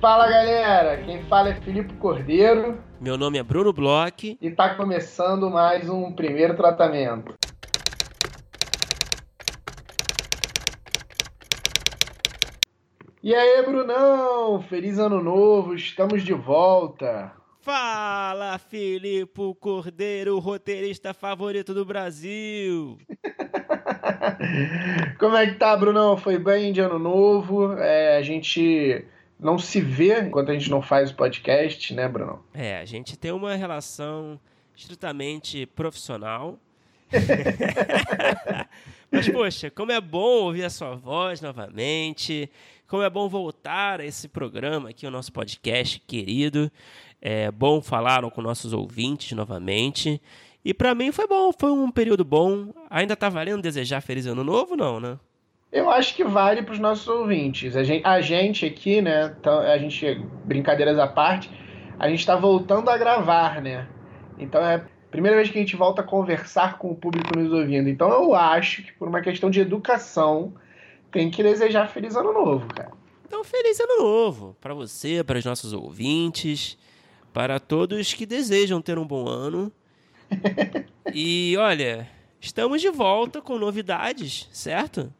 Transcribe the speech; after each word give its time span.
Fala 0.00 0.28
galera, 0.28 1.02
quem 1.02 1.24
fala 1.24 1.48
é 1.48 1.60
Filipe 1.60 1.92
Cordeiro. 1.94 2.78
Meu 3.00 3.18
nome 3.18 3.36
é 3.36 3.42
Bruno 3.42 3.72
Bloch. 3.72 4.38
E 4.40 4.48
tá 4.48 4.76
começando 4.76 5.50
mais 5.50 5.88
um 5.88 6.12
primeiro 6.12 6.54
tratamento. 6.54 7.34
E 13.20 13.34
aí, 13.34 13.66
Brunão? 13.66 14.62
Feliz 14.62 15.00
ano 15.00 15.20
novo, 15.20 15.74
estamos 15.74 16.22
de 16.22 16.32
volta. 16.32 17.32
Fala, 17.60 18.56
Filipe 18.56 19.52
Cordeiro, 19.58 20.38
roteirista 20.38 21.12
favorito 21.12 21.74
do 21.74 21.84
Brasil. 21.84 22.98
Como 25.18 25.36
é 25.36 25.48
que 25.48 25.56
tá, 25.56 25.76
Brunão? 25.76 26.16
Foi 26.16 26.38
bem 26.38 26.72
de 26.72 26.80
ano 26.80 27.00
novo? 27.00 27.72
É, 27.72 28.16
a 28.16 28.22
gente 28.22 29.04
não 29.38 29.58
se 29.58 29.80
vê 29.80 30.20
enquanto 30.20 30.50
a 30.50 30.54
gente 30.54 30.70
não 30.70 30.82
faz 30.82 31.10
o 31.10 31.14
podcast, 31.14 31.94
né, 31.94 32.08
Bruno? 32.08 32.44
É, 32.52 32.78
a 32.78 32.84
gente 32.84 33.16
tem 33.16 33.30
uma 33.30 33.54
relação 33.54 34.38
estritamente 34.74 35.66
profissional. 35.66 36.58
Mas, 39.10 39.28
poxa, 39.28 39.70
como 39.70 39.92
é 39.92 40.00
bom 40.00 40.44
ouvir 40.44 40.64
a 40.64 40.70
sua 40.70 40.94
voz 40.94 41.40
novamente, 41.40 42.50
como 42.86 43.02
é 43.02 43.08
bom 43.08 43.28
voltar 43.28 44.00
a 44.00 44.04
esse 44.04 44.28
programa 44.28 44.90
aqui, 44.90 45.06
o 45.06 45.10
nosso 45.10 45.32
podcast 45.32 46.00
querido. 46.00 46.70
É 47.20 47.50
bom 47.50 47.80
falar 47.80 48.28
com 48.30 48.42
nossos 48.42 48.72
ouvintes 48.72 49.32
novamente. 49.32 50.20
E 50.64 50.74
para 50.74 50.94
mim 50.94 51.10
foi 51.10 51.26
bom, 51.26 51.50
foi 51.58 51.70
um 51.70 51.90
período 51.90 52.24
bom. 52.24 52.72
Ainda 52.90 53.16
tá 53.16 53.28
valendo 53.28 53.62
desejar 53.62 54.00
feliz 54.00 54.26
ano 54.26 54.44
novo, 54.44 54.76
não, 54.76 55.00
né? 55.00 55.18
Eu 55.70 55.90
acho 55.90 56.14
que 56.14 56.24
vale 56.24 56.62
para 56.62 56.72
os 56.72 56.78
nossos 56.78 57.06
ouvintes. 57.08 57.76
A 57.76 57.84
gente, 57.84 58.06
a 58.06 58.20
gente 58.20 58.64
aqui, 58.64 59.02
né? 59.02 59.34
Então, 59.38 59.58
a 59.58 59.76
gente, 59.76 60.14
brincadeiras 60.44 60.98
à 60.98 61.06
parte, 61.06 61.50
a 61.98 62.08
gente 62.08 62.20
está 62.20 62.36
voltando 62.36 62.88
a 62.88 62.96
gravar, 62.96 63.60
né? 63.60 63.86
Então 64.38 64.60
é 64.62 64.76
a 64.76 64.84
primeira 65.10 65.36
vez 65.36 65.50
que 65.50 65.58
a 65.58 65.60
gente 65.60 65.76
volta 65.76 66.00
a 66.00 66.04
conversar 66.04 66.78
com 66.78 66.90
o 66.90 66.94
público 66.94 67.36
nos 67.36 67.52
ouvindo. 67.52 67.88
Então 67.88 68.08
eu 68.10 68.34
acho 68.34 68.82
que 68.82 68.92
por 68.92 69.08
uma 69.08 69.20
questão 69.20 69.50
de 69.50 69.60
educação 69.60 70.54
tem 71.10 71.30
que 71.30 71.42
desejar 71.42 71.88
feliz 71.88 72.14
ano 72.14 72.32
novo, 72.32 72.66
cara. 72.68 72.92
Então 73.26 73.42
feliz 73.42 73.80
ano 73.80 73.98
novo 73.98 74.56
para 74.60 74.72
você, 74.72 75.24
para 75.24 75.38
os 75.38 75.44
nossos 75.44 75.72
ouvintes 75.72 76.78
para 77.32 77.60
todos 77.60 78.14
que 78.14 78.26
desejam 78.26 78.80
ter 78.80 78.98
um 78.98 79.06
bom 79.06 79.28
ano. 79.28 79.72
e 81.14 81.56
olha, 81.58 82.08
estamos 82.40 82.80
de 82.80 82.90
volta 82.90 83.40
com 83.40 83.58
novidades, 83.58 84.48
certo? 84.52 85.12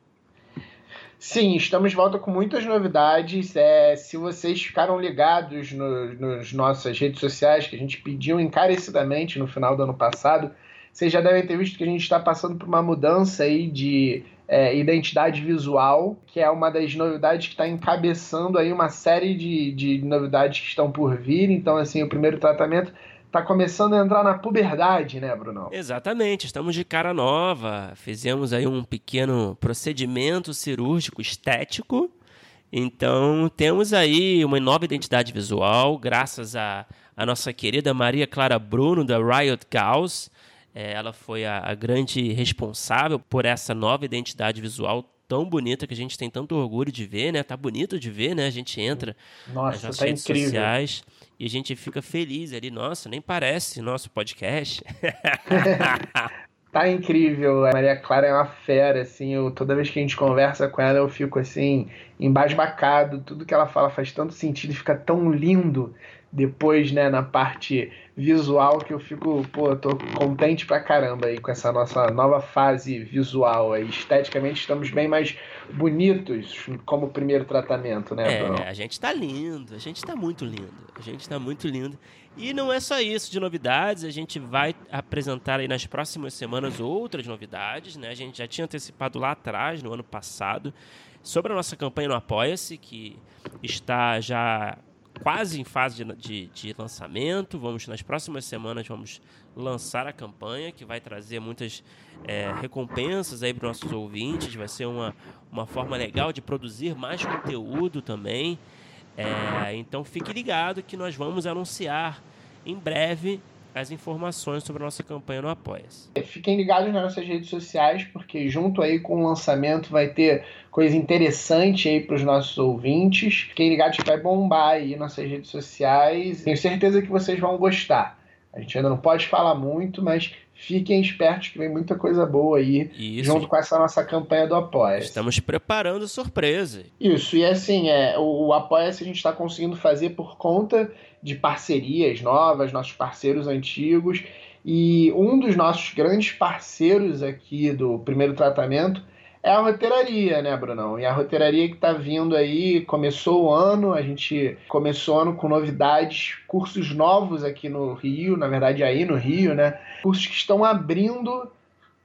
Sim, 1.19 1.57
estamos 1.57 1.91
de 1.91 1.97
volta 1.97 2.17
com 2.17 2.31
muitas 2.31 2.65
novidades. 2.65 3.57
É, 3.57 3.97
se 3.97 4.17
vocês 4.17 4.63
ficaram 4.63 5.01
ligados 5.01 5.73
no, 5.73 6.15
nos 6.15 6.53
nossas 6.53 6.97
redes 6.97 7.19
sociais, 7.19 7.67
que 7.67 7.75
a 7.75 7.79
gente 7.79 8.01
pediu 8.01 8.39
encarecidamente 8.39 9.37
no 9.37 9.49
final 9.49 9.77
do 9.77 9.83
ano 9.83 9.95
passado, 9.95 10.53
vocês 10.93 11.13
já 11.13 11.21
devem 11.21 11.45
ter 11.45 11.57
visto 11.57 11.77
que 11.77 11.83
a 11.83 11.89
gente 11.89 12.03
está 12.03 12.21
passando 12.21 12.57
por 12.57 12.69
uma 12.69 12.81
mudança 12.81 13.43
aí 13.43 13.69
de 13.69 14.23
é, 14.47 14.77
identidade 14.77 15.43
visual, 15.43 16.17
que 16.29 16.39
é 16.39 16.49
uma 16.49 16.71
das 16.71 16.95
novidades 16.95 17.49
que 17.49 17.55
está 17.55 17.67
encabeçando 17.67 18.57
aí 18.57 18.73
uma 18.73 18.89
série 18.89 19.35
de, 19.35 19.73
de 19.73 19.99
novidades 20.05 20.61
que 20.61 20.69
estão 20.69 20.91
por 20.91 21.17
vir. 21.17 21.51
Então, 21.51 21.77
assim, 21.79 22.01
o 22.01 22.09
primeiro 22.09 22.39
tratamento 22.39 22.93
está 23.39 23.43
começando 23.43 23.95
a 23.95 24.05
entrar 24.05 24.25
na 24.25 24.35
puberdade, 24.35 25.21
né, 25.21 25.35
Bruno? 25.35 25.69
Exatamente, 25.73 26.47
estamos 26.47 26.75
de 26.75 26.85
cara 26.85 27.15
nova. 27.15 27.93
Fizemos 27.95 28.53
aí 28.53 28.67
um 28.67 28.83
pequeno 28.83 29.57
procedimento 29.61 30.53
cirúrgico 30.53 31.21
estético. 31.21 32.11
Então, 32.73 33.51
temos 33.57 33.93
aí 33.93 34.45
uma 34.45 34.61
nova 34.61 34.85
identidade 34.85 35.33
visual, 35.33 35.97
graças 35.97 36.55
a, 36.55 36.85
a 37.17 37.25
nossa 37.25 37.53
querida 37.53 37.95
Maria 37.95 38.27
Clara 38.27 38.59
Bruno, 38.59 39.05
da 39.05 39.19
Riot 39.19 39.67
Gauss 39.71 40.31
é, 40.75 40.93
ela 40.93 41.13
foi 41.13 41.45
a, 41.45 41.59
a 41.59 41.75
grande 41.75 42.33
responsável 42.33 43.19
por 43.19 43.45
essa 43.45 43.75
nova 43.75 44.05
identidade 44.05 44.61
visual 44.61 45.05
tão 45.29 45.45
bonita 45.45 45.87
que 45.87 45.93
a 45.93 45.97
gente 45.97 46.17
tem 46.17 46.31
tanto 46.31 46.57
orgulho 46.57 46.91
de 46.91 47.05
ver, 47.05 47.33
né? 47.33 47.43
Tá 47.43 47.57
bonito 47.57 48.01
de 48.01 48.11
ver, 48.11 48.35
né? 48.35 48.47
A 48.47 48.51
gente 48.51 48.81
entra 48.81 49.15
nossa, 49.49 49.73
nas 49.73 49.83
nossas 49.83 49.99
tá 49.99 50.07
redes 50.07 50.25
incrível. 50.25 50.47
sociais 50.47 51.05
e 51.39 51.45
a 51.45 51.49
gente 51.49 51.77
fica 51.77 52.01
feliz 52.01 52.55
ali. 52.55 52.71
Nossa, 52.71 53.09
nem 53.09 53.21
parece 53.21 53.83
nosso 53.83 54.11
podcast. 54.11 54.83
tá 56.73 56.89
incrível. 56.89 57.67
A 57.67 57.73
Maria 57.73 57.97
Clara 57.97 58.27
é 58.27 58.33
uma 58.33 58.47
fera, 58.47 59.03
assim. 59.03 59.35
Eu, 59.35 59.51
toda 59.51 59.77
vez 59.77 59.91
que 59.91 59.99
a 59.99 60.03
gente 60.03 60.17
conversa 60.17 60.67
com 60.67 60.81
ela, 60.81 60.99
eu 60.99 61.09
fico 61.09 61.39
assim, 61.39 61.89
embasbacado. 62.19 63.21
Tudo 63.21 63.45
que 63.45 63.53
ela 63.53 63.67
fala 63.67 63.91
faz 63.91 64.11
tanto 64.11 64.33
sentido 64.33 64.73
e 64.73 64.77
fica 64.77 64.97
tão 64.97 65.31
lindo 65.31 65.95
depois, 66.33 66.93
né, 66.93 67.09
na 67.09 67.23
parte 67.23 67.91
visual 68.19 68.81
que 68.81 68.93
eu 68.93 68.99
fico, 68.99 69.47
pô, 69.53 69.77
tô 69.77 69.97
contente 70.17 70.67
pra 70.67 70.81
caramba 70.81 71.29
aí 71.29 71.39
com 71.39 71.53
essa 71.53 71.71
nossa 71.71 72.11
nova 72.11 72.41
fase 72.41 72.99
visual 72.99 73.73
aí. 73.73 73.89
Esteticamente 73.89 74.61
estamos 74.61 74.91
bem 74.91 75.07
mais 75.07 75.39
bonitos 75.73 76.67
como 76.85 77.11
primeiro 77.11 77.45
tratamento, 77.45 78.17
né, 78.17 78.43
Bruno? 78.43 78.59
É, 78.59 78.69
a 78.69 78.73
gente 78.75 78.99
tá 78.99 79.13
lindo, 79.13 79.73
a 79.73 79.79
gente 79.79 80.05
tá 80.05 80.17
muito 80.17 80.45
lindo, 80.45 80.75
a 80.97 81.01
gente 81.01 81.29
tá 81.29 81.39
muito 81.39 81.69
lindo. 81.69 81.97
E 82.37 82.53
não 82.53 82.73
é 82.73 82.81
só 82.81 83.01
isso 83.01 83.31
de 83.31 83.39
novidades, 83.39 84.03
a 84.03 84.11
gente 84.11 84.41
vai 84.41 84.75
apresentar 84.91 85.61
aí 85.61 85.69
nas 85.69 85.87
próximas 85.87 86.35
semanas 86.35 86.81
outras 86.81 87.25
novidades, 87.25 87.97
né? 87.97 88.09
A 88.09 88.15
gente 88.15 88.39
já 88.39 88.49
tinha 88.49 88.65
antecipado 88.65 89.21
lá 89.21 89.31
atrás, 89.31 89.81
no 89.81 89.95
ano 89.95 90.03
passado, 90.03 90.75
sobre 91.23 91.53
a 91.53 91.55
nossa 91.55 91.77
campanha 91.77 92.09
no 92.09 92.15
Apoia-se, 92.17 92.79
que 92.79 93.17
está 93.63 94.21
já 94.21 94.77
quase 95.23 95.61
em 95.61 95.65
fase 95.65 96.05
de, 96.05 96.17
de, 96.17 96.47
de, 96.47 96.75
lançamento. 96.79 97.59
Vamos 97.59 97.87
nas 97.87 98.03
próximas 98.03 98.45
semanas 98.45 98.87
vamos 98.87 99.21
lançar 99.57 100.07
a 100.07 100.13
campanha 100.13 100.73
que 100.73 100.85
vai 100.85 101.01
trazer 101.01 101.41
muitas 101.41 101.83
é, 102.25 102.53
recompensas 102.61 103.43
aí 103.43 103.53
para 103.53 103.71
os 103.71 103.81
nossos 103.81 103.93
ouvintes. 103.93 104.55
Vai 104.55 104.69
ser 104.69 104.87
uma, 104.87 105.15
uma 105.51 105.67
forma 105.67 105.97
legal 105.97 106.33
de 106.33 106.41
produzir 106.41 106.95
mais 106.95 107.25
conteúdo 107.25 108.01
também. 108.01 108.59
É, 109.17 109.75
então 109.75 110.05
fique 110.05 110.33
ligado 110.33 110.83
que 110.83 110.97
nós 110.97 111.15
vamos 111.15 111.47
anunciar 111.47 112.23
em 112.65 112.77
breve 112.77 113.41
as 113.79 113.91
informações 113.91 114.65
sobre 114.65 114.83
a 114.83 114.87
nossa 114.87 115.03
campanha 115.03 115.43
no 115.43 115.49
Apoia-se. 115.49 116.11
Fiquem 116.25 116.57
ligados 116.57 116.93
nas 116.93 117.03
nossas 117.03 117.25
redes 117.25 117.49
sociais, 117.49 118.05
porque 118.05 118.49
junto 118.49 118.83
aí 118.83 118.99
com 118.99 119.23
o 119.23 119.27
lançamento 119.29 119.91
vai 119.91 120.09
ter 120.09 120.45
coisa 120.71 120.97
interessante 120.97 121.89
aí 121.89 122.01
para 122.01 122.17
os 122.17 122.23
nossos 122.23 122.59
ouvintes. 122.59 123.47
Fiquem 123.49 123.69
ligados 123.69 123.97
que 123.97 124.05
vai 124.05 124.21
bombar 124.21 124.71
aí 124.71 124.97
nossas 124.97 125.29
redes 125.29 125.51
sociais. 125.51 126.43
Tenho 126.43 126.57
certeza 126.57 127.01
que 127.03 127.09
vocês 127.09 127.39
vão 127.39 127.57
gostar. 127.57 128.19
A 128.53 128.61
gente 128.61 128.77
ainda 128.77 128.89
não 128.89 128.97
pode 128.97 129.27
falar 129.27 129.55
muito, 129.55 130.03
mas 130.03 130.33
fiquem 130.59 131.01
espertos 131.01 131.49
que 131.49 131.59
vem 131.59 131.69
muita 131.69 131.95
coisa 131.95 132.27
boa 132.27 132.59
aí, 132.59 132.91
Isso. 132.99 133.25
junto 133.25 133.47
com 133.47 133.57
essa 133.57 133.79
nossa 133.79 134.05
campanha 134.05 134.47
do 134.47 134.57
Apoia. 134.57 134.99
Estamos 134.99 135.39
preparando 135.39 136.09
surpresa. 136.09 136.85
Isso, 136.99 137.37
e 137.37 137.45
assim, 137.45 137.89
é, 137.89 138.19
o, 138.19 138.47
o 138.47 138.53
Apoia-se 138.53 139.05
a 139.05 139.07
gente 139.07 139.17
está 139.17 139.33
conseguindo 139.33 139.77
fazer 139.77 140.11
por 140.11 140.37
conta 140.37 140.91
de 141.23 141.35
parcerias 141.35 142.21
novas, 142.21 142.73
nossos 142.73 142.93
parceiros 142.93 143.47
antigos. 143.47 144.25
E 144.65 145.13
um 145.17 145.39
dos 145.39 145.57
nossos 145.57 145.95
grandes 145.95 146.33
parceiros 146.33 147.23
aqui 147.23 147.73
do 147.73 147.99
primeiro 147.99 148.35
tratamento 148.35 149.03
é 149.43 149.51
a 149.51 149.61
roteiraria, 149.61 150.43
né, 150.43 150.57
Brunão? 150.57 150.99
E 150.99 151.07
a 151.07 151.13
roteiraria 151.13 151.69
que 151.69 151.75
está 151.75 151.93
vindo 151.93 152.37
aí, 152.37 152.81
começou 152.83 153.45
o 153.45 153.51
ano, 153.53 153.95
a 153.95 154.03
gente 154.03 154.59
começou 154.69 155.17
o 155.17 155.21
ano 155.21 155.35
com 155.35 155.49
novidades, 155.49 156.37
cursos 156.47 156.95
novos 156.95 157.45
aqui 157.45 157.69
no 157.69 157.95
Rio, 157.95 158.37
na 158.37 158.49
verdade 158.49 158.83
aí 158.83 159.05
no 159.05 159.17
Rio, 159.17 159.55
né? 159.55 159.79
Cursos 160.03 160.27
que 160.27 160.35
estão 160.35 160.65
abrindo 160.65 161.51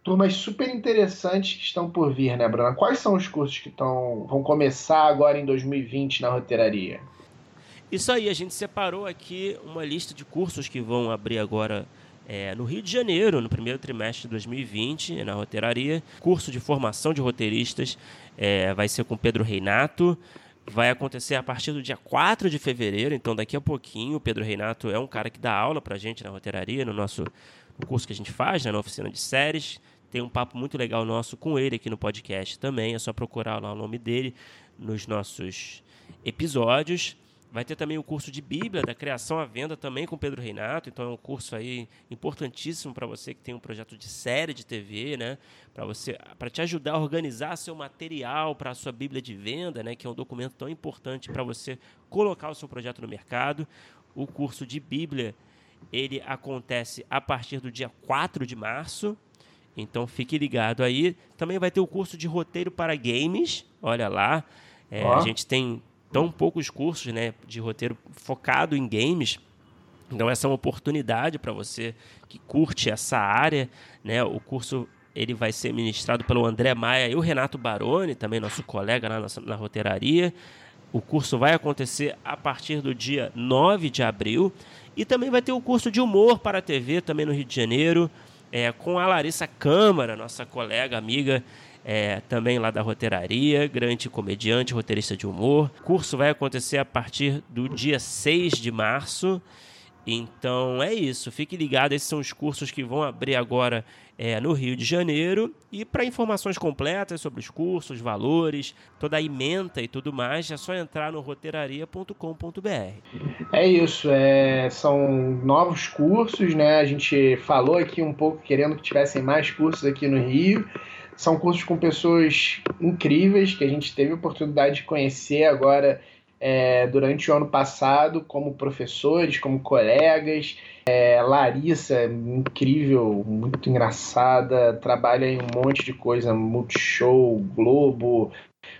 turmas 0.03 0.33
super 0.33 0.69
interessantes 0.69 1.57
que 1.57 1.63
estão 1.63 1.89
por 1.89 2.13
vir, 2.13 2.37
né, 2.37 2.47
Bruna? 2.47 2.73
Quais 2.73 2.99
são 2.99 3.15
os 3.15 3.27
cursos 3.27 3.57
que 3.59 3.69
estão, 3.69 4.25
vão 4.29 4.43
começar 4.43 5.03
agora 5.07 5.39
em 5.39 5.45
2020 5.45 6.21
na 6.21 6.29
roteiraria? 6.29 6.99
Isso 7.93 8.11
aí, 8.11 8.27
a 8.27 8.33
gente 8.33 8.55
separou 8.55 9.05
aqui 9.05 9.55
uma 9.63 9.85
lista 9.85 10.15
de 10.15 10.25
cursos 10.25 10.67
que 10.67 10.81
vão 10.81 11.11
abrir 11.11 11.37
agora 11.37 11.85
é, 12.27 12.55
no 12.55 12.63
Rio 12.63 12.81
de 12.81 12.89
Janeiro, 12.91 13.39
no 13.39 13.47
primeiro 13.47 13.77
trimestre 13.77 14.23
de 14.23 14.29
2020, 14.29 15.23
na 15.23 15.33
roteiraria. 15.35 16.01
Curso 16.19 16.51
de 16.51 16.59
formação 16.59 17.13
de 17.13 17.21
roteiristas 17.21 17.95
é, 18.35 18.73
vai 18.73 18.87
ser 18.87 19.03
com 19.03 19.15
Pedro 19.15 19.43
Reinato. 19.43 20.17
Vai 20.65 20.89
acontecer 20.89 21.35
a 21.35 21.43
partir 21.43 21.71
do 21.71 21.83
dia 21.83 21.95
4 21.95 22.49
de 22.49 22.57
fevereiro, 22.57 23.13
então 23.13 23.35
daqui 23.35 23.55
a 23.55 23.61
pouquinho. 23.61 24.17
O 24.17 24.19
Pedro 24.19 24.43
Reinato 24.43 24.89
é 24.89 24.97
um 24.97 25.05
cara 25.05 25.29
que 25.29 25.39
dá 25.39 25.53
aula 25.53 25.79
pra 25.79 25.95
gente 25.95 26.23
na 26.23 26.31
roteiraria, 26.31 26.83
no 26.83 26.93
nosso 26.93 27.23
no 27.77 27.85
curso 27.85 28.07
que 28.07 28.13
a 28.13 28.15
gente 28.15 28.31
faz, 28.31 28.65
né, 28.65 28.71
na 28.71 28.79
oficina 28.79 29.07
de 29.07 29.19
séries. 29.19 29.79
Tem 30.09 30.19
um 30.19 30.29
papo 30.29 30.57
muito 30.57 30.79
legal 30.79 31.05
nosso 31.05 31.37
com 31.37 31.59
ele 31.59 31.75
aqui 31.75 31.91
no 31.91 31.97
podcast 31.99 32.57
também. 32.57 32.95
É 32.95 32.97
só 32.97 33.13
procurar 33.13 33.61
lá 33.61 33.71
o 33.71 33.75
nome 33.75 33.99
dele 33.99 34.33
nos 34.79 35.05
nossos 35.05 35.83
episódios. 36.25 37.15
Vai 37.53 37.63
ter 37.63 37.75
também 37.75 37.99
o 37.99 38.03
curso 38.03 38.31
de 38.31 38.41
Bíblia, 38.41 38.81
da 38.81 38.95
criação 38.95 39.37
à 39.37 39.45
venda, 39.45 39.77
também 39.77 40.07
com 40.07 40.17
Pedro 40.17 40.41
Reinato. 40.41 40.89
Então 40.89 41.05
é 41.05 41.13
um 41.13 41.17
curso 41.17 41.55
aí 41.55 41.87
importantíssimo 42.09 42.95
para 42.95 43.05
você 43.05 43.31
que 43.31 43.41
tem 43.41 43.53
um 43.53 43.59
projeto 43.59 43.95
de 43.95 44.07
série 44.07 44.55
de 44.55 44.65
TV, 44.65 45.15
né? 45.17 45.37
Para 45.71 45.85
você, 45.85 46.17
para 46.39 46.49
te 46.49 46.63
ajudar 46.63 46.93
a 46.93 46.97
organizar 46.97 47.55
seu 47.55 47.75
material 47.75 48.55
para 48.55 48.71
a 48.71 48.73
sua 48.73 48.91
Bíblia 48.91 49.21
de 49.21 49.35
venda, 49.35 49.83
né? 49.83 49.95
Que 49.95 50.07
é 50.07 50.09
um 50.09 50.15
documento 50.15 50.53
tão 50.53 50.67
importante 50.67 51.29
para 51.29 51.43
você 51.43 51.77
colocar 52.09 52.49
o 52.49 52.55
seu 52.55 52.67
projeto 52.67 53.03
no 53.03 53.07
mercado. 53.07 53.67
O 54.15 54.25
curso 54.25 54.65
de 54.65 54.79
Bíblia, 54.79 55.35
ele 55.91 56.23
acontece 56.25 57.05
a 57.07 57.21
partir 57.21 57.59
do 57.59 57.71
dia 57.71 57.91
4 58.07 58.47
de 58.47 58.55
março. 58.55 59.15
Então 59.77 60.07
fique 60.07 60.39
ligado 60.39 60.83
aí. 60.83 61.15
Também 61.37 61.59
vai 61.59 61.69
ter 61.69 61.81
o 61.81 61.85
curso 61.85 62.17
de 62.17 62.25
roteiro 62.25 62.71
para 62.71 62.95
games. 62.95 63.63
Olha 63.79 64.07
lá. 64.07 64.43
É, 64.89 65.03
A 65.03 65.19
gente 65.19 65.45
tem 65.45 65.83
tão 66.13 66.31
poucos 66.31 66.69
cursos 66.69 67.11
né, 67.11 67.33
de 67.47 67.59
roteiro 67.59 67.97
focado 68.11 68.77
em 68.77 68.87
games. 68.87 69.39
Então 70.11 70.29
essa 70.29 70.45
é 70.45 70.47
uma 70.47 70.55
oportunidade 70.55 71.39
para 71.39 71.51
você 71.51 71.95
que 72.29 72.37
curte 72.39 72.89
essa 72.89 73.17
área, 73.17 73.67
né? 74.03 74.23
O 74.23 74.39
curso 74.39 74.87
ele 75.15 75.33
vai 75.33 75.51
ser 75.51 75.73
ministrado 75.73 76.23
pelo 76.23 76.45
André 76.45 76.73
Maia 76.73 77.09
e 77.09 77.15
o 77.15 77.19
Renato 77.19 77.57
Baroni, 77.57 78.15
também 78.15 78.39
nosso 78.39 78.63
colega 78.63 79.09
lá 79.09 79.19
na, 79.19 79.27
na 79.43 79.55
roteiraria. 79.55 80.33
O 80.91 81.01
curso 81.01 81.37
vai 81.39 81.53
acontecer 81.53 82.15
a 82.23 82.37
partir 82.37 82.79
do 82.81 82.93
dia 82.93 83.31
9 83.35 83.89
de 83.89 84.03
abril. 84.03 84.53
E 84.95 85.03
também 85.03 85.31
vai 85.31 85.41
ter 85.41 85.51
o 85.51 85.59
curso 85.59 85.89
de 85.89 85.99
humor 85.99 86.37
para 86.37 86.59
a 86.59 86.61
TV, 86.61 87.01
também 87.01 87.25
no 87.25 87.33
Rio 87.33 87.45
de 87.45 87.55
Janeiro, 87.55 88.11
é, 88.51 88.71
com 88.71 88.99
a 88.99 89.07
Larissa 89.07 89.47
Câmara, 89.47 90.15
nossa 90.15 90.45
colega, 90.45 90.95
amiga, 90.95 91.43
é, 91.85 92.21
também 92.21 92.59
lá 92.59 92.71
da 92.71 92.81
roteiraria, 92.81 93.67
grande 93.67 94.09
comediante, 94.09 94.73
roteirista 94.73 95.17
de 95.17 95.27
humor. 95.27 95.69
O 95.79 95.83
curso 95.83 96.17
vai 96.17 96.29
acontecer 96.29 96.77
a 96.77 96.85
partir 96.85 97.43
do 97.49 97.67
dia 97.67 97.99
6 97.99 98.53
de 98.53 98.71
março. 98.71 99.41
Então 100.05 100.83
é 100.83 100.93
isso, 100.93 101.31
fique 101.31 101.55
ligado. 101.55 101.93
Esses 101.93 102.07
são 102.07 102.19
os 102.19 102.33
cursos 102.33 102.71
que 102.71 102.83
vão 102.83 103.03
abrir 103.03 103.35
agora 103.35 103.85
é, 104.17 104.39
no 104.39 104.51
Rio 104.53 104.75
de 104.75 104.83
Janeiro. 104.83 105.53
E 105.71 105.85
para 105.85 106.03
informações 106.03 106.57
completas 106.57 107.21
sobre 107.21 107.39
os 107.39 107.49
cursos, 107.49 107.99
valores, 107.99 108.75
toda 108.99 109.17
a 109.17 109.21
ementa 109.21 109.81
e 109.81 109.87
tudo 109.87 110.11
mais, 110.11 110.51
é 110.51 110.57
só 110.57 110.75
entrar 110.75 111.11
no 111.11 111.21
roteiraria.com.br. 111.21 112.69
É 113.53 113.67
isso, 113.67 114.09
é, 114.11 114.69
são 114.69 115.09
novos 115.09 115.87
cursos, 115.87 116.53
né? 116.53 116.79
A 116.79 116.85
gente 116.85 117.37
falou 117.37 117.77
aqui 117.77 118.01
um 118.01 118.13
pouco 118.13 118.41
querendo 118.43 118.75
que 118.75 118.81
tivessem 118.81 119.21
mais 119.21 119.51
cursos 119.51 119.85
aqui 119.85 120.07
no 120.07 120.21
Rio. 120.21 120.67
São 121.15 121.37
cursos 121.37 121.63
com 121.63 121.77
pessoas 121.77 122.61
incríveis 122.79 123.55
que 123.55 123.63
a 123.63 123.67
gente 123.67 123.95
teve 123.95 124.11
a 124.11 124.15
oportunidade 124.15 124.77
de 124.77 124.83
conhecer 124.83 125.45
agora 125.45 126.01
é, 126.39 126.87
durante 126.87 127.31
o 127.31 127.35
ano 127.35 127.47
passado, 127.47 128.21
como 128.21 128.55
professores, 128.55 129.39
como 129.39 129.61
colegas. 129.61 130.57
É, 130.85 131.21
Larissa, 131.21 132.03
incrível, 132.03 133.23
muito 133.25 133.69
engraçada, 133.69 134.73
trabalha 134.73 135.25
em 135.25 135.37
um 135.37 135.47
monte 135.55 135.85
de 135.85 135.93
coisa, 135.93 136.33
Multishow, 136.33 137.39
Globo, 137.55 138.33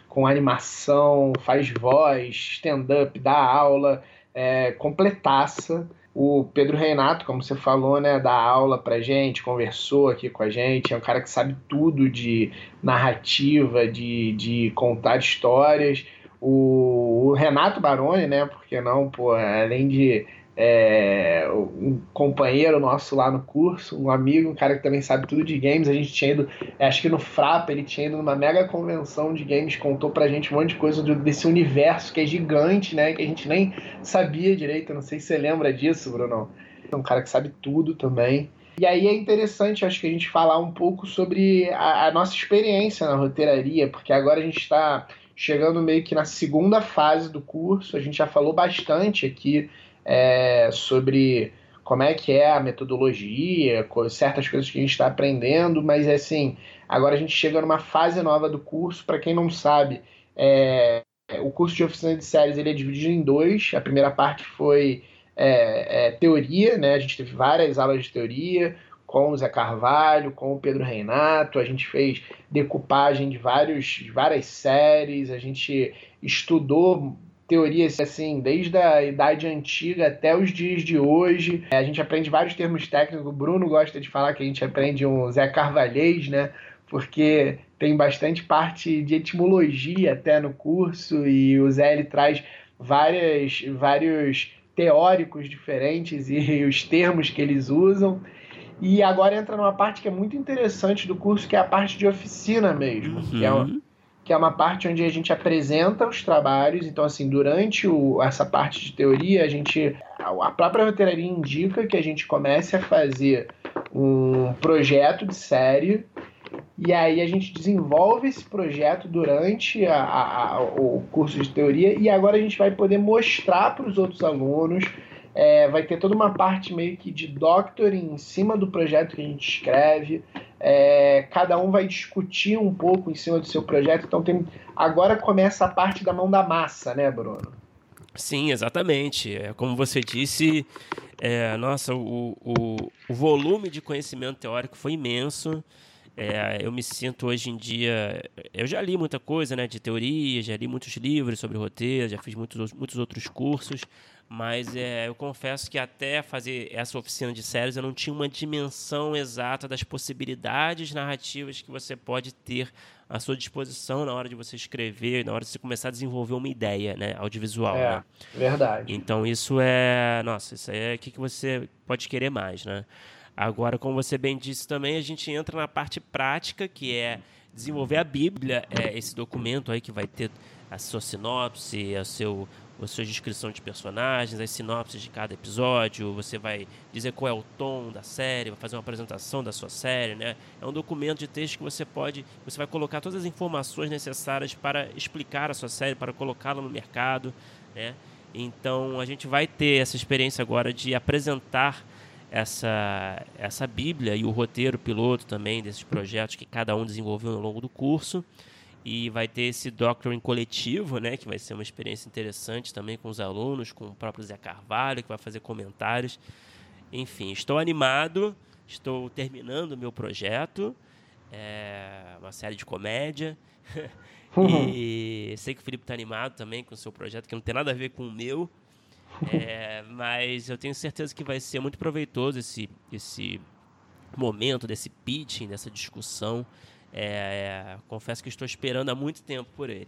com 0.09 0.27
animação, 0.27 1.31
faz 1.39 1.69
voz, 1.69 2.35
stand-up, 2.35 3.17
dá 3.17 3.37
aula, 3.37 4.03
é, 4.33 4.73
completaça. 4.73 5.87
O 6.15 6.43
Pedro 6.53 6.77
Renato, 6.77 7.25
como 7.25 7.41
você 7.41 7.55
falou, 7.55 7.99
né, 7.99 8.19
dá 8.19 8.33
aula 8.33 8.77
pra 8.77 9.01
gente, 9.01 9.41
conversou 9.41 10.09
aqui 10.09 10.29
com 10.29 10.43
a 10.43 10.49
gente, 10.49 10.93
é 10.93 10.97
um 10.97 11.01
cara 11.01 11.19
que 11.19 11.29
sabe 11.29 11.55
tudo 11.67 12.07
de 12.07 12.51
narrativa, 12.83 13.87
de, 13.87 14.33
de 14.33 14.71
contar 14.75 15.17
histórias. 15.17 16.05
O, 16.39 17.29
o 17.29 17.33
Renato 17.33 17.79
Baroni, 17.79 18.27
né, 18.27 18.45
porque 18.45 18.79
não, 18.79 19.09
pô, 19.09 19.31
além 19.31 19.87
de 19.87 20.27
é, 20.55 21.49
um 21.51 21.99
companheiro 22.13 22.79
nosso 22.79 23.15
lá 23.15 23.31
no 23.31 23.41
curso, 23.41 23.99
um 23.99 24.09
amigo, 24.09 24.49
um 24.49 24.55
cara 24.55 24.77
que 24.77 24.83
também 24.83 25.01
sabe 25.01 25.27
tudo 25.27 25.43
de 25.43 25.57
games. 25.57 25.87
A 25.87 25.93
gente 25.93 26.13
tinha 26.13 26.31
ido, 26.31 26.47
acho 26.79 27.01
que 27.01 27.09
no 27.09 27.17
Frapa, 27.17 27.71
ele 27.71 27.83
tinha 27.83 28.07
ido 28.07 28.17
numa 28.17 28.35
mega 28.35 28.67
convenção 28.67 29.33
de 29.33 29.43
games, 29.43 29.75
contou 29.75 30.11
pra 30.11 30.27
gente 30.27 30.53
um 30.53 30.57
monte 30.57 30.69
de 30.69 30.75
coisa 30.75 31.01
desse 31.15 31.47
universo 31.47 32.13
que 32.13 32.21
é 32.21 32.25
gigante, 32.25 32.95
né? 32.95 33.13
Que 33.13 33.23
a 33.23 33.25
gente 33.25 33.47
nem 33.47 33.73
sabia 34.03 34.55
direito. 34.55 34.93
Não 34.93 35.01
sei 35.01 35.19
se 35.19 35.27
você 35.27 35.37
lembra 35.37 35.73
disso, 35.73 36.11
Bruno. 36.11 36.49
É 36.91 36.95
um 36.95 37.01
cara 37.03 37.23
que 37.23 37.29
sabe 37.29 37.51
tudo 37.61 37.95
também. 37.95 38.49
E 38.79 38.85
aí 38.85 39.07
é 39.07 39.13
interessante, 39.13 39.85
acho 39.85 40.01
que 40.01 40.07
a 40.07 40.09
gente 40.09 40.29
falar 40.29 40.57
um 40.57 40.71
pouco 40.71 41.05
sobre 41.05 41.69
a, 41.71 42.07
a 42.07 42.11
nossa 42.11 42.33
experiência 42.33 43.07
na 43.07 43.15
roteiraria, 43.15 43.87
porque 43.87 44.11
agora 44.11 44.39
a 44.39 44.43
gente 44.43 44.57
está 44.57 45.07
chegando 45.35 45.81
meio 45.81 46.03
que 46.03 46.15
na 46.15 46.25
segunda 46.25 46.81
fase 46.81 47.31
do 47.31 47.41
curso. 47.41 47.97
A 47.97 47.99
gente 47.99 48.17
já 48.17 48.27
falou 48.27 48.53
bastante 48.53 49.25
aqui 49.25 49.69
é, 50.05 50.69
sobre 50.71 51.53
como 51.83 52.03
é 52.03 52.13
que 52.13 52.31
é 52.31 52.51
a 52.51 52.59
metodologia, 52.59 53.87
certas 54.09 54.47
coisas 54.47 54.69
que 54.69 54.77
a 54.77 54.81
gente 54.81 54.91
está 54.91 55.07
aprendendo, 55.07 55.83
mas 55.83 56.07
assim, 56.07 56.57
agora 56.87 57.15
a 57.15 57.17
gente 57.17 57.31
chega 57.31 57.61
numa 57.61 57.79
fase 57.79 58.21
nova 58.21 58.49
do 58.49 58.57
curso. 58.57 59.05
Para 59.05 59.19
quem 59.19 59.33
não 59.33 59.49
sabe, 59.49 60.01
é, 60.35 61.03
o 61.41 61.51
curso 61.51 61.75
de 61.75 61.83
oficina 61.83 62.15
de 62.15 62.23
séries 62.23 62.57
ele 62.57 62.69
é 62.69 62.73
dividido 62.73 63.11
em 63.11 63.21
dois. 63.21 63.71
A 63.75 63.81
primeira 63.81 64.09
parte 64.09 64.43
foi 64.43 65.03
é, 65.35 66.07
é, 66.07 66.11
teoria, 66.11 66.77
né? 66.77 66.93
A 66.93 66.99
gente 66.99 67.17
teve 67.17 67.35
várias 67.35 67.77
aulas 67.77 68.05
de 68.05 68.11
teoria 68.11 68.75
com 69.05 69.29
o 69.29 69.37
Zé 69.37 69.49
Carvalho, 69.49 70.31
com 70.31 70.53
o 70.53 70.59
Pedro 70.59 70.83
Reinato. 70.83 71.59
A 71.59 71.65
gente 71.65 71.85
fez 71.87 72.23
decupagem 72.49 73.29
de, 73.29 73.37
vários, 73.37 73.85
de 73.85 74.11
várias 74.11 74.45
séries, 74.45 75.29
a 75.29 75.37
gente 75.37 75.93
estudou 76.21 77.17
teorias 77.53 77.99
assim, 77.99 78.39
desde 78.39 78.75
a 78.75 79.03
idade 79.03 79.45
antiga 79.45 80.07
até 80.07 80.35
os 80.35 80.51
dias 80.51 80.81
de 80.81 80.97
hoje. 80.97 81.63
É, 81.69 81.77
a 81.77 81.83
gente 81.83 82.01
aprende 82.01 82.27
vários 82.27 82.55
termos 82.55 82.87
técnicos. 82.87 83.27
O 83.27 83.31
Bruno 83.31 83.69
gosta 83.69 84.01
de 84.01 84.09
falar 84.09 84.33
que 84.33 84.41
a 84.41 84.45
gente 84.45 84.65
aprende 84.65 85.05
um 85.05 85.31
Zé 85.31 85.47
Carvalhês, 85.47 86.27
né? 86.27 86.49
Porque 86.87 87.59
tem 87.77 87.95
bastante 87.95 88.43
parte 88.43 89.03
de 89.03 89.15
etimologia 89.15 90.13
até 90.13 90.39
no 90.39 90.51
curso 90.51 91.27
e 91.27 91.59
o 91.59 91.69
Zé 91.69 91.93
ele 91.93 92.05
traz 92.05 92.43
várias, 92.79 93.63
vários 93.77 94.51
teóricos 94.75 95.47
diferentes 95.47 96.31
e 96.31 96.63
os 96.65 96.81
termos 96.81 97.29
que 97.29 97.39
eles 97.39 97.69
usam. 97.69 98.19
E 98.81 99.03
agora 99.03 99.35
entra 99.35 99.55
numa 99.55 99.73
parte 99.73 100.01
que 100.01 100.07
é 100.07 100.11
muito 100.11 100.35
interessante 100.35 101.07
do 101.07 101.15
curso, 101.15 101.47
que 101.47 101.55
é 101.55 101.59
a 101.59 101.63
parte 101.63 101.99
de 101.99 102.07
oficina 102.07 102.73
mesmo, 102.73 103.19
uhum. 103.19 103.29
que 103.29 103.45
é 103.45 103.51
uma, 103.51 103.79
que 104.23 104.31
é 104.31 104.37
uma 104.37 104.51
parte 104.51 104.87
onde 104.87 105.03
a 105.03 105.09
gente 105.09 105.33
apresenta 105.33 106.07
os 106.07 106.23
trabalhos. 106.23 106.87
Então, 106.87 107.03
assim, 107.03 107.29
durante 107.29 107.87
o, 107.87 108.21
essa 108.21 108.45
parte 108.45 108.85
de 108.85 108.93
teoria, 108.93 109.43
a 109.43 109.47
gente. 109.47 109.95
A 110.19 110.51
própria 110.51 110.85
roteiraria 110.85 111.29
indica 111.29 111.85
que 111.85 111.97
a 111.97 112.01
gente 112.01 112.25
comece 112.25 112.75
a 112.75 112.81
fazer 112.81 113.47
um 113.93 114.53
projeto 114.61 115.25
de 115.25 115.35
série. 115.35 116.05
E 116.77 116.93
aí 116.93 117.19
a 117.19 117.27
gente 117.27 117.53
desenvolve 117.53 118.27
esse 118.27 118.43
projeto 118.43 119.07
durante 119.07 119.85
a, 119.85 120.03
a, 120.03 120.53
a, 120.55 120.61
o 120.61 121.03
curso 121.11 121.39
de 121.39 121.49
teoria 121.49 121.97
e 121.99 122.09
agora 122.09 122.37
a 122.37 122.39
gente 122.39 122.57
vai 122.57 122.69
poder 122.69 122.99
mostrar 122.99 123.75
para 123.75 123.87
os 123.87 123.97
outros 123.97 124.23
alunos 124.23 124.85
é, 125.35 125.67
vai 125.67 125.83
ter 125.83 125.97
toda 125.97 126.15
uma 126.15 126.33
parte 126.33 126.73
meio 126.73 126.95
que 126.95 127.11
de 127.11 127.27
doctoring 127.27 128.13
em 128.13 128.17
cima 128.17 128.55
do 128.55 128.67
projeto 128.67 129.15
que 129.15 129.21
a 129.21 129.25
gente 129.25 129.47
escreve. 129.47 130.23
É, 130.65 131.27
cada 131.29 131.57
um 131.57 131.69
vai 131.69 131.85
discutir 131.85 132.57
um 132.57 132.73
pouco 132.73 133.11
em 133.11 133.15
cima 133.15 133.37
do 133.37 133.45
seu 133.45 133.61
projeto. 133.61 134.05
Então 134.05 134.23
tem 134.23 134.47
agora 134.73 135.17
começa 135.17 135.65
a 135.65 135.67
parte 135.67 136.05
da 136.05 136.13
mão 136.13 136.31
da 136.31 136.41
massa, 136.41 136.95
né, 136.95 137.11
Bruno? 137.11 137.51
Sim, 138.15 138.49
exatamente. 138.49 139.35
É, 139.35 139.51
como 139.51 139.75
você 139.75 139.99
disse, 139.99 140.65
é, 141.19 141.57
nossa, 141.57 141.93
o, 141.93 142.37
o, 142.39 142.77
o, 143.09 143.13
volume 143.13 143.69
de 143.69 143.81
conhecimento 143.81 144.37
teórico 144.37 144.77
foi 144.77 144.93
imenso. 144.93 145.61
É, 146.15 146.59
eu 146.61 146.71
me 146.71 146.81
sinto 146.81 147.27
hoje 147.27 147.49
em 147.49 147.57
dia. 147.57 148.23
Eu 148.53 148.65
já 148.65 148.79
li 148.79 148.95
muita 148.95 149.19
coisa 149.19 149.57
né, 149.57 149.67
de 149.67 149.81
teoria, 149.81 150.41
já 150.41 150.55
li 150.55 150.67
muitos 150.67 150.95
livros 150.95 151.39
sobre 151.39 151.57
roteiro, 151.57 152.07
já 152.07 152.19
fiz 152.19 152.35
muitos, 152.35 152.71
muitos 152.71 152.97
outros 152.97 153.27
cursos, 153.27 153.81
mas 154.33 154.75
é, 154.75 155.07
eu 155.07 155.13
confesso 155.13 155.69
que 155.69 155.77
até 155.77 156.23
fazer 156.23 156.71
essa 156.73 156.97
oficina 156.97 157.31
de 157.31 157.43
séries 157.43 157.77
eu 157.77 157.83
não 157.83 157.93
tinha 157.93 158.11
uma 158.11 158.27
dimensão 158.27 159.15
exata 159.15 159.67
das 159.67 159.83
possibilidades 159.83 160.91
narrativas 160.91 161.61
que 161.61 161.69
você 161.69 161.95
pode 161.95 162.33
ter 162.33 162.73
à 163.07 163.19
sua 163.19 163.37
disposição 163.37 164.07
na 164.07 164.11
hora 164.11 164.27
de 164.27 164.33
você 164.33 164.55
escrever, 164.55 165.23
na 165.23 165.33
hora 165.33 165.43
de 165.43 165.51
você 165.51 165.59
começar 165.59 165.89
a 165.89 165.91
desenvolver 165.91 166.33
uma 166.33 166.47
ideia 166.47 166.97
né, 166.97 167.13
audiovisual. 167.19 167.77
É, 167.77 167.97
né? 167.97 168.03
verdade. 168.33 168.91
Então 168.91 169.23
isso 169.23 169.59
é. 169.61 170.23
Nossa, 170.25 170.55
isso 170.55 170.71
aí 170.71 170.79
é 170.79 170.95
o 170.95 170.97
que, 170.97 171.11
que 171.11 171.19
você 171.19 171.69
pode 171.85 172.09
querer 172.09 172.31
mais, 172.31 172.65
né? 172.65 172.85
Agora, 173.37 173.77
como 173.77 173.93
você 173.93 174.17
bem 174.17 174.35
disse 174.35 174.67
também, 174.67 174.97
a 174.97 175.01
gente 175.01 175.29
entra 175.29 175.57
na 175.57 175.67
parte 175.67 175.99
prática, 175.99 176.67
que 176.67 176.95
é 176.95 177.19
desenvolver 177.53 177.97
a 177.97 178.03
Bíblia, 178.03 178.65
é 178.71 178.97
esse 178.97 179.15
documento 179.15 179.71
aí 179.71 179.79
que 179.79 179.91
vai 179.91 180.07
ter 180.07 180.31
a 180.71 180.79
sua 180.79 180.99
sinopse, 180.99 181.95
a 181.95 182.03
seu 182.03 182.47
a 182.81 182.87
sua 182.87 183.05
descrição 183.05 183.51
de 183.51 183.61
personagens, 183.61 184.39
as 184.39 184.49
sinopses 184.49 185.01
de 185.01 185.09
cada 185.09 185.33
episódio, 185.33 186.13
você 186.13 186.37
vai 186.37 186.67
dizer 186.91 187.13
qual 187.13 187.29
é 187.29 187.33
o 187.33 187.43
tom 187.57 187.91
da 187.91 188.03
série, 188.03 188.49
vai 188.49 188.59
fazer 188.59 188.75
uma 188.75 188.81
apresentação 188.81 189.43
da 189.43 189.51
sua 189.51 189.69
série, 189.69 190.15
né? 190.15 190.35
É 190.61 190.65
um 190.65 190.73
documento 190.73 191.19
de 191.19 191.27
texto 191.27 191.57
que 191.57 191.63
você 191.63 191.85
pode, 191.85 192.25
você 192.43 192.57
vai 192.57 192.67
colocar 192.67 192.99
todas 192.99 193.19
as 193.19 193.25
informações 193.25 193.89
necessárias 193.89 194.53
para 194.53 194.89
explicar 194.95 195.51
a 195.51 195.53
sua 195.53 195.69
série, 195.69 195.95
para 195.95 196.11
colocá-la 196.11 196.61
no 196.61 196.69
mercado, 196.69 197.33
né? 197.75 197.95
Então 198.33 198.99
a 198.99 199.05
gente 199.05 199.27
vai 199.27 199.45
ter 199.45 199.81
essa 199.81 199.95
experiência 199.95 200.41
agora 200.41 200.73
de 200.73 200.95
apresentar 200.95 201.85
essa, 202.31 203.23
essa 203.37 203.67
Bíblia 203.67 204.15
e 204.15 204.25
o 204.25 204.31
roteiro 204.31 204.79
piloto 204.79 205.23
também 205.25 205.61
desses 205.61 205.83
projetos 205.83 206.35
que 206.35 206.45
cada 206.45 206.75
um 206.75 206.83
desenvolveu 206.83 207.33
ao 207.33 207.39
longo 207.39 207.61
do 207.61 207.69
curso. 207.69 208.25
E 208.85 209.09
vai 209.09 209.27
ter 209.27 209.43
esse 209.43 209.71
doctoring 209.71 210.19
coletivo, 210.19 210.99
né, 210.99 211.15
que 211.15 211.25
vai 211.27 211.39
ser 211.39 211.53
uma 211.53 211.63
experiência 211.63 212.07
interessante 212.07 212.73
também 212.73 212.97
com 212.97 213.07
os 213.07 213.19
alunos, 213.19 213.71
com 213.71 213.85
o 213.85 213.95
próprio 213.95 214.23
Zé 214.23 214.35
Carvalho, 214.35 215.01
que 215.01 215.09
vai 215.09 215.17
fazer 215.17 215.39
comentários. 215.39 216.19
Enfim, 216.91 217.31
estou 217.31 217.57
animado, 217.57 218.35
estou 218.67 219.09
terminando 219.09 219.71
o 219.71 219.77
meu 219.77 219.91
projeto, 219.91 220.75
é 221.31 222.17
uma 222.19 222.31
série 222.31 222.55
de 222.55 222.65
comédia. 222.65 223.37
Uhum. 224.35 224.67
E 224.67 225.35
sei 225.37 225.53
que 225.53 225.61
o 225.61 225.63
Felipe 225.63 225.83
está 225.83 225.93
animado 225.93 226.35
também 226.35 226.63
com 226.63 226.73
o 226.73 226.77
seu 226.77 226.91
projeto, 226.91 227.27
que 227.27 227.35
não 227.35 227.41
tem 227.41 227.53
nada 227.53 227.71
a 227.71 227.73
ver 227.73 227.89
com 227.89 228.07
o 228.07 228.11
meu. 228.11 228.49
É, 229.31 229.83
mas 229.89 230.49
eu 230.49 230.57
tenho 230.57 230.73
certeza 230.73 231.13
que 231.13 231.23
vai 231.23 231.39
ser 231.39 231.59
muito 231.59 231.77
proveitoso 231.77 232.39
esse, 232.39 232.67
esse 232.91 233.39
momento, 234.17 234.65
desse 234.65 234.89
pitching, 234.89 235.47
dessa 235.47 235.69
discussão. 235.69 236.45
É, 236.93 237.75
é, 237.75 237.77
confesso 237.87 238.21
que 238.21 238.29
estou 238.29 238.45
esperando 238.45 238.89
há 238.89 238.95
muito 238.95 239.23
tempo 239.23 239.49
por 239.55 239.69
ele. 239.69 239.87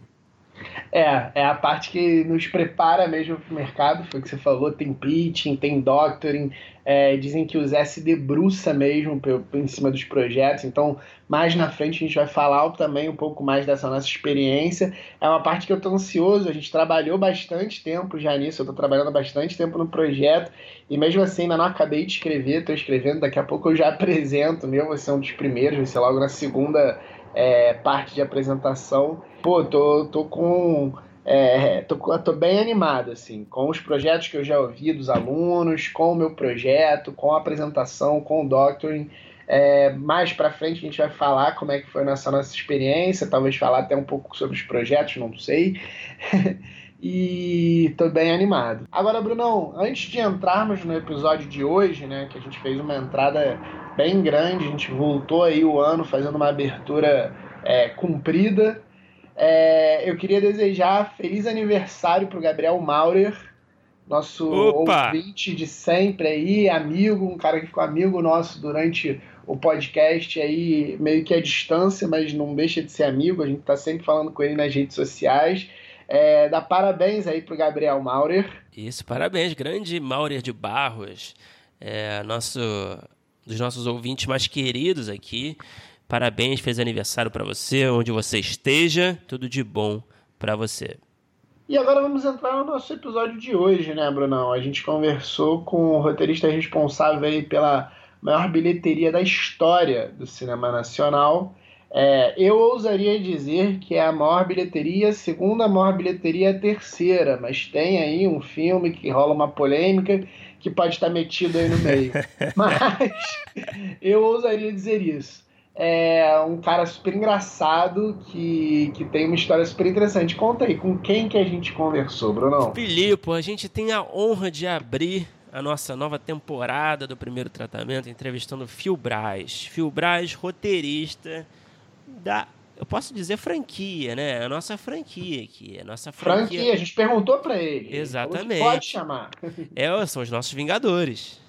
É, 0.92 1.30
é 1.34 1.44
a 1.44 1.54
parte 1.54 1.90
que 1.90 2.24
nos 2.24 2.46
prepara 2.46 3.06
mesmo 3.06 3.36
para 3.36 3.52
o 3.52 3.54
mercado, 3.54 4.04
foi 4.10 4.20
o 4.20 4.22
que 4.22 4.28
você 4.28 4.38
falou, 4.38 4.72
tem 4.72 4.94
pitching, 4.94 5.56
tem 5.56 5.80
doctoring, 5.80 6.50
é, 6.84 7.16
dizem 7.16 7.44
que 7.44 7.58
o 7.58 7.66
Zé 7.66 7.84
se 7.84 8.00
debruça 8.00 8.72
mesmo 8.72 9.20
em 9.52 9.66
cima 9.66 9.90
dos 9.90 10.04
projetos, 10.04 10.64
então 10.64 10.98
mais 11.28 11.54
na 11.56 11.68
frente 11.68 11.96
a 11.96 12.06
gente 12.06 12.14
vai 12.14 12.28
falar 12.28 12.70
também 12.70 13.08
um 13.08 13.16
pouco 13.16 13.42
mais 13.42 13.66
dessa 13.66 13.90
nossa 13.90 14.06
experiência. 14.06 14.96
É 15.20 15.28
uma 15.28 15.42
parte 15.42 15.66
que 15.66 15.72
eu 15.72 15.76
estou 15.76 15.92
ansioso, 15.92 16.48
a 16.48 16.52
gente 16.52 16.70
trabalhou 16.70 17.18
bastante 17.18 17.82
tempo 17.82 18.18
já 18.18 18.36
nisso, 18.38 18.62
eu 18.62 18.64
estou 18.64 18.76
trabalhando 18.76 19.10
bastante 19.10 19.56
tempo 19.56 19.76
no 19.76 19.88
projeto, 19.88 20.52
e 20.88 20.96
mesmo 20.96 21.20
assim 21.22 21.42
ainda 21.42 21.56
não 21.56 21.64
acabei 21.64 22.06
de 22.06 22.12
escrever, 22.12 22.60
estou 22.60 22.74
escrevendo, 22.74 23.20
daqui 23.20 23.38
a 23.38 23.44
pouco 23.44 23.70
eu 23.70 23.76
já 23.76 23.88
apresento, 23.90 24.68
meu, 24.68 24.88
vai 24.88 24.96
ser 24.96 25.10
um 25.10 25.20
dos 25.20 25.32
primeiros, 25.32 25.76
vai 25.76 25.86
ser 25.86 25.98
logo 25.98 26.20
na 26.20 26.28
segunda 26.28 27.00
é, 27.34 27.74
parte 27.74 28.14
de 28.14 28.22
apresentação. 28.22 29.22
Pô, 29.46 29.64
tô, 29.64 30.06
tô 30.06 30.24
com. 30.24 30.92
É, 31.24 31.80
tô, 31.82 31.96
tô 32.18 32.32
bem 32.32 32.58
animado, 32.58 33.12
assim, 33.12 33.44
com 33.44 33.70
os 33.70 33.78
projetos 33.78 34.26
que 34.26 34.36
eu 34.36 34.42
já 34.42 34.58
ouvi 34.58 34.92
dos 34.92 35.08
alunos, 35.08 35.86
com 35.86 36.10
o 36.10 36.14
meu 36.16 36.34
projeto, 36.34 37.12
com 37.12 37.32
a 37.32 37.38
apresentação, 37.38 38.20
com 38.20 38.44
o 38.44 38.48
doctoring. 38.48 39.08
É, 39.46 39.92
mais 39.92 40.32
para 40.32 40.50
frente 40.50 40.78
a 40.78 40.80
gente 40.80 40.98
vai 40.98 41.10
falar 41.10 41.54
como 41.54 41.70
é 41.70 41.78
que 41.78 41.88
foi 41.88 42.02
nossa 42.02 42.28
nossa 42.28 42.52
experiência, 42.52 43.28
talvez 43.28 43.54
falar 43.54 43.78
até 43.78 43.94
um 43.96 44.02
pouco 44.02 44.36
sobre 44.36 44.56
os 44.56 44.62
projetos, 44.62 45.16
não 45.16 45.32
sei. 45.38 45.80
e 47.00 47.94
tô 47.96 48.10
bem 48.10 48.32
animado. 48.32 48.88
Agora, 48.90 49.22
Brunão, 49.22 49.74
antes 49.76 50.10
de 50.10 50.18
entrarmos 50.18 50.84
no 50.84 50.92
episódio 50.92 51.48
de 51.48 51.62
hoje, 51.62 52.04
né, 52.04 52.26
que 52.28 52.36
a 52.36 52.40
gente 52.40 52.58
fez 52.58 52.80
uma 52.80 52.96
entrada 52.96 53.56
bem 53.96 54.20
grande, 54.22 54.66
a 54.66 54.70
gente 54.70 54.90
voltou 54.90 55.44
aí 55.44 55.64
o 55.64 55.78
ano 55.78 56.04
fazendo 56.04 56.34
uma 56.34 56.48
abertura 56.48 57.32
é. 57.62 57.88
É, 59.36 60.08
eu 60.08 60.16
queria 60.16 60.40
desejar 60.40 61.14
feliz 61.14 61.46
aniversário 61.46 62.26
pro 62.26 62.40
Gabriel 62.40 62.80
Maurer, 62.80 63.36
nosso 64.08 64.50
Opa! 64.50 65.08
ouvinte 65.08 65.54
de 65.54 65.66
sempre 65.66 66.26
aí, 66.26 66.68
amigo, 66.70 67.26
um 67.26 67.36
cara 67.36 67.60
que 67.60 67.66
ficou 67.66 67.82
amigo 67.82 68.22
nosso 68.22 68.60
durante 68.60 69.20
o 69.46 69.56
podcast 69.56 70.40
aí, 70.40 70.96
meio 70.98 71.22
que 71.22 71.34
à 71.34 71.40
distância, 71.40 72.08
mas 72.08 72.32
não 72.32 72.54
deixa 72.54 72.82
de 72.82 72.90
ser 72.90 73.04
amigo, 73.04 73.42
a 73.42 73.46
gente 73.46 73.60
tá 73.60 73.76
sempre 73.76 74.04
falando 74.04 74.32
com 74.32 74.42
ele 74.42 74.54
nas 74.54 74.74
redes 74.74 74.96
sociais. 74.96 75.68
É, 76.08 76.48
dá 76.48 76.60
parabéns 76.60 77.26
aí 77.26 77.42
pro 77.42 77.56
Gabriel 77.56 78.00
Maurer. 78.00 78.48
Isso, 78.76 79.04
parabéns, 79.04 79.52
grande 79.54 80.00
Maurer 80.00 80.40
de 80.40 80.52
Barros, 80.52 81.34
é, 81.80 82.22
nosso, 82.22 82.60
dos 83.44 83.58
nossos 83.58 83.86
ouvintes 83.86 84.26
mais 84.26 84.46
queridos 84.46 85.08
aqui. 85.08 85.56
Parabéns, 86.08 86.60
feliz 86.60 86.78
aniversário 86.78 87.30
para 87.30 87.44
você, 87.44 87.88
onde 87.88 88.12
você 88.12 88.38
esteja, 88.38 89.18
tudo 89.26 89.48
de 89.48 89.62
bom 89.64 90.02
para 90.38 90.54
você. 90.54 90.96
E 91.68 91.76
agora 91.76 92.00
vamos 92.00 92.24
entrar 92.24 92.56
no 92.56 92.64
nosso 92.64 92.92
episódio 92.92 93.38
de 93.38 93.56
hoje, 93.56 93.92
né, 93.92 94.08
Brunão? 94.10 94.52
A 94.52 94.60
gente 94.60 94.84
conversou 94.84 95.62
com 95.62 95.92
o 95.92 96.00
roteirista 96.00 96.48
responsável 96.48 97.28
aí 97.28 97.42
pela 97.42 97.92
maior 98.22 98.48
bilheteria 98.48 99.10
da 99.10 99.20
história 99.20 100.08
do 100.16 100.26
cinema 100.26 100.70
nacional 100.70 101.54
é, 101.90 102.34
eu 102.36 102.58
ousaria 102.58 103.18
dizer 103.18 103.78
que 103.78 103.94
é 103.94 104.04
a 104.04 104.12
maior 104.12 104.46
bilheteria, 104.46 105.14
segunda 105.14 105.68
maior 105.68 105.96
bilheteria, 105.96 106.50
a 106.50 106.58
terceira, 106.58 107.38
mas 107.40 107.66
tem 107.66 107.98
aí 107.98 108.28
um 108.28 108.40
filme 108.40 108.90
que 108.90 109.08
rola 109.08 109.32
uma 109.32 109.48
polêmica 109.48 110.26
que 110.60 110.68
pode 110.68 110.94
estar 110.94 111.08
metido 111.08 111.56
aí 111.58 111.68
no 111.68 111.78
meio. 111.78 112.12
mas 112.54 113.22
eu 114.02 114.22
ousaria 114.22 114.72
dizer 114.72 115.00
isso. 115.00 115.45
É 115.78 116.40
um 116.40 116.56
cara 116.56 116.86
super 116.86 117.14
engraçado 117.14 118.18
que, 118.28 118.90
que 118.94 119.04
tem 119.04 119.26
uma 119.26 119.34
história 119.34 119.64
super 119.66 119.86
interessante. 119.86 120.34
Conta 120.34 120.64
aí, 120.64 120.78
com 120.78 120.96
quem 120.96 121.28
que 121.28 121.36
a 121.36 121.44
gente 121.44 121.72
conversou, 121.74 122.32
Bruno? 122.32 122.72
Filipe, 122.74 123.30
a 123.30 123.42
gente 123.42 123.68
tem 123.68 123.92
a 123.92 124.02
honra 124.02 124.50
de 124.50 124.66
abrir 124.66 125.28
a 125.52 125.60
nossa 125.60 125.94
nova 125.94 126.18
temporada 126.18 127.06
do 127.06 127.14
primeiro 127.14 127.50
tratamento 127.50 128.08
entrevistando 128.08 128.66
Phil 128.66 128.96
Braz. 128.96 129.66
Phil 129.66 129.90
Braz, 129.90 130.32
roteirista 130.32 131.46
da 132.06 132.48
eu 132.78 132.84
posso 132.84 133.14
dizer 133.14 133.38
franquia, 133.38 134.14
né? 134.14 134.44
A 134.44 134.48
nossa 134.48 134.76
franquia 134.76 135.42
aqui, 135.42 135.78
a 135.80 135.84
nossa 135.84 136.12
franquia. 136.12 136.58
Franquia, 136.58 136.74
a 136.74 136.76
gente 136.76 136.94
perguntou 136.94 137.38
para 137.38 137.56
ele. 137.56 137.96
Exatamente. 137.96 138.60
Pode 138.60 138.84
chamar. 138.84 139.30
É, 139.74 140.06
são 140.06 140.22
os 140.22 140.30
nossos 140.30 140.52
Vingadores, 140.52 141.40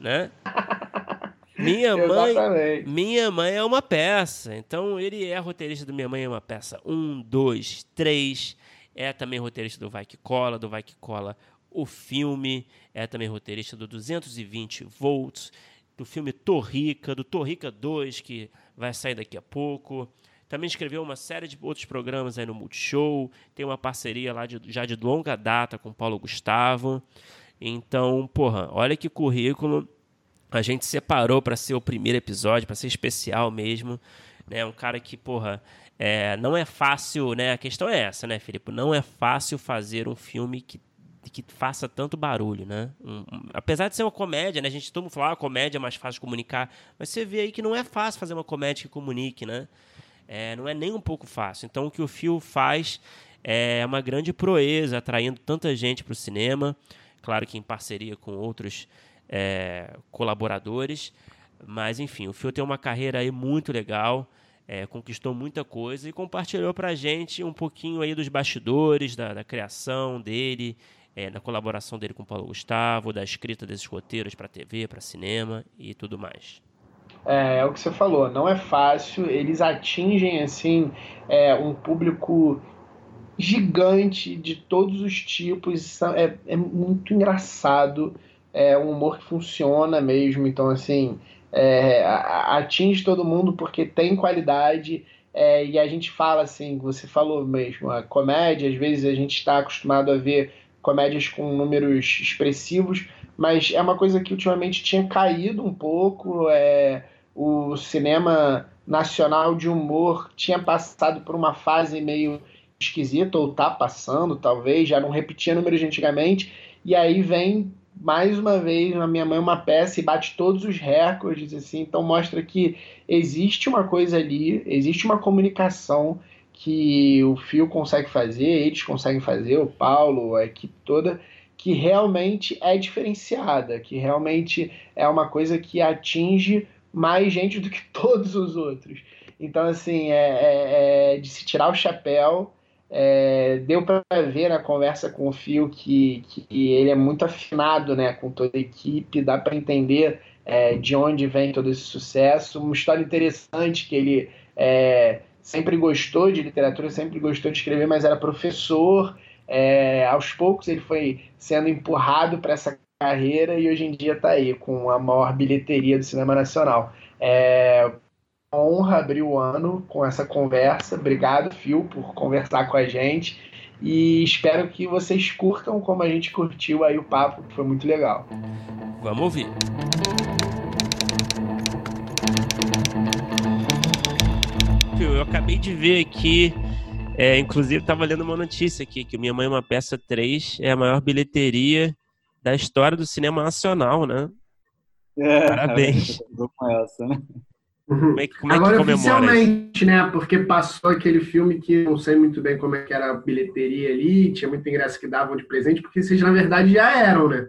né? 0.00 0.30
Minha 1.58 1.96
mãe, 2.06 2.84
minha 2.86 3.30
mãe 3.30 3.54
é 3.54 3.64
uma 3.64 3.80
peça. 3.82 4.54
Então 4.54 5.00
ele 5.00 5.24
é 5.24 5.38
roteirista 5.38 5.86
do 5.86 5.92
Minha 5.94 6.08
Mãe 6.08 6.24
é 6.24 6.28
uma 6.28 6.40
peça. 6.40 6.80
Um, 6.84 7.22
dois, 7.22 7.84
três. 7.94 8.56
É 8.94 9.12
também 9.12 9.38
roteirista 9.38 9.78
do 9.78 9.90
Vai 9.90 10.06
que 10.06 10.16
Cola, 10.16 10.58
do 10.58 10.68
Vai 10.68 10.82
que 10.82 10.96
Cola 10.96 11.36
o 11.70 11.84
filme. 11.84 12.66
É 12.94 13.06
também 13.06 13.28
roteirista 13.28 13.76
do 13.76 13.86
220 13.86 14.84
volts, 14.84 15.52
do 15.96 16.04
filme 16.04 16.32
Torrica, 16.32 17.14
do 17.14 17.22
Torrica 17.22 17.70
2 17.70 18.20
que 18.20 18.50
vai 18.76 18.92
sair 18.94 19.14
daqui 19.14 19.36
a 19.36 19.42
pouco. 19.42 20.08
Também 20.48 20.68
escreveu 20.68 21.02
uma 21.02 21.16
série 21.16 21.48
de 21.48 21.58
outros 21.60 21.84
programas 21.84 22.38
aí 22.38 22.46
no 22.46 22.54
Multishow. 22.54 23.30
Tem 23.54 23.66
uma 23.66 23.76
parceria 23.76 24.32
lá 24.32 24.46
de, 24.46 24.60
já 24.66 24.86
de 24.86 24.94
longa 24.94 25.36
data 25.36 25.76
com 25.76 25.92
Paulo 25.92 26.18
Gustavo. 26.18 27.02
Então, 27.60 28.28
porra, 28.32 28.68
olha 28.70 28.96
que 28.96 29.08
currículo. 29.08 29.88
A 30.50 30.62
gente 30.62 30.84
separou 30.84 31.42
para 31.42 31.56
ser 31.56 31.74
o 31.74 31.80
primeiro 31.80 32.16
episódio, 32.16 32.66
para 32.66 32.76
ser 32.76 32.86
especial 32.86 33.50
mesmo. 33.50 34.00
Né? 34.48 34.64
Um 34.64 34.72
cara 34.72 35.00
que, 35.00 35.16
porra, 35.16 35.62
é, 35.98 36.36
não 36.36 36.56
é 36.56 36.64
fácil, 36.64 37.34
né? 37.34 37.52
A 37.52 37.58
questão 37.58 37.88
é 37.88 38.00
essa, 38.00 38.26
né, 38.26 38.38
Felipe? 38.38 38.70
Não 38.70 38.94
é 38.94 39.02
fácil 39.02 39.58
fazer 39.58 40.08
um 40.08 40.14
filme 40.14 40.60
que 40.60 40.80
que 41.28 41.44
faça 41.48 41.88
tanto 41.88 42.16
barulho, 42.16 42.64
né? 42.64 42.90
Um, 43.04 43.18
um, 43.20 43.42
apesar 43.52 43.88
de 43.88 43.96
ser 43.96 44.04
uma 44.04 44.10
comédia, 44.10 44.62
né? 44.62 44.68
A 44.68 44.70
gente 44.70 44.92
todo 44.92 45.04
mundo 45.04 45.12
fala, 45.12 45.32
ah, 45.32 45.36
comédia 45.36 45.78
é 45.78 45.80
mais 45.80 45.94
fácil 45.96 46.14
de 46.14 46.20
comunicar, 46.20 46.72
mas 46.98 47.08
você 47.08 47.24
vê 47.24 47.40
aí 47.40 47.52
que 47.52 47.60
não 47.60 47.74
é 47.74 47.82
fácil 47.84 48.20
fazer 48.20 48.32
uma 48.32 48.44
comédia 48.44 48.82
que 48.82 48.88
comunique, 48.88 49.44
né? 49.44 49.68
É, 50.28 50.56
não 50.56 50.68
é 50.68 50.74
nem 50.74 50.92
um 50.92 51.00
pouco 51.00 51.26
fácil. 51.26 51.66
Então 51.66 51.86
o 51.86 51.90
que 51.90 52.00
o 52.00 52.08
Phil 52.08 52.40
faz 52.40 53.00
é 53.42 53.84
uma 53.84 54.00
grande 54.00 54.32
proeza, 54.32 54.98
atraindo 54.98 55.38
tanta 55.40 55.74
gente 55.74 56.02
para 56.02 56.12
o 56.12 56.16
cinema, 56.16 56.76
claro 57.22 57.46
que 57.46 57.58
em 57.58 57.62
parceria 57.62 58.16
com 58.16 58.36
outros 58.36 58.88
é, 59.28 59.96
colaboradores, 60.10 61.12
mas 61.66 62.00
enfim, 62.00 62.28
o 62.28 62.32
Phil 62.32 62.52
tem 62.52 62.62
uma 62.62 62.78
carreira 62.78 63.18
aí 63.18 63.30
muito 63.30 63.72
legal. 63.72 64.30
É, 64.68 64.84
conquistou 64.84 65.32
muita 65.32 65.62
coisa 65.62 66.08
e 66.08 66.12
compartilhou 66.12 66.74
para 66.74 66.88
a 66.88 66.94
gente 66.94 67.44
um 67.44 67.52
pouquinho 67.52 68.00
aí 68.02 68.16
dos 68.16 68.26
bastidores 68.26 69.14
da, 69.14 69.32
da 69.32 69.44
criação 69.44 70.20
dele 70.20 70.76
é, 71.16 71.30
da 71.30 71.40
colaboração 71.40 71.98
dele 71.98 72.12
com 72.12 72.22
o 72.22 72.26
Paulo 72.26 72.44
Gustavo, 72.44 73.12
da 73.12 73.24
escrita 73.24 73.64
desses 73.66 73.86
roteiros 73.86 74.34
para 74.34 74.46
TV, 74.46 74.86
para 74.86 75.00
cinema 75.00 75.64
e 75.78 75.94
tudo 75.94 76.18
mais. 76.18 76.60
É, 77.24 77.58
é, 77.58 77.64
o 77.64 77.72
que 77.72 77.80
você 77.80 77.90
falou, 77.90 78.30
não 78.30 78.46
é 78.46 78.54
fácil, 78.54 79.28
eles 79.28 79.62
atingem 79.62 80.42
assim 80.42 80.92
é, 81.28 81.54
um 81.54 81.74
público 81.74 82.60
gigante 83.38 84.36
de 84.36 84.56
todos 84.56 85.00
os 85.00 85.22
tipos, 85.22 86.00
é, 86.02 86.36
é 86.46 86.56
muito 86.56 87.14
engraçado, 87.14 88.14
é 88.56 88.76
um 88.78 88.90
humor 88.90 89.18
que 89.18 89.24
funciona 89.24 90.00
mesmo, 90.00 90.46
então 90.46 90.70
assim, 90.70 91.18
é, 91.52 92.02
atinge 92.06 93.04
todo 93.04 93.22
mundo 93.22 93.52
porque 93.52 93.84
tem 93.84 94.16
qualidade, 94.16 95.04
é, 95.34 95.62
e 95.66 95.78
a 95.78 95.86
gente 95.86 96.10
fala 96.10 96.40
assim, 96.40 96.78
você 96.78 97.06
falou 97.06 97.44
mesmo, 97.44 97.90
a 97.90 98.02
comédia, 98.02 98.70
às 98.70 98.74
vezes 98.74 99.04
a 99.04 99.14
gente 99.14 99.36
está 99.36 99.58
acostumado 99.58 100.10
a 100.10 100.16
ver 100.16 100.54
comédias 100.80 101.28
com 101.28 101.54
números 101.54 102.18
expressivos, 102.22 103.06
mas 103.36 103.70
é 103.74 103.82
uma 103.82 103.98
coisa 103.98 104.20
que 104.20 104.32
ultimamente 104.32 104.82
tinha 104.82 105.06
caído 105.06 105.62
um 105.62 105.74
pouco. 105.74 106.48
É, 106.48 107.04
o 107.34 107.76
cinema 107.76 108.70
nacional 108.86 109.54
de 109.54 109.68
humor 109.68 110.30
tinha 110.34 110.58
passado 110.58 111.20
por 111.20 111.34
uma 111.34 111.52
fase 111.52 112.00
meio 112.00 112.40
esquisito, 112.80 113.34
ou 113.34 113.52
tá 113.52 113.68
passando, 113.68 114.36
talvez, 114.36 114.88
já 114.88 114.98
não 114.98 115.10
repetia 115.10 115.54
números 115.54 115.80
de 115.80 115.86
antigamente, 115.86 116.52
e 116.82 116.94
aí 116.94 117.20
vem 117.20 117.70
mais 117.98 118.38
uma 118.38 118.58
vez 118.58 118.94
na 118.94 119.06
minha 119.06 119.24
mãe 119.24 119.38
uma 119.38 119.56
peça 119.56 119.98
e 119.98 120.02
bate 120.02 120.36
todos 120.36 120.64
os 120.64 120.78
recordes, 120.78 121.54
assim, 121.54 121.80
então 121.80 122.02
mostra 122.02 122.42
que 122.42 122.76
existe 123.08 123.68
uma 123.68 123.84
coisa 123.84 124.18
ali, 124.18 124.62
existe 124.66 125.06
uma 125.06 125.18
comunicação 125.18 126.20
que 126.52 127.22
o 127.24 127.36
Fio 127.36 127.68
consegue 127.68 128.08
fazer, 128.08 128.44
eles 128.44 128.82
conseguem 128.82 129.20
fazer, 129.20 129.58
o 129.58 129.66
Paulo, 129.66 130.36
a 130.36 130.44
equipe 130.44 130.74
toda, 130.84 131.20
que 131.56 131.72
realmente 131.72 132.58
é 132.62 132.76
diferenciada, 132.76 133.80
que 133.80 133.96
realmente 133.96 134.70
é 134.94 135.06
uma 135.08 135.28
coisa 135.28 135.58
que 135.58 135.80
atinge 135.80 136.66
mais 136.92 137.32
gente 137.32 137.60
do 137.60 137.68
que 137.68 137.82
todos 137.92 138.34
os 138.34 138.56
outros. 138.56 139.00
Então, 139.38 139.66
assim, 139.66 140.10
é, 140.10 140.14
é, 140.14 141.14
é 141.14 141.18
de 141.18 141.28
se 141.28 141.44
tirar 141.44 141.68
o 141.68 141.74
chapéu. 141.74 142.52
É, 142.88 143.58
deu 143.66 143.84
para 143.84 144.02
ver 144.32 144.48
na 144.48 144.60
conversa 144.60 145.10
com 145.10 145.28
o 145.28 145.32
Fio 145.32 145.68
que, 145.68 146.24
que 146.28 146.72
ele 146.72 146.90
é 146.90 146.94
muito 146.94 147.24
afinado 147.24 147.96
né, 147.96 148.12
com 148.12 148.30
toda 148.30 148.56
a 148.56 148.60
equipe, 148.60 149.22
dá 149.22 149.36
para 149.38 149.56
entender 149.56 150.20
é, 150.44 150.76
de 150.76 150.94
onde 150.94 151.26
vem 151.26 151.52
todo 151.52 151.68
esse 151.68 151.80
sucesso. 151.80 152.62
Uma 152.62 152.74
história 152.74 153.02
interessante 153.02 153.88
que 153.88 153.96
ele 153.96 154.30
é, 154.56 155.20
sempre 155.42 155.76
gostou 155.76 156.30
de 156.30 156.42
literatura, 156.42 156.88
sempre 156.90 157.18
gostou 157.18 157.50
de 157.50 157.58
escrever, 157.58 157.86
mas 157.86 158.04
era 158.04 158.16
professor. 158.16 159.18
É, 159.48 160.06
aos 160.06 160.32
poucos 160.32 160.68
ele 160.68 160.80
foi 160.80 161.20
sendo 161.38 161.68
empurrado 161.68 162.38
para 162.38 162.52
essa 162.52 162.78
carreira 162.98 163.58
e 163.58 163.68
hoje 163.68 163.84
em 163.84 163.92
dia 163.92 164.14
está 164.14 164.30
aí 164.30 164.54
com 164.54 164.90
a 164.90 164.98
maior 164.98 165.34
bilheteria 165.36 165.98
do 165.98 166.04
cinema 166.04 166.34
nacional. 166.34 166.92
É 167.20 167.90
honra 168.54 168.98
abrir 168.98 169.22
o 169.22 169.38
ano 169.38 169.84
com 169.88 170.04
essa 170.04 170.24
conversa. 170.24 170.94
Obrigado, 170.94 171.54
Phil, 171.54 171.84
por 171.84 172.14
conversar 172.14 172.66
com 172.66 172.76
a 172.76 172.84
gente. 172.84 173.38
E 173.80 174.22
espero 174.22 174.68
que 174.68 174.86
vocês 174.86 175.30
curtam 175.32 175.80
como 175.80 176.02
a 176.02 176.08
gente 176.08 176.30
curtiu 176.30 176.84
aí 176.84 176.96
o 176.96 177.04
papo, 177.04 177.42
que 177.42 177.54
foi 177.54 177.64
muito 177.64 177.86
legal. 177.86 178.26
Vamos 179.02 179.20
ouvir. 179.20 179.46
Phil, 184.96 185.12
eu 185.12 185.22
acabei 185.22 185.58
de 185.58 185.74
ver 185.74 186.00
aqui 186.06 186.54
é, 187.18 187.38
inclusive, 187.38 187.80
estava 187.80 188.04
lendo 188.04 188.22
uma 188.22 188.36
notícia 188.36 188.82
aqui, 188.82 189.02
que 189.02 189.16
Minha 189.16 189.32
Mãe 189.32 189.46
é 189.46 189.48
uma 189.48 189.62
Peça 189.62 189.96
3 189.96 190.58
é 190.60 190.70
a 190.70 190.76
maior 190.76 191.00
bilheteria 191.00 191.96
da 192.42 192.54
história 192.54 192.94
do 192.94 193.06
cinema 193.06 193.42
nacional, 193.42 194.06
né? 194.06 194.28
É, 195.18 195.48
Parabéns. 195.48 196.20
É, 196.62 196.82
essa, 196.82 197.06
né? 197.06 197.22
Como 197.86 198.20
é, 198.20 198.26
como 198.26 198.52
é 198.52 198.56
Agora, 198.56 198.76
que 198.76 198.82
oficialmente, 198.82 199.76
isso? 199.76 199.86
né? 199.86 200.10
Porque 200.10 200.40
passou 200.40 200.90
aquele 200.90 201.20
filme 201.20 201.60
que 201.60 201.84
não 201.84 201.96
sei 201.96 202.16
muito 202.16 202.42
bem 202.42 202.58
como 202.58 202.74
é 202.74 202.82
que 202.82 202.92
era 202.92 203.12
a 203.12 203.14
bilheteria 203.14 203.90
ali, 203.90 204.32
tinha 204.32 204.48
muita 204.48 204.68
ingresso 204.68 204.98
que 204.98 205.06
davam 205.06 205.36
de 205.36 205.44
presente, 205.44 205.80
porque 205.80 206.02
vocês, 206.02 206.20
na 206.20 206.32
verdade, 206.32 206.72
já 206.72 206.98
eram, 206.98 207.28
né? 207.28 207.48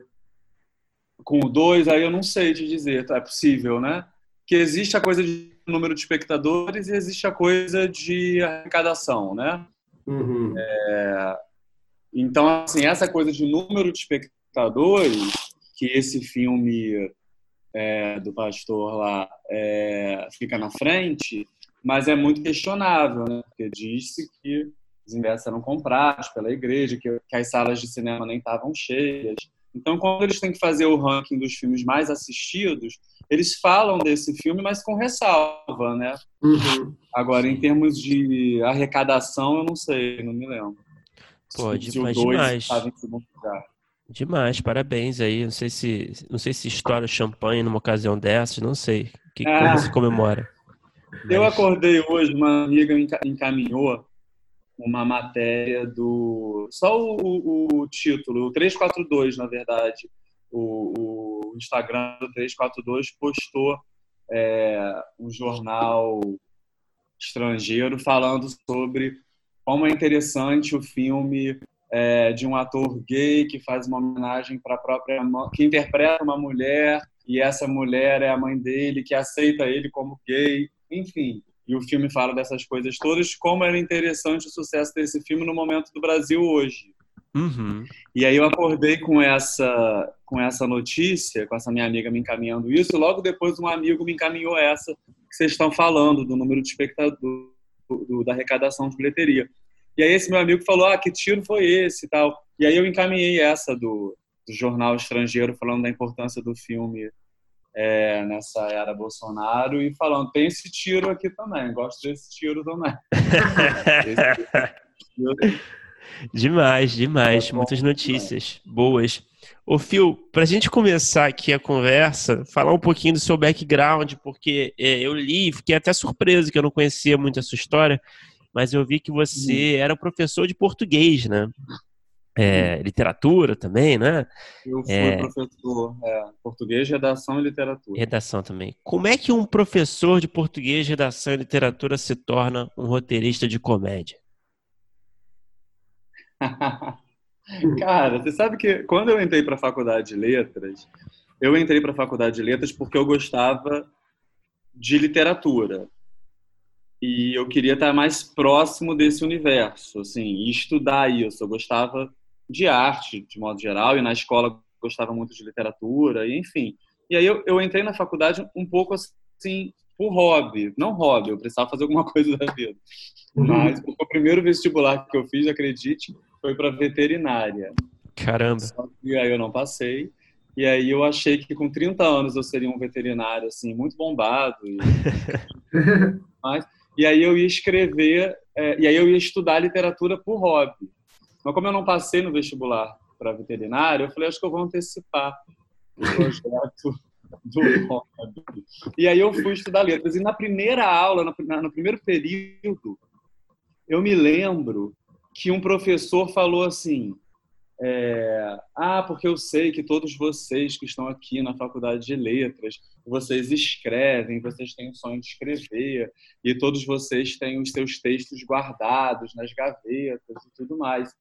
Com 1.23 1.39
o 1.39 1.49
dois, 1.49 1.87
aí 1.87 2.03
eu 2.03 2.11
não 2.11 2.21
sei 2.21 2.53
te 2.53 2.67
dizer, 2.67 3.05
tá? 3.05 3.17
é 3.17 3.21
possível, 3.21 3.81
né? 3.81 4.05
Que 4.45 4.55
existe 4.55 4.95
a 4.95 5.01
coisa 5.01 5.23
de 5.23 5.51
número 5.65 5.95
de 5.95 6.01
espectadores 6.01 6.87
e 6.87 6.95
existe 6.95 7.25
a 7.25 7.31
coisa 7.31 7.87
de 7.87 8.41
arrecadação, 8.43 9.33
né? 9.33 9.65
Uhum. 10.05 10.53
É, 10.55 11.37
então, 12.13 12.63
assim, 12.63 12.85
essa 12.85 13.07
coisa 13.07 13.31
de 13.31 13.43
número 13.45 13.91
de 13.91 13.99
espectadores 13.99 15.33
que 15.75 15.87
esse 15.87 16.21
filme 16.21 17.11
é, 17.77 18.19
do 18.19 18.33
pastor 18.33 18.95
lá 18.95 19.29
é, 19.51 20.27
fica 20.35 20.57
na 20.57 20.71
frente, 20.71 21.47
mas 21.83 22.07
é 22.07 22.15
muito 22.15 22.41
questionável, 22.41 23.23
né? 23.29 23.43
Porque 23.47 23.69
disse 23.69 24.27
que 24.41 24.71
os 25.05 25.13
ingressos 25.13 25.45
eram 25.45 25.61
comprados 25.61 26.27
pela 26.29 26.51
igreja, 26.51 26.97
que, 26.99 27.21
que 27.29 27.35
as 27.35 27.51
salas 27.51 27.79
de 27.79 27.87
cinema 27.87 28.25
nem 28.25 28.39
estavam 28.39 28.73
cheias. 28.73 29.35
Então, 29.75 29.99
quando 29.99 30.23
eles 30.23 30.39
têm 30.39 30.51
que 30.51 30.57
fazer 30.57 30.87
o 30.87 30.97
ranking 30.97 31.37
dos 31.37 31.53
filmes 31.53 31.83
mais 31.83 32.09
assistidos, 32.09 32.97
eles 33.29 33.59
falam 33.59 33.99
desse 33.99 34.35
filme, 34.41 34.61
mas 34.63 34.81
com 34.81 34.95
ressalva, 34.95 35.95
né? 35.95 36.15
Uhum. 36.41 36.95
Agora, 37.13 37.47
em 37.47 37.59
termos 37.59 37.95
de 38.01 38.59
arrecadação, 38.63 39.59
eu 39.59 39.63
não 39.63 39.75
sei, 39.75 40.23
não 40.23 40.33
me 40.33 40.47
lembro. 40.47 40.77
Pode, 41.55 41.91
se 41.91 41.99
mas 41.99 42.17
demais. 42.17 42.67
Demais, 44.09 44.61
parabéns 44.61 45.19
aí. 45.19 45.43
Não 45.43 45.51
sei 45.51 45.69
se 45.69 46.11
não 46.29 46.37
sei 46.37 46.53
se 46.53 46.67
estoura 46.67 47.07
champanhe 47.07 47.61
numa 47.61 47.77
ocasião 47.77 48.17
dessas, 48.17 48.59
não 48.59 48.73
sei. 48.73 49.11
Que 49.35 49.47
ah. 49.47 49.59
como 49.59 49.77
se 49.79 49.91
comemora. 49.91 50.49
Eu 51.29 51.43
acordei 51.43 51.99
hoje, 52.07 52.33
uma 52.33 52.65
amiga 52.65 52.93
encaminhou 53.25 54.05
uma 54.77 55.03
matéria 55.03 55.85
do. 55.85 56.67
Só 56.71 56.99
o, 56.99 57.17
o, 57.21 57.81
o 57.81 57.87
título, 57.87 58.47
o 58.47 58.51
342, 58.51 59.37
na 59.37 59.47
verdade. 59.47 60.09
O, 60.49 60.93
o 60.97 61.57
Instagram 61.57 62.17
do 62.19 62.31
342 62.31 63.11
postou 63.19 63.77
é, 64.31 64.93
um 65.19 65.29
jornal 65.29 66.21
estrangeiro 67.19 67.99
falando 67.99 68.47
sobre 68.69 69.17
como 69.65 69.85
é 69.85 69.89
interessante 69.89 70.75
o 70.75 70.81
filme 70.81 71.59
é, 71.91 72.33
de 72.33 72.45
um 72.45 72.55
ator 72.55 73.01
gay 73.07 73.45
que 73.45 73.59
faz 73.59 73.87
uma 73.87 73.97
homenagem 73.97 74.59
para 74.59 74.75
a 74.75 74.79
própria 74.79 75.23
mãe, 75.23 75.49
que 75.53 75.63
interpreta 75.63 76.23
uma 76.23 76.37
mulher 76.37 77.01
e 77.27 77.41
essa 77.41 77.67
mulher 77.67 78.21
é 78.21 78.29
a 78.29 78.37
mãe 78.37 78.57
dele, 78.57 79.03
que 79.03 79.13
aceita 79.13 79.65
ele 79.65 79.89
como 79.89 80.19
gay, 80.27 80.69
enfim. 80.89 81.41
E 81.67 81.75
o 81.75 81.81
filme 81.81 82.09
fala 82.09 82.33
dessas 82.33 82.65
coisas 82.65 82.97
todas, 82.97 83.35
como 83.35 83.63
era 83.63 83.77
interessante 83.77 84.47
o 84.47 84.49
sucesso 84.49 84.93
desse 84.93 85.21
filme 85.21 85.45
no 85.45 85.53
momento 85.53 85.91
do 85.93 85.99
Brasil 85.99 86.41
hoje. 86.41 86.93
Uhum. 87.35 87.83
E 88.15 88.25
aí 88.25 88.37
eu 88.37 88.45
acordei 88.45 88.97
com 88.97 89.21
essa, 89.21 90.11
com 90.25 90.39
essa 90.39 90.65
notícia, 90.65 91.45
com 91.45 91.55
essa 91.55 91.71
minha 91.71 91.85
amiga 91.85 92.09
me 92.09 92.19
encaminhando 92.19 92.71
isso, 92.71 92.97
logo 92.97 93.21
depois 93.21 93.59
um 93.59 93.67
amigo 93.67 94.05
me 94.05 94.13
encaminhou 94.13 94.57
essa 94.57 94.95
que 95.29 95.35
vocês 95.35 95.51
estão 95.51 95.71
falando, 95.71 96.23
do 96.23 96.37
número 96.37 96.61
de 96.61 96.69
espectadores, 96.69 97.19
do, 97.19 98.23
da 98.23 98.31
arrecadação 98.31 98.89
de 98.89 98.95
bilheteria. 98.95 99.49
E 99.97 100.03
aí 100.03 100.13
esse 100.13 100.29
meu 100.29 100.39
amigo 100.39 100.63
falou, 100.63 100.87
ah, 100.87 100.97
que 100.97 101.11
tiro 101.11 101.43
foi 101.43 101.65
esse 101.65 102.05
e 102.05 102.09
tal. 102.09 102.37
E 102.59 102.65
aí 102.65 102.75
eu 102.75 102.85
encaminhei 102.85 103.41
essa 103.41 103.75
do, 103.75 104.15
do 104.47 104.53
jornal 104.53 104.95
estrangeiro 104.95 105.55
falando 105.57 105.83
da 105.83 105.89
importância 105.89 106.41
do 106.41 106.55
filme 106.55 107.11
é, 107.75 108.23
nessa 108.25 108.61
era 108.69 108.93
Bolsonaro 108.93 109.81
e 109.81 109.93
falando, 109.95 110.31
tem 110.31 110.47
esse 110.47 110.71
tiro 110.71 111.11
aqui 111.11 111.29
também, 111.29 111.73
gosto 111.73 112.07
desse 112.07 112.29
tiro 112.31 112.63
também. 112.63 112.95
demais, 116.33 116.91
demais. 116.91 117.51
Muitas 117.51 117.83
notícias 117.83 118.59
boas. 118.65 119.23
Ô, 119.63 119.77
Phil, 119.77 120.17
para 120.31 120.41
a 120.41 120.45
gente 120.45 120.71
começar 120.71 121.27
aqui 121.27 121.53
a 121.53 121.59
conversa, 121.59 122.43
falar 122.45 122.73
um 122.73 122.79
pouquinho 122.79 123.13
do 123.13 123.19
seu 123.19 123.37
background, 123.37 124.15
porque 124.23 124.73
é, 124.79 124.99
eu 124.99 125.13
li, 125.13 125.53
fiquei 125.53 125.75
até 125.75 125.93
surpreso 125.93 126.51
que 126.51 126.57
eu 126.57 126.63
não 126.63 126.71
conhecia 126.71 127.15
muito 127.15 127.39
a 127.39 127.43
sua 127.43 127.57
história, 127.57 128.01
mas 128.57 128.73
eu 128.73 128.83
vi 128.83 128.99
que 128.99 129.11
você 129.11 129.75
era 129.75 129.95
professor 129.95 130.47
de 130.47 130.55
português, 130.55 131.27
né? 131.27 131.47
é, 132.35 132.81
literatura 132.81 133.55
também, 133.55 133.99
né? 133.99 134.25
Eu 134.65 134.83
fui 134.83 134.93
é, 134.93 135.17
professor 135.17 135.95
é, 136.03 136.25
português, 136.41 136.89
redação 136.89 137.39
e 137.39 137.43
literatura. 137.43 137.99
Redação 137.99 138.41
também. 138.41 138.75
Como 138.83 139.07
é 139.07 139.15
que 139.15 139.31
um 139.31 139.45
professor 139.45 140.19
de 140.19 140.27
português, 140.27 140.87
redação 140.87 141.33
e 141.33 141.37
literatura 141.37 141.99
se 141.99 142.15
torna 142.15 142.67
um 142.75 142.87
roteirista 142.87 143.47
de 143.47 143.59
comédia? 143.59 144.17
Cara, 147.79 148.19
você 148.19 148.31
sabe 148.31 148.57
que 148.57 148.83
quando 148.85 149.09
eu 149.09 149.21
entrei 149.21 149.43
para 149.43 149.53
a 149.53 149.59
faculdade 149.59 150.09
de 150.09 150.15
letras, 150.15 150.87
eu 151.39 151.55
entrei 151.55 151.79
para 151.79 151.91
a 151.91 151.95
faculdade 151.95 152.37
de 152.37 152.41
letras 152.41 152.71
porque 152.71 152.97
eu 152.97 153.05
gostava 153.05 153.87
de 154.73 154.97
literatura 154.97 155.87
e 157.01 157.37
eu 157.37 157.47
queria 157.47 157.73
estar 157.73 157.93
mais 157.93 158.23
próximo 158.23 158.95
desse 158.95 159.23
universo, 159.23 159.99
assim, 159.99 160.23
e 160.23 160.49
estudar 160.49 161.09
isso. 161.09 161.43
Eu 161.43 161.47
gostava 161.47 162.11
de 162.49 162.67
arte, 162.67 163.21
de 163.21 163.39
modo 163.39 163.59
geral, 163.59 163.97
e 163.97 164.01
na 164.01 164.11
escola 164.11 164.59
gostava 164.81 165.13
muito 165.13 165.33
de 165.33 165.43
literatura, 165.43 166.27
e 166.27 166.37
enfim. 166.37 166.75
E 167.09 167.15
aí 167.15 167.25
eu, 167.25 167.43
eu 167.45 167.61
entrei 167.61 167.83
na 167.83 167.93
faculdade 167.93 168.47
um 168.55 168.65
pouco 168.65 168.93
assim, 168.93 169.73
por 169.97 170.09
hobby. 170.09 170.73
Não 170.77 170.93
hobby, 170.93 171.29
eu 171.29 171.37
precisava 171.37 171.69
fazer 171.69 171.83
alguma 171.83 172.05
coisa 172.11 172.35
da 172.37 172.51
vida. 172.53 172.77
Uhum. 173.35 173.45
Mas 173.45 173.81
o 173.85 174.07
primeiro 174.07 174.41
vestibular 174.41 175.05
que 175.07 175.17
eu 175.17 175.27
fiz, 175.27 175.47
acredite, 175.47 176.15
foi 176.41 176.55
para 176.55 176.69
veterinária. 176.69 177.73
Caramba. 178.15 178.63
E 179.03 179.15
aí 179.15 179.31
eu 179.31 179.37
não 179.37 179.51
passei. 179.51 180.11
E 180.55 180.65
aí 180.65 180.89
eu 180.89 181.03
achei 181.03 181.37
que 181.37 181.53
com 181.53 181.69
30 181.69 182.03
anos 182.03 182.35
eu 182.35 182.41
seria 182.41 182.69
um 182.69 182.79
veterinário, 182.79 183.47
assim, 183.47 183.75
muito 183.75 183.95
bombado. 183.95 184.57
E... 184.65 184.77
Mas, 186.43 186.65
e 186.97 187.05
aí 187.05 187.21
eu 187.21 187.37
ia 187.37 187.45
escrever, 187.45 188.35
é, 188.55 188.79
e 188.79 188.87
aí 188.87 188.95
eu 188.95 189.07
ia 189.07 189.17
estudar 189.17 189.59
literatura 189.59 190.17
por 190.17 190.37
hobby. 190.39 190.89
Mas 191.43 191.53
como 191.53 191.67
eu 191.67 191.71
não 191.71 191.85
passei 191.85 192.21
no 192.21 192.31
vestibular 192.31 192.97
para 193.19 193.33
veterinário, 193.33 194.05
eu 194.05 194.11
falei, 194.11 194.29
acho 194.29 194.39
que 194.39 194.45
eu 194.45 194.51
vou 194.51 194.61
antecipar 194.61 195.37
o 195.95 196.01
projeto 196.01 196.99
do 197.45 197.87
hobby. 197.87 198.65
E 198.97 199.07
aí 199.07 199.19
eu 199.19 199.33
fui 199.33 199.53
estudar 199.53 199.83
letras. 199.83 200.15
E 200.15 200.19
na 200.19 200.33
primeira 200.33 200.85
aula, 200.85 201.23
no, 201.23 201.35
no 201.61 201.71
primeiro 201.71 201.99
período, 202.03 202.97
eu 203.87 204.01
me 204.01 204.15
lembro 204.15 204.93
que 205.33 205.51
um 205.51 205.61
professor 205.61 206.27
falou 206.29 206.63
assim: 206.63 207.15
é, 207.79 208.59
ah, 208.75 209.03
porque 209.03 209.27
eu 209.27 209.37
sei 209.37 209.71
que 209.71 209.83
todos 209.83 210.17
vocês 210.17 210.77
que 210.77 210.85
estão 210.85 211.07
aqui 211.07 211.43
na 211.43 211.55
faculdade 211.55 212.05
de 212.05 212.15
letras, 212.15 212.79
vocês 213.05 213.51
escrevem, 213.51 214.41
vocês 214.41 214.73
têm 214.73 214.89
o 214.89 214.95
sonho 214.95 215.21
de 215.21 215.27
escrever, 215.27 216.11
e 216.43 216.57
todos 216.57 216.85
vocês 216.85 217.37
têm 217.37 217.61
os 217.61 217.71
seus 217.71 217.99
textos 217.99 218.43
guardados 218.43 219.35
nas 219.35 219.53
gavetas 219.53 220.45
e 220.45 220.51
tudo 220.55 220.77
mais. 220.77 221.13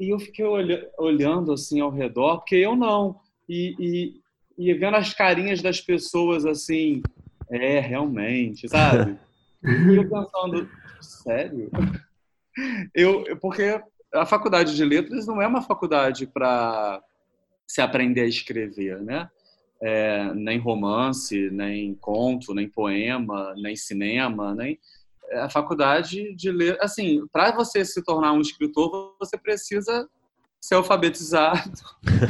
E 0.00 0.08
eu 0.08 0.18
fiquei 0.18 0.44
olhando 0.98 1.52
assim 1.52 1.80
ao 1.80 1.90
redor, 1.90 2.38
porque 2.38 2.56
eu 2.56 2.74
não. 2.74 3.20
E, 3.48 3.76
e, 3.78 4.20
e 4.58 4.74
vendo 4.74 4.96
as 4.96 5.14
carinhas 5.14 5.62
das 5.62 5.80
pessoas 5.80 6.44
assim, 6.44 7.00
é, 7.48 7.78
realmente, 7.78 8.68
sabe? 8.68 9.16
e 9.62 9.96
eu 9.96 10.08
pensando, 10.08 10.68
sério? 11.00 11.70
Eu, 12.92 13.38
porque 13.38 13.80
a 14.14 14.24
faculdade 14.24 14.74
de 14.74 14.84
letras 14.84 15.26
não 15.26 15.42
é 15.42 15.46
uma 15.46 15.62
faculdade 15.62 16.26
para 16.26 17.02
se 17.66 17.80
aprender 17.80 18.22
a 18.22 18.28
escrever, 18.28 19.02
né? 19.02 19.28
É, 19.82 20.32
nem 20.34 20.58
romance, 20.58 21.50
nem 21.50 21.94
conto, 21.96 22.54
nem 22.54 22.68
poema, 22.68 23.54
nem 23.56 23.74
cinema, 23.74 24.54
nem 24.54 24.78
é, 25.30 25.40
a 25.40 25.50
faculdade 25.50 26.34
de 26.34 26.50
ler, 26.50 26.78
assim, 26.80 27.26
para 27.32 27.54
você 27.54 27.84
se 27.84 28.02
tornar 28.02 28.32
um 28.32 28.40
escritor, 28.40 29.14
você 29.18 29.36
precisa 29.36 30.08
ser 30.60 30.76
alfabetizado, 30.76 31.72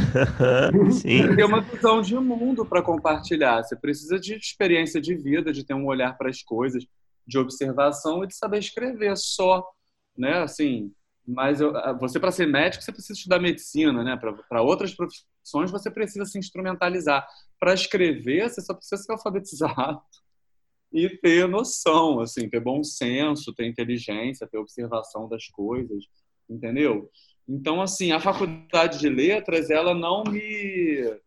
Sim. 0.90 1.36
ter 1.36 1.44
uma 1.44 1.60
visão 1.60 2.02
de 2.02 2.16
mundo 2.16 2.66
para 2.66 2.82
compartilhar. 2.82 3.62
Você 3.62 3.76
precisa 3.76 4.18
de 4.18 4.34
experiência 4.34 5.00
de 5.00 5.14
vida, 5.14 5.52
de 5.52 5.64
ter 5.64 5.74
um 5.74 5.86
olhar 5.86 6.16
para 6.18 6.30
as 6.30 6.42
coisas, 6.42 6.84
de 7.26 7.38
observação 7.38 8.24
e 8.24 8.26
de 8.26 8.34
saber 8.34 8.58
escrever 8.58 9.16
só, 9.16 9.64
né? 10.18 10.42
Assim, 10.42 10.90
mas 11.26 11.60
eu, 11.60 11.72
você, 11.98 12.20
para 12.20 12.30
ser 12.30 12.46
médico, 12.46 12.84
você 12.84 12.92
precisa 12.92 13.14
estudar 13.14 13.40
medicina, 13.40 14.04
né? 14.04 14.16
Para 14.16 14.62
outras 14.62 14.94
profissões, 14.94 15.70
você 15.70 15.90
precisa 15.90 16.26
se 16.26 16.38
instrumentalizar. 16.38 17.26
Para 17.58 17.72
escrever, 17.72 18.50
você 18.50 18.60
só 18.60 18.74
precisa 18.74 19.02
ser 19.02 19.12
alfabetizado 19.12 20.00
e 20.92 21.08
ter 21.08 21.48
noção, 21.48 22.20
assim, 22.20 22.48
ter 22.48 22.60
bom 22.60 22.84
senso, 22.84 23.54
ter 23.54 23.66
inteligência, 23.66 24.46
ter 24.46 24.58
observação 24.58 25.26
das 25.26 25.46
coisas, 25.48 26.04
entendeu? 26.48 27.10
Então, 27.48 27.80
assim, 27.80 28.12
a 28.12 28.20
faculdade 28.20 28.98
de 28.98 29.08
letras, 29.08 29.70
ela 29.70 29.94
não 29.94 30.24
me. 30.24 31.18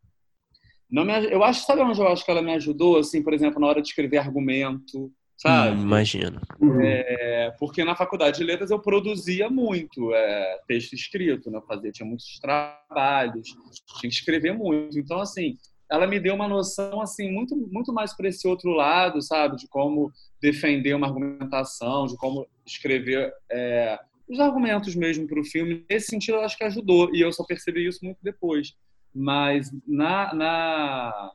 Não 0.89 1.03
me 1.03 1.11
eu 1.25 1.43
acho, 1.43 1.65
sabe 1.65 1.81
onde 1.81 1.99
eu 1.99 2.07
acho 2.07 2.23
que 2.23 2.31
ela 2.31 2.41
me 2.41 2.53
ajudou? 2.53 2.99
Assim, 2.99 3.23
por 3.23 3.33
exemplo, 3.33 3.59
na 3.59 3.67
hora 3.67 3.81
de 3.81 3.89
escrever 3.89 4.17
argumento, 4.17 5.11
sabe? 5.37 5.79
Imagino. 5.79 6.41
É, 6.81 7.53
porque 7.59 7.83
na 7.83 7.95
faculdade 7.95 8.39
de 8.39 8.43
letras 8.43 8.71
eu 8.71 8.79
produzia 8.79 9.49
muito 9.49 10.13
é, 10.13 10.59
texto 10.67 10.93
escrito, 10.93 11.51
né? 11.51 11.59
Eu 11.59 11.61
fazia, 11.61 11.91
tinha 11.91 12.07
muitos 12.07 12.39
trabalhos, 12.39 13.47
tinha 13.99 14.01
que 14.01 14.07
escrever 14.07 14.53
muito. 14.53 14.97
Então, 14.99 15.19
assim, 15.19 15.57
ela 15.89 16.07
me 16.07 16.19
deu 16.19 16.35
uma 16.35 16.47
noção 16.47 17.01
assim 17.01 17.31
muito 17.31 17.55
muito 17.55 17.93
mais 17.93 18.15
para 18.15 18.27
esse 18.27 18.47
outro 18.47 18.71
lado, 18.71 19.21
sabe, 19.21 19.55
de 19.55 19.67
como 19.67 20.11
defender 20.41 20.93
uma 20.93 21.07
argumentação, 21.07 22.07
de 22.07 22.17
como 22.17 22.45
escrever 22.65 23.31
é, 23.49 23.97
os 24.27 24.39
argumentos 24.39 24.95
mesmo 24.95 25.27
para 25.27 25.39
o 25.39 25.45
filme. 25.45 25.85
Nesse 25.89 26.07
sentido, 26.07 26.35
eu 26.35 26.41
acho 26.41 26.57
que 26.57 26.63
ajudou 26.63 27.13
e 27.15 27.21
eu 27.21 27.31
só 27.31 27.43
percebi 27.45 27.87
isso 27.87 28.03
muito 28.03 28.19
depois. 28.21 28.73
Mas 29.13 29.71
na, 29.87 30.33
na... 30.33 31.31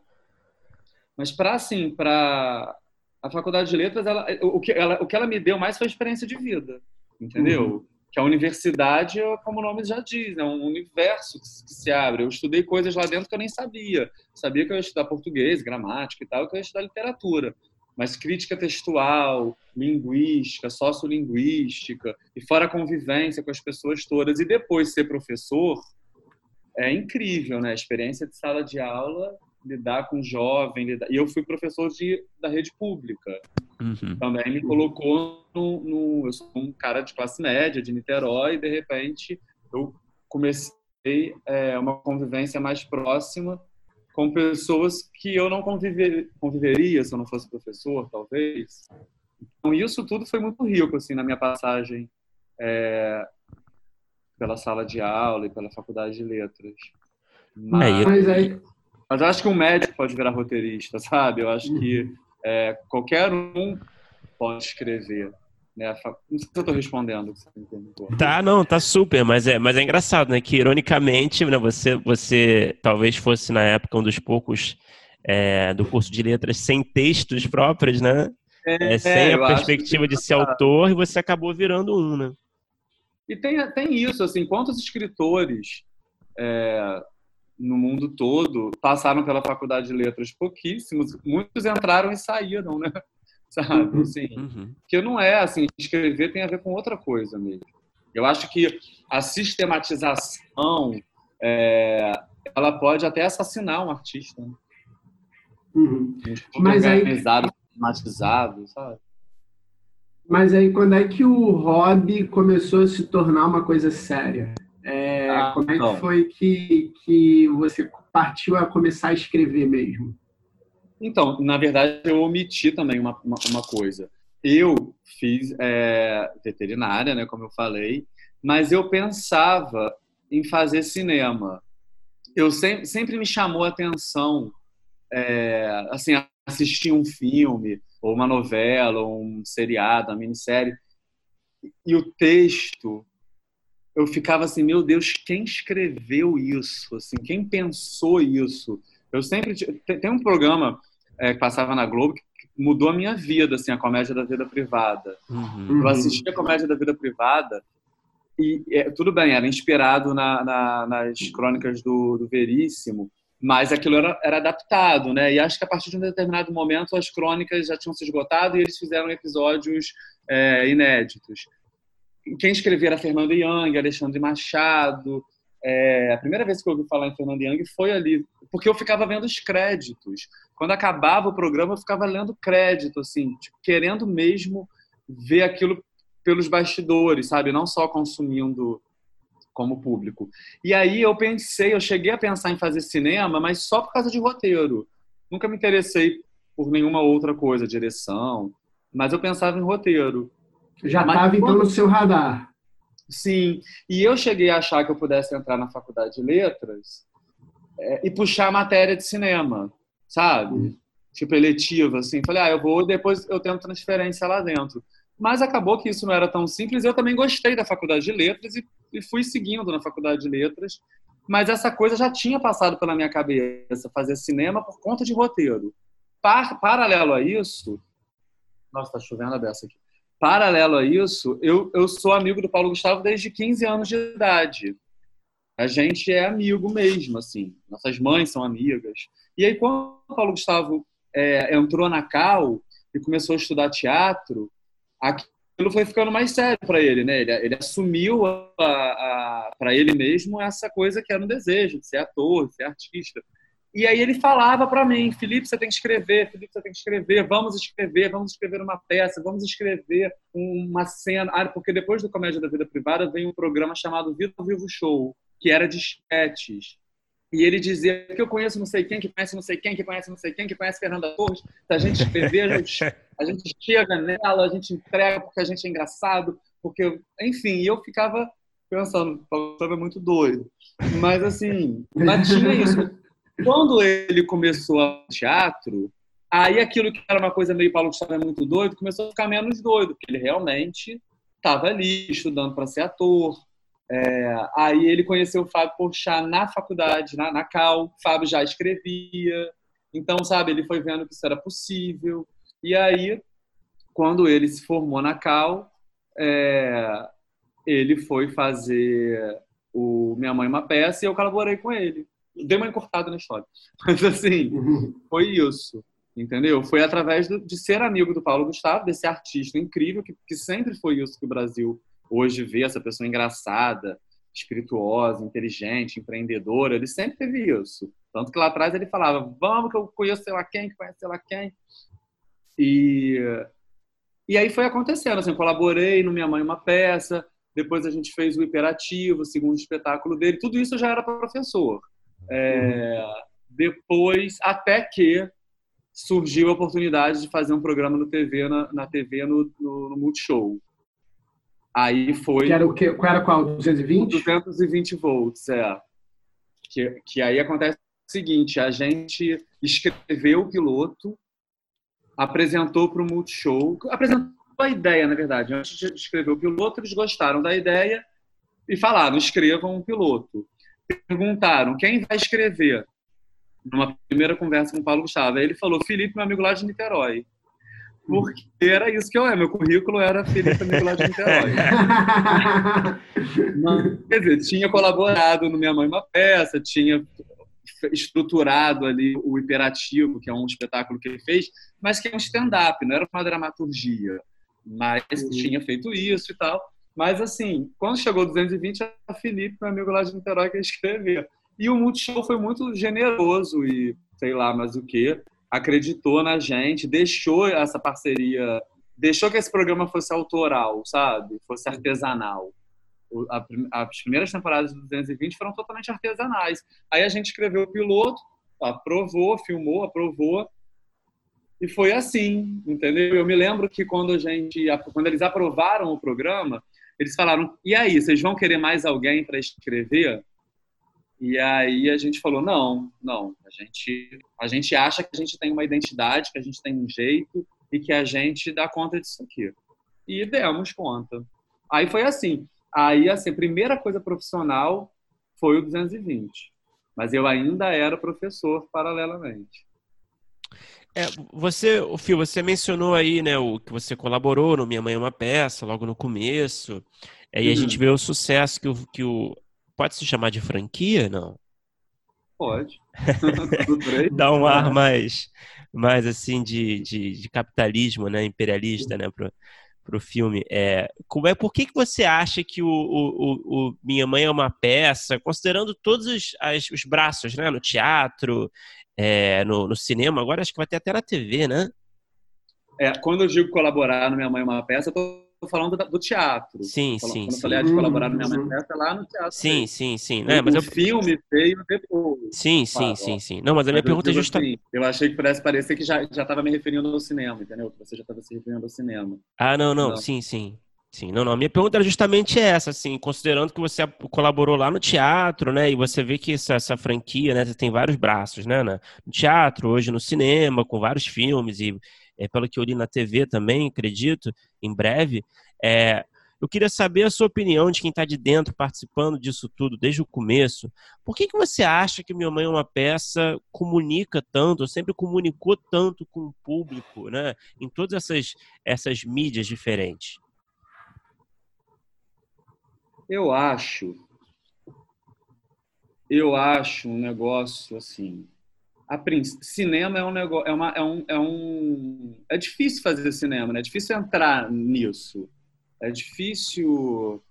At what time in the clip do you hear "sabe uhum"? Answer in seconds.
93.49-94.01, 210.09-210.77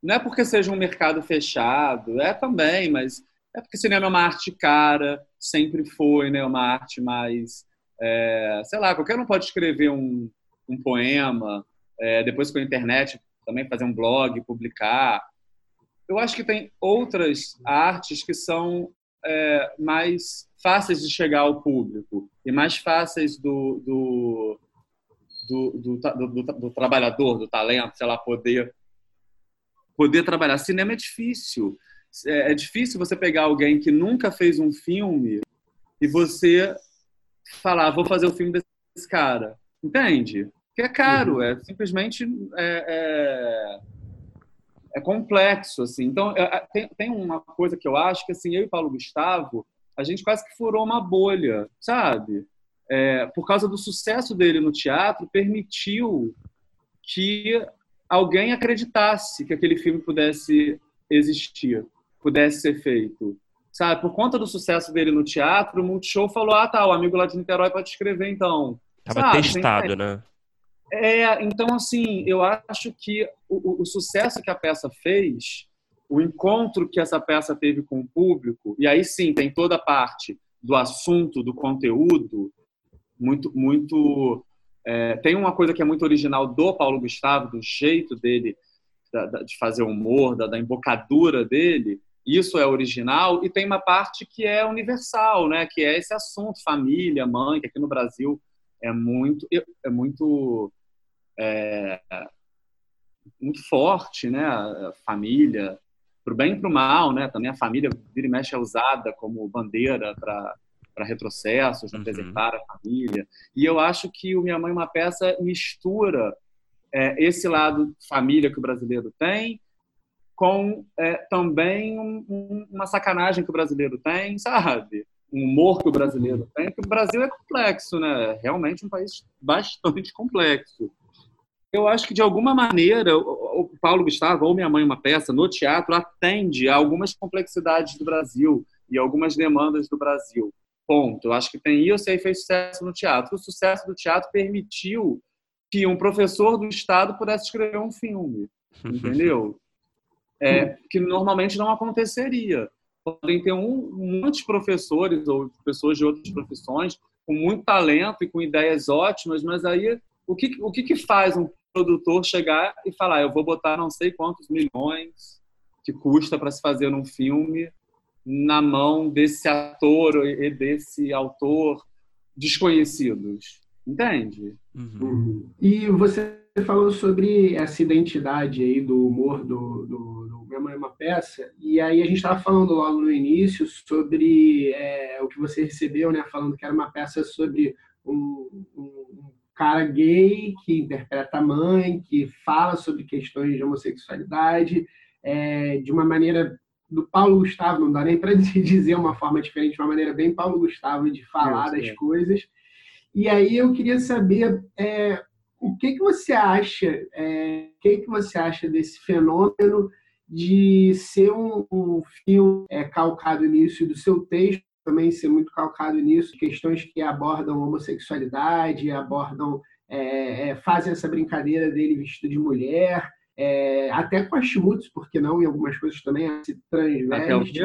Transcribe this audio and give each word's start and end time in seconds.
Não 0.00 0.14
é 0.14 0.20
porque 0.20 0.44
seja 0.44 0.70
um 0.70 0.76
mercado 0.76 1.20
fechado, 1.20 2.20
é 2.20 2.32
também, 2.32 2.88
mas 2.88 3.20
é 3.52 3.60
porque 3.60 3.76
cinema 3.76 4.06
é 4.06 4.08
uma 4.08 4.22
arte 4.22 4.52
cara, 4.52 5.20
sempre 5.40 5.84
foi, 5.84 6.30
né? 6.30 6.44
Uma 6.44 6.60
arte 6.60 7.00
mais, 7.00 7.66
é, 8.00 8.62
sei 8.66 8.78
lá, 8.78 8.94
qualquer 8.94 9.18
um 9.18 9.26
pode 9.26 9.46
escrever 9.46 9.90
um, 9.90 10.30
um 10.68 10.80
poema, 10.80 11.66
é, 11.98 12.22
depois 12.22 12.52
com 12.52 12.58
a 12.58 12.62
internet 12.62 13.20
também 13.44 13.66
fazer 13.66 13.82
um 13.82 13.92
blog, 13.92 14.40
publicar. 14.42 15.20
Eu 16.08 16.16
acho 16.16 16.36
que 16.36 16.44
tem 16.44 16.70
outras 16.80 17.58
artes 17.64 18.22
que 18.22 18.32
são 18.32 18.92
é, 19.26 19.74
mais 19.80 20.47
fáceis 20.62 21.02
de 21.02 21.12
chegar 21.12 21.40
ao 21.40 21.62
público 21.62 22.30
e 22.44 22.50
mais 22.52 22.76
fáceis 22.76 23.36
do, 23.38 23.82
do, 23.84 24.60
do, 25.48 25.70
do, 25.72 25.96
do- 25.96 26.42
do- 26.42 26.52
do 26.60 26.70
trabalhador, 26.70 27.38
do 27.38 27.48
talento, 27.48 27.96
sei 27.96 28.06
lá, 28.06 28.18
poder, 28.18 28.74
poder 29.96 30.24
trabalhar. 30.24 30.58
Cinema 30.58 30.92
é 30.92 30.96
difícil. 30.96 31.78
É, 32.26 32.52
é 32.52 32.54
difícil 32.54 32.98
você 32.98 33.14
pegar 33.14 33.42
alguém 33.42 33.78
que 33.78 33.90
nunca 33.90 34.30
fez 34.32 34.58
um 34.58 34.72
filme 34.72 35.40
e 36.00 36.08
você 36.08 36.74
falar, 37.62 37.90
vou 37.90 38.04
fazer 38.04 38.26
o 38.26 38.32
filme 38.32 38.52
desse 38.52 39.08
cara. 39.08 39.58
Entende? 39.82 40.48
Porque 40.68 40.82
é 40.82 40.88
caro, 40.88 41.40
é 41.42 41.58
simplesmente 41.60 42.24
é, 42.56 42.84
é, 42.88 43.80
é 44.96 45.00
complexo, 45.00 45.82
assim. 45.82 46.04
Então, 46.04 46.36
é, 46.36 46.42
é, 46.42 46.66
tem, 46.72 46.88
tem 46.96 47.10
uma 47.10 47.40
coisa 47.40 47.76
que 47.76 47.86
eu 47.86 47.96
acho 47.96 48.24
que, 48.26 48.32
assim, 48.32 48.54
eu 48.54 48.62
e 48.64 48.68
Paulo 48.68 48.90
Gustavo, 48.90 49.66
a 49.98 50.04
gente 50.04 50.22
quase 50.22 50.44
que 50.44 50.56
furou 50.56 50.84
uma 50.84 51.00
bolha, 51.00 51.68
sabe? 51.80 52.46
É, 52.90 53.26
por 53.34 53.44
causa 53.46 53.68
do 53.68 53.76
sucesso 53.76 54.34
dele 54.34 54.60
no 54.60 54.70
teatro, 54.72 55.28
permitiu 55.30 56.34
que 57.02 57.60
alguém 58.08 58.52
acreditasse 58.52 59.44
que 59.44 59.52
aquele 59.52 59.76
filme 59.76 60.00
pudesse 60.00 60.80
existir, 61.10 61.84
pudesse 62.22 62.60
ser 62.60 62.80
feito. 62.80 63.36
Sabe, 63.72 64.00
por 64.00 64.14
conta 64.14 64.38
do 64.38 64.46
sucesso 64.46 64.92
dele 64.92 65.10
no 65.10 65.22
teatro, 65.24 65.82
o 65.82 65.84
Multishow 65.84 66.28
falou: 66.28 66.54
ah, 66.54 66.66
tá, 66.68 66.86
o 66.86 66.92
amigo 66.92 67.16
lá 67.16 67.26
de 67.26 67.36
Niterói 67.36 67.70
pode 67.70 67.90
escrever 67.90 68.28
então. 68.30 68.80
Tava 69.04 69.20
Sabe, 69.20 69.42
testado, 69.42 69.96
né? 69.96 70.22
é, 70.92 71.42
então, 71.44 71.74
assim, 71.74 72.24
eu 72.26 72.42
acho 72.42 72.92
que 72.98 73.28
o, 73.48 73.56
o- 73.78 73.82
o 73.82 73.86
sucesso 73.86 74.40
que 74.42 74.50
a 74.50 74.54
peça 74.54 74.88
fez, 75.02 75.66
o 76.08 76.20
encontro 76.20 76.88
que 76.88 77.00
essa 77.00 77.20
peça 77.20 77.54
teve 77.54 77.82
com 77.82 78.00
o 78.00 78.08
público, 78.08 78.74
e 78.78 78.86
aí 78.86 79.04
sim 79.04 79.34
tem 79.34 79.52
toda 79.52 79.74
a 79.76 79.78
parte 79.78 80.38
do 80.62 80.74
assunto, 80.74 81.42
do 81.42 81.54
conteúdo, 81.54 82.52
muito, 83.18 83.52
muito. 83.54 84.44
é, 84.86 85.16
tem 85.18 85.34
uma 85.36 85.52
coisa 85.52 85.74
que 85.74 85.82
é 85.82 85.84
muito 85.84 86.02
original 86.02 86.46
do 86.46 86.72
Paulo 86.74 87.00
Gustavo, 87.00 87.50
do 87.50 87.60
jeito 87.62 88.16
dele 88.16 88.56
da- 89.12 89.26
da- 89.26 89.42
de 89.42 89.56
fazer 89.58 89.82
humor, 89.82 90.34
da, 90.36 90.46
da 90.46 90.58
embocadura 90.58 91.44
dele. 91.44 92.00
Isso 92.26 92.58
é 92.58 92.66
original 92.66 93.44
e 93.44 93.48
tem 93.50 93.64
uma 93.66 93.78
parte 93.80 94.26
que 94.26 94.44
é 94.44 94.64
universal, 94.64 95.48
né? 95.48 95.66
Que 95.70 95.82
é 95.82 95.96
esse 95.98 96.12
assunto 96.14 96.62
família, 96.62 97.26
mãe, 97.26 97.60
que 97.60 97.66
aqui 97.66 97.78
no 97.78 97.88
Brasil 97.88 98.40
é 98.82 98.92
muito 98.92 99.46
é 99.84 99.90
muito 99.90 100.72
é, 101.38 102.00
muito 103.40 103.62
forte, 103.68 104.28
né? 104.30 104.46
Família, 105.06 105.78
pro 106.28 106.36
bem 106.36 106.52
e 106.52 106.60
pro 106.60 106.70
mal, 106.70 107.10
né? 107.12 107.26
Também 107.28 107.50
a 107.50 107.54
família 107.56 107.88
vira 108.14 108.26
e 108.26 108.30
mexe 108.30 108.54
é 108.54 108.58
usada 108.58 109.12
como 109.14 109.48
bandeira 109.48 110.14
para 110.18 110.54
para 110.94 111.06
retrocessos, 111.06 111.92
Uhum. 111.92 112.00
representar 112.00 112.52
a 112.56 112.60
família. 112.72 113.24
E 113.54 113.64
eu 113.64 113.78
acho 113.78 114.10
que 114.12 114.34
o 114.36 114.42
Minha 114.42 114.58
Mãe 114.58 114.70
é 114.70 114.72
uma 114.72 114.86
peça 114.88 115.36
mistura 115.40 116.34
é, 116.92 117.22
esse 117.24 117.46
lado 117.46 117.94
família 118.08 118.50
que 118.52 118.58
o 118.58 118.62
brasileiro 118.62 119.12
tem 119.16 119.60
com 120.34 120.84
é, 120.98 121.14
também 121.30 121.98
um- 122.00 122.24
um- 122.28 122.66
uma 122.72 122.86
sacanagem 122.86 123.44
que 123.44 123.50
o 123.50 123.52
brasileiro 123.52 123.96
tem, 123.98 124.38
sabe? 124.38 125.06
Um 125.32 125.44
humor 125.44 125.80
que 125.82 125.88
o 125.88 125.92
brasileiro 125.92 126.48
tem, 126.56 126.72
que 126.72 126.80
o 126.84 126.88
Brasil 126.88 127.22
é 127.22 127.28
complexo, 127.28 128.00
né? 128.00 128.32
É 128.32 128.40
realmente 128.42 128.84
um 128.84 128.88
país 128.88 129.24
bastante 129.40 130.12
complexo. 130.12 130.90
Eu 131.72 131.86
acho 131.86 132.08
que, 132.08 132.14
de 132.14 132.22
alguma 132.22 132.54
maneira, 132.54 133.16
o 133.16 133.70
Paulo 133.80 134.04
Gustavo, 134.04 134.46
ou 134.46 134.54
Minha 134.54 134.70
Mãe 134.70 134.82
Uma 134.82 135.00
Peça, 135.00 135.32
no 135.32 135.48
teatro, 135.48 135.94
atende 135.94 136.68
a 136.68 136.76
algumas 136.76 137.12
complexidades 137.12 137.98
do 137.98 138.04
Brasil 138.04 138.64
e 138.90 138.96
algumas 138.96 139.36
demandas 139.36 139.86
do 139.88 139.98
Brasil. 139.98 140.52
Ponto. 140.86 141.28
Eu 141.28 141.32
acho 141.34 141.50
que 141.50 141.58
tem 141.58 141.86
isso 141.86 142.08
e 142.08 142.12
aí 142.12 142.18
fez 142.18 142.40
sucesso 142.40 142.84
no 142.84 142.92
teatro. 142.92 143.34
O 143.34 143.38
sucesso 143.38 143.86
do 143.86 143.94
teatro 143.94 144.30
permitiu 144.32 145.20
que 145.70 145.86
um 145.86 145.98
professor 145.98 146.56
do 146.56 146.66
Estado 146.66 147.18
pudesse 147.18 147.44
escrever 147.44 147.78
um 147.78 147.92
filme, 147.92 148.48
entendeu? 148.82 149.60
É, 150.40 150.78
que 150.88 150.98
normalmente 150.98 151.58
não 151.58 151.70
aconteceria. 151.70 152.70
Podem 153.04 153.42
ter 153.42 153.52
um, 153.52 153.90
muitos 153.92 154.40
professores 154.40 155.28
ou 155.28 155.50
pessoas 155.64 155.98
de 155.98 156.04
outras 156.06 156.30
profissões 156.30 156.98
com 157.26 157.34
muito 157.34 157.64
talento 157.64 158.22
e 158.22 158.28
com 158.28 158.40
ideias 158.40 158.88
ótimas, 158.88 159.42
mas 159.42 159.66
aí 159.66 160.00
o 160.28 160.36
que, 160.36 160.62
o 160.62 160.70
que, 160.70 160.82
que 160.82 160.94
faz 160.94 161.36
um 161.36 161.48
produtor 161.72 162.24
chegar 162.24 162.74
e 162.86 162.92
falar 162.92 163.22
eu 163.22 163.32
vou 163.32 163.42
botar 163.42 163.76
não 163.78 163.90
sei 163.90 164.12
quantos 164.12 164.48
milhões 164.48 165.40
que 165.82 165.92
custa 165.92 166.38
para 166.38 166.50
se 166.50 166.60
fazer 166.60 166.94
um 166.94 167.04
filme 167.04 167.70
na 168.24 168.60
mão 168.60 169.08
desse 169.08 169.48
ator 169.48 170.26
e 170.26 170.50
desse 170.50 171.12
autor 171.14 171.82
desconhecidos? 172.36 173.62
Entende? 173.86 174.54
Uhum. 174.74 175.48
E 175.58 175.86
você 175.86 176.38
falou 176.66 176.90
sobre 176.90 177.54
essa 177.54 177.82
identidade 177.82 178.62
aí 178.62 178.82
do 178.82 179.06
humor 179.06 179.42
do, 179.42 179.86
do, 179.86 180.26
do 180.26 180.46
Minha 180.46 180.60
Mãe 180.60 180.74
é 180.74 180.76
uma 180.76 180.90
Peça, 180.90 181.50
e 181.58 181.80
aí 181.80 182.02
a 182.02 182.04
gente 182.04 182.16
estava 182.16 182.38
falando 182.40 182.74
logo 182.74 183.00
no 183.00 183.10
início 183.10 183.66
sobre 183.66 184.72
é, 184.72 185.22
o 185.22 185.28
que 185.28 185.38
você 185.38 185.64
recebeu, 185.64 186.12
né? 186.12 186.22
Falando 186.30 186.54
que 186.54 186.66
era 186.66 186.74
uma 186.74 186.90
peça 186.90 187.24
sobre 187.24 187.74
um, 188.04 188.66
um, 188.76 188.82
um 188.82 189.27
cara 189.58 189.84
gay 189.84 190.54
que 190.64 190.78
interpreta 190.78 191.38
a 191.38 191.42
mãe, 191.42 192.00
que 192.00 192.30
fala 192.44 192.76
sobre 192.76 193.02
questões 193.02 193.56
de 193.56 193.64
homossexualidade, 193.64 194.86
é, 195.20 195.78
de 195.78 195.90
uma 195.90 196.04
maneira 196.04 196.56
do 196.88 197.02
Paulo 197.08 197.40
Gustavo, 197.40 197.80
não 197.80 197.90
dá 197.90 198.04
nem 198.04 198.16
para 198.16 198.34
dizer 198.38 198.94
uma 198.94 199.16
forma 199.16 199.42
diferente, 199.42 199.74
de 199.74 199.82
uma 199.82 199.88
maneira 199.88 200.14
bem 200.14 200.32
Paulo 200.32 200.60
Gustavo 200.60 201.10
de 201.10 201.26
falar 201.26 201.66
Isso, 201.66 201.76
das 201.76 201.88
é. 201.88 201.94
coisas. 201.96 202.48
E 203.12 203.28
aí 203.28 203.56
eu 203.56 203.72
queria 203.72 203.98
saber 203.98 204.64
é, 204.78 205.20
o 205.58 205.76
que, 205.76 205.94
que 205.94 205.98
você 205.98 206.32
acha, 206.32 207.04
é, 207.12 207.68
o 207.76 207.80
que, 207.80 207.98
que 207.98 208.06
você 208.06 208.38
acha 208.38 208.68
desse 208.68 209.00
fenômeno 209.00 209.90
de 210.28 210.94
ser 210.94 211.32
um, 211.32 211.66
um 211.72 212.02
filme 212.24 212.64
é, 212.70 212.84
calcado 212.84 213.44
nisso 213.44 213.82
e 213.82 213.86
do 213.86 213.96
seu 213.96 214.20
texto 214.20 214.67
também 214.88 215.10
ser 215.10 215.28
muito 215.28 215.52
calcado 215.52 215.98
nisso, 215.98 216.38
questões 216.38 216.82
que 216.82 217.02
abordam 217.02 217.60
homossexualidade, 217.60 218.90
abordam, 218.90 219.60
é, 219.86 220.48
é, 220.48 220.56
fazem 220.56 220.92
essa 220.92 221.06
brincadeira 221.06 221.70
dele 221.70 221.96
vestido 221.96 222.30
de 222.30 222.38
mulher, 222.38 223.06
é, 223.36 223.90
até 223.90 224.22
com 224.22 224.36
as 224.36 224.46
chutes, 224.46 224.90
porque 224.90 225.20
não, 225.20 225.42
em 225.42 225.46
algumas 225.46 225.76
coisas 225.76 226.00
também 226.00 226.42
se 226.42 226.58
transveste. 226.70 227.60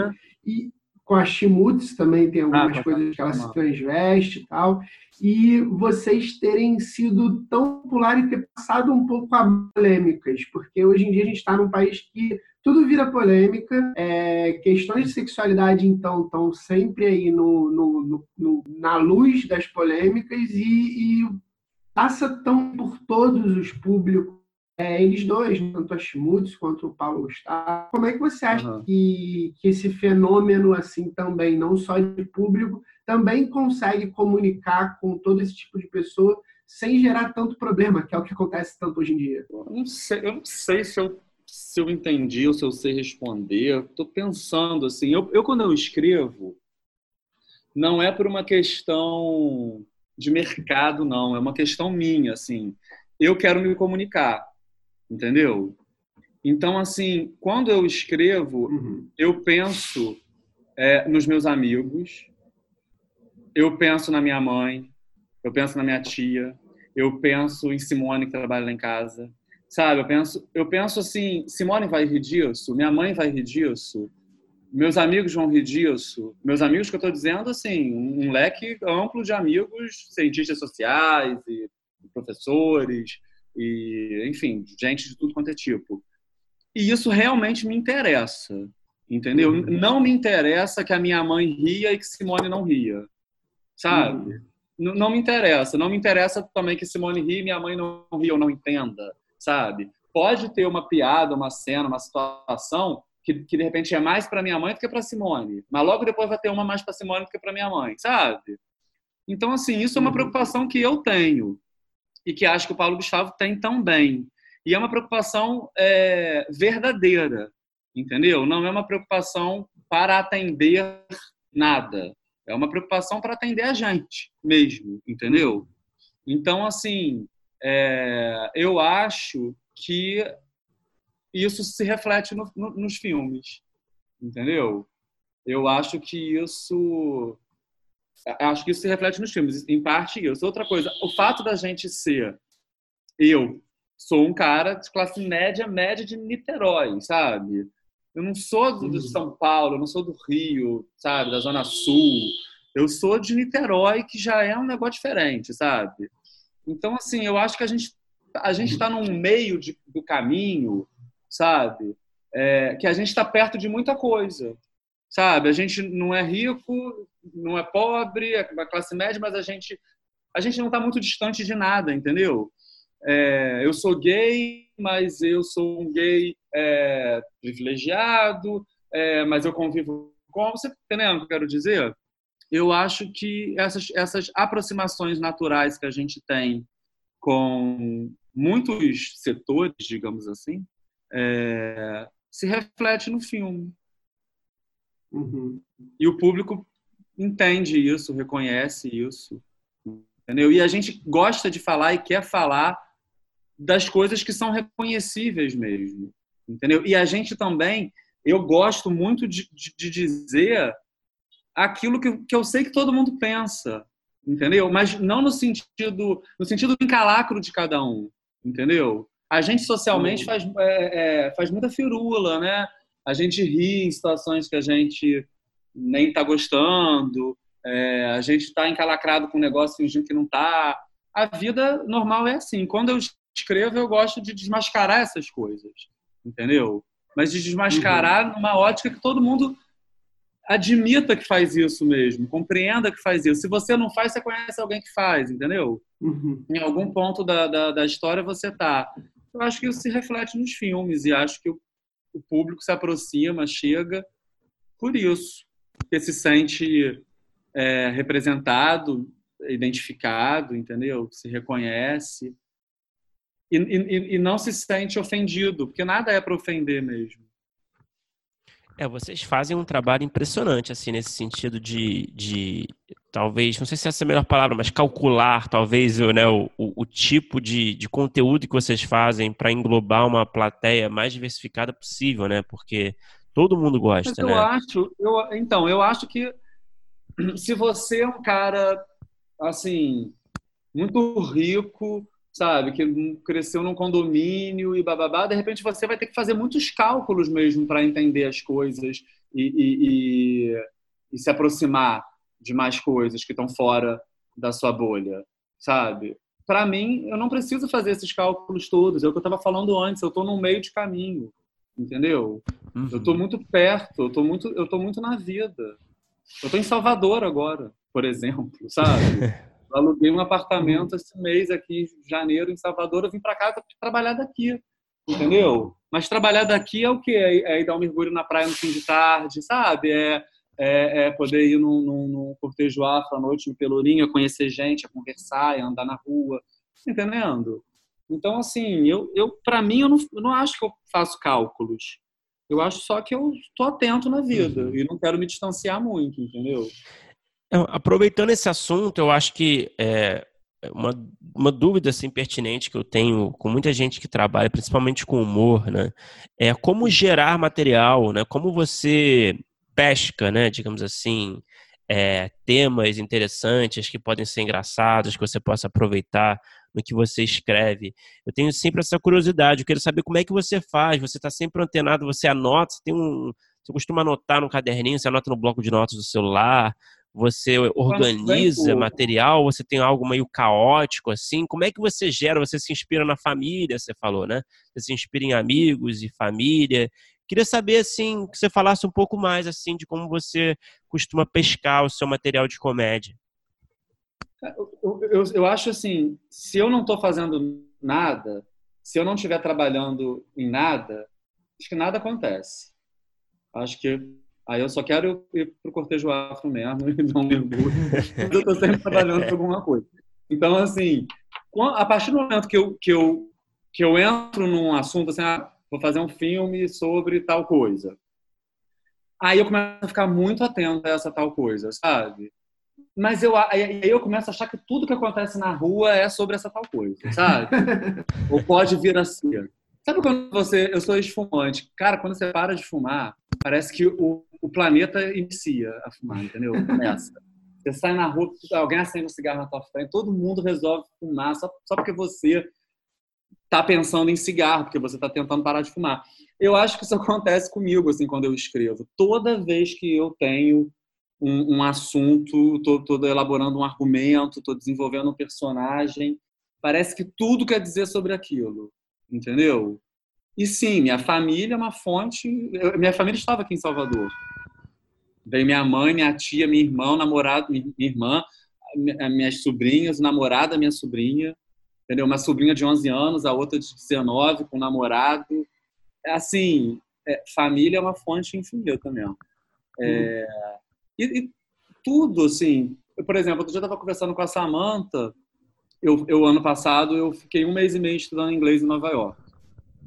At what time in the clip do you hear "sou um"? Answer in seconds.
143.97-144.33, 175.43-175.93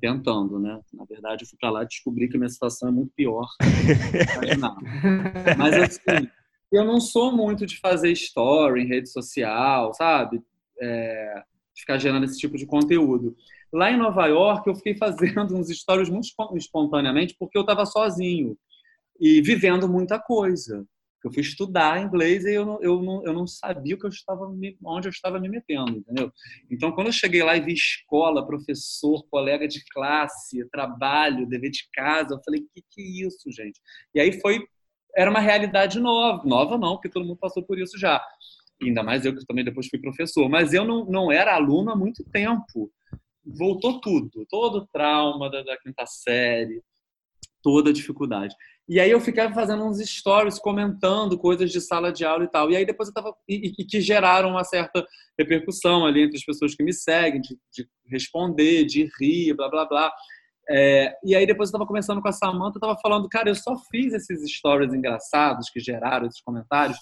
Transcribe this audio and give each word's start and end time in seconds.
tentando, 0.01 0.59
né? 0.59 0.81
Na 0.93 1.05
verdade, 1.05 1.45
eu 1.45 1.49
fui 1.49 1.59
para 1.59 1.71
lá 1.71 1.83
e 1.83 1.87
descobri 1.87 2.29
que 2.29 2.37
a 2.37 2.39
minha 2.39 2.49
situação 2.49 2.89
é 2.89 2.93
muito 2.93 3.13
pior. 3.15 3.47
Mas 5.57 5.75
assim, 5.75 6.29
eu 6.71 6.85
não 6.85 7.01
sou 7.01 7.33
muito 7.33 7.67
de 7.67 7.79
fazer 7.79 8.11
story 8.13 8.83
em 8.83 8.87
rede 8.87 9.11
social, 9.11 9.93
sabe? 9.95 10.43
É, 10.81 11.43
de 11.75 11.81
ficar 11.81 11.99
gerando 11.99 12.25
esse 12.25 12.39
tipo 12.39 12.57
de 12.57 12.67
conteúdo. 12.67 13.37
Lá 13.73 13.91
em 13.91 13.97
Nova 13.97 14.27
York, 14.27 14.69
eu 14.69 14.75
fiquei 14.75 14.97
fazendo 14.97 15.57
uns 15.57 15.69
stories 15.69 16.09
muito 16.09 16.29
espontaneamente 16.57 17.37
porque 17.39 17.57
eu 17.57 17.63
estava 17.63 17.85
sozinho 17.85 18.57
e 19.21 19.41
vivendo 19.41 19.89
muita 19.89 20.19
coisa 20.19 20.87
eu 21.25 21.33
fui 21.33 21.43
estudar 21.43 22.01
inglês 22.01 22.45
e 22.45 22.55
eu 22.55 22.65
não, 22.65 22.83
eu 22.83 23.03
não, 23.03 23.25
eu 23.25 23.33
não 23.33 23.47
sabia 23.47 23.95
o 23.95 23.99
que 23.99 24.07
eu 24.07 24.11
estava 24.11 24.49
me, 24.49 24.77
onde 24.85 25.09
eu 25.09 25.11
estava 25.11 25.41
me 25.41 25.49
metendo, 25.49 25.99
entendeu? 25.99 26.33
Então, 26.71 26.93
quando 26.93 27.09
eu 27.09 27.13
cheguei 27.13 27.43
lá 27.43 27.57
e 27.57 27.61
vi 27.61 27.73
escola, 27.73 28.47
professor, 28.47 29.27
colega 29.29 29.67
de 29.67 29.85
classe, 29.87 30.69
trabalho, 30.71 31.49
dever 31.49 31.71
de 31.71 31.89
casa, 31.93 32.35
eu 32.35 32.41
falei, 32.45 32.61
que 32.73 32.83
que 32.91 33.03
é 33.03 33.27
isso, 33.27 33.51
gente? 33.51 33.81
E 34.15 34.21
aí 34.21 34.41
foi, 34.41 34.65
era 35.17 35.31
uma 35.31 35.41
realidade 35.41 35.99
nova, 35.99 36.45
nova 36.45 36.79
não, 36.79 36.95
porque 36.95 37.09
todo 37.09 37.27
mundo 37.27 37.39
passou 37.39 37.63
por 37.65 37.79
isso 37.79 37.99
já. 37.99 38.23
Ainda 38.83 39.03
mais 39.03 39.25
eu 39.25 39.35
que 39.35 39.45
também 39.47 39.65
depois 39.65 39.89
fui 39.89 39.99
professor, 39.99 40.49
mas 40.49 40.75
eu 40.75 40.85
não, 40.85 41.07
não 41.07 41.33
era 41.33 41.55
aluno 41.55 41.91
há 41.91 41.97
muito 41.97 42.23
tempo. 42.25 42.93
Voltou 43.45 44.01
tudo, 44.01 44.47
todo 44.49 44.79
o 44.79 44.87
trauma 44.89 45.51
da, 45.51 45.63
da 45.63 45.79
quinta 45.79 46.05
série, 46.07 46.83
toda 47.63 47.91
a 47.91 47.93
dificuldade. 47.93 48.55
E 48.89 49.01
aí 49.01 49.11
eu 49.11 49.21
ficava 49.21 49.53
fazendo 49.53 49.85
uns 49.85 49.99
stories 49.99 50.59
comentando 50.59 51.39
coisas 51.39 51.73
de 51.73 51.81
sala 51.81 52.13
de 52.13 52.25
aula 52.25 52.45
e 52.45 52.49
tal. 52.49 52.71
E 52.71 52.77
aí 52.77 52.87
depois 52.87 53.09
eu 53.09 53.15
tava. 53.15 53.35
E, 53.49 53.73
e 53.79 53.85
que 53.85 54.01
geraram 54.01 54.51
uma 54.51 54.65
certa 54.65 55.05
repercussão 55.39 56.07
ali 56.07 56.23
entre 56.23 56.37
as 56.37 56.45
pessoas 56.45 56.75
que 56.75 56.85
me 56.85 56.93
seguem, 56.93 57.41
de, 57.41 57.59
de 57.73 57.89
responder, 58.09 58.85
de 58.85 59.09
rir, 59.21 59.55
blá 59.55 59.69
blá 59.69 59.85
blá. 59.87 60.13
É, 60.69 61.15
e 61.25 61.35
aí 61.35 61.47
depois 61.47 61.69
eu 61.69 61.75
tava 61.75 61.87
conversando 61.87 62.21
com 62.21 62.29
a 62.29 62.33
Samantha, 62.33 62.77
eu 62.77 62.81
tava 62.81 62.99
falando, 63.01 63.29
cara, 63.29 63.49
eu 63.49 63.55
só 63.55 63.77
fiz 63.91 64.13
esses 64.13 64.41
stories 64.57 64.93
engraçados 64.93 65.71
que 65.71 65.79
geraram 65.79 66.27
esses 66.27 66.41
comentários 66.41 66.99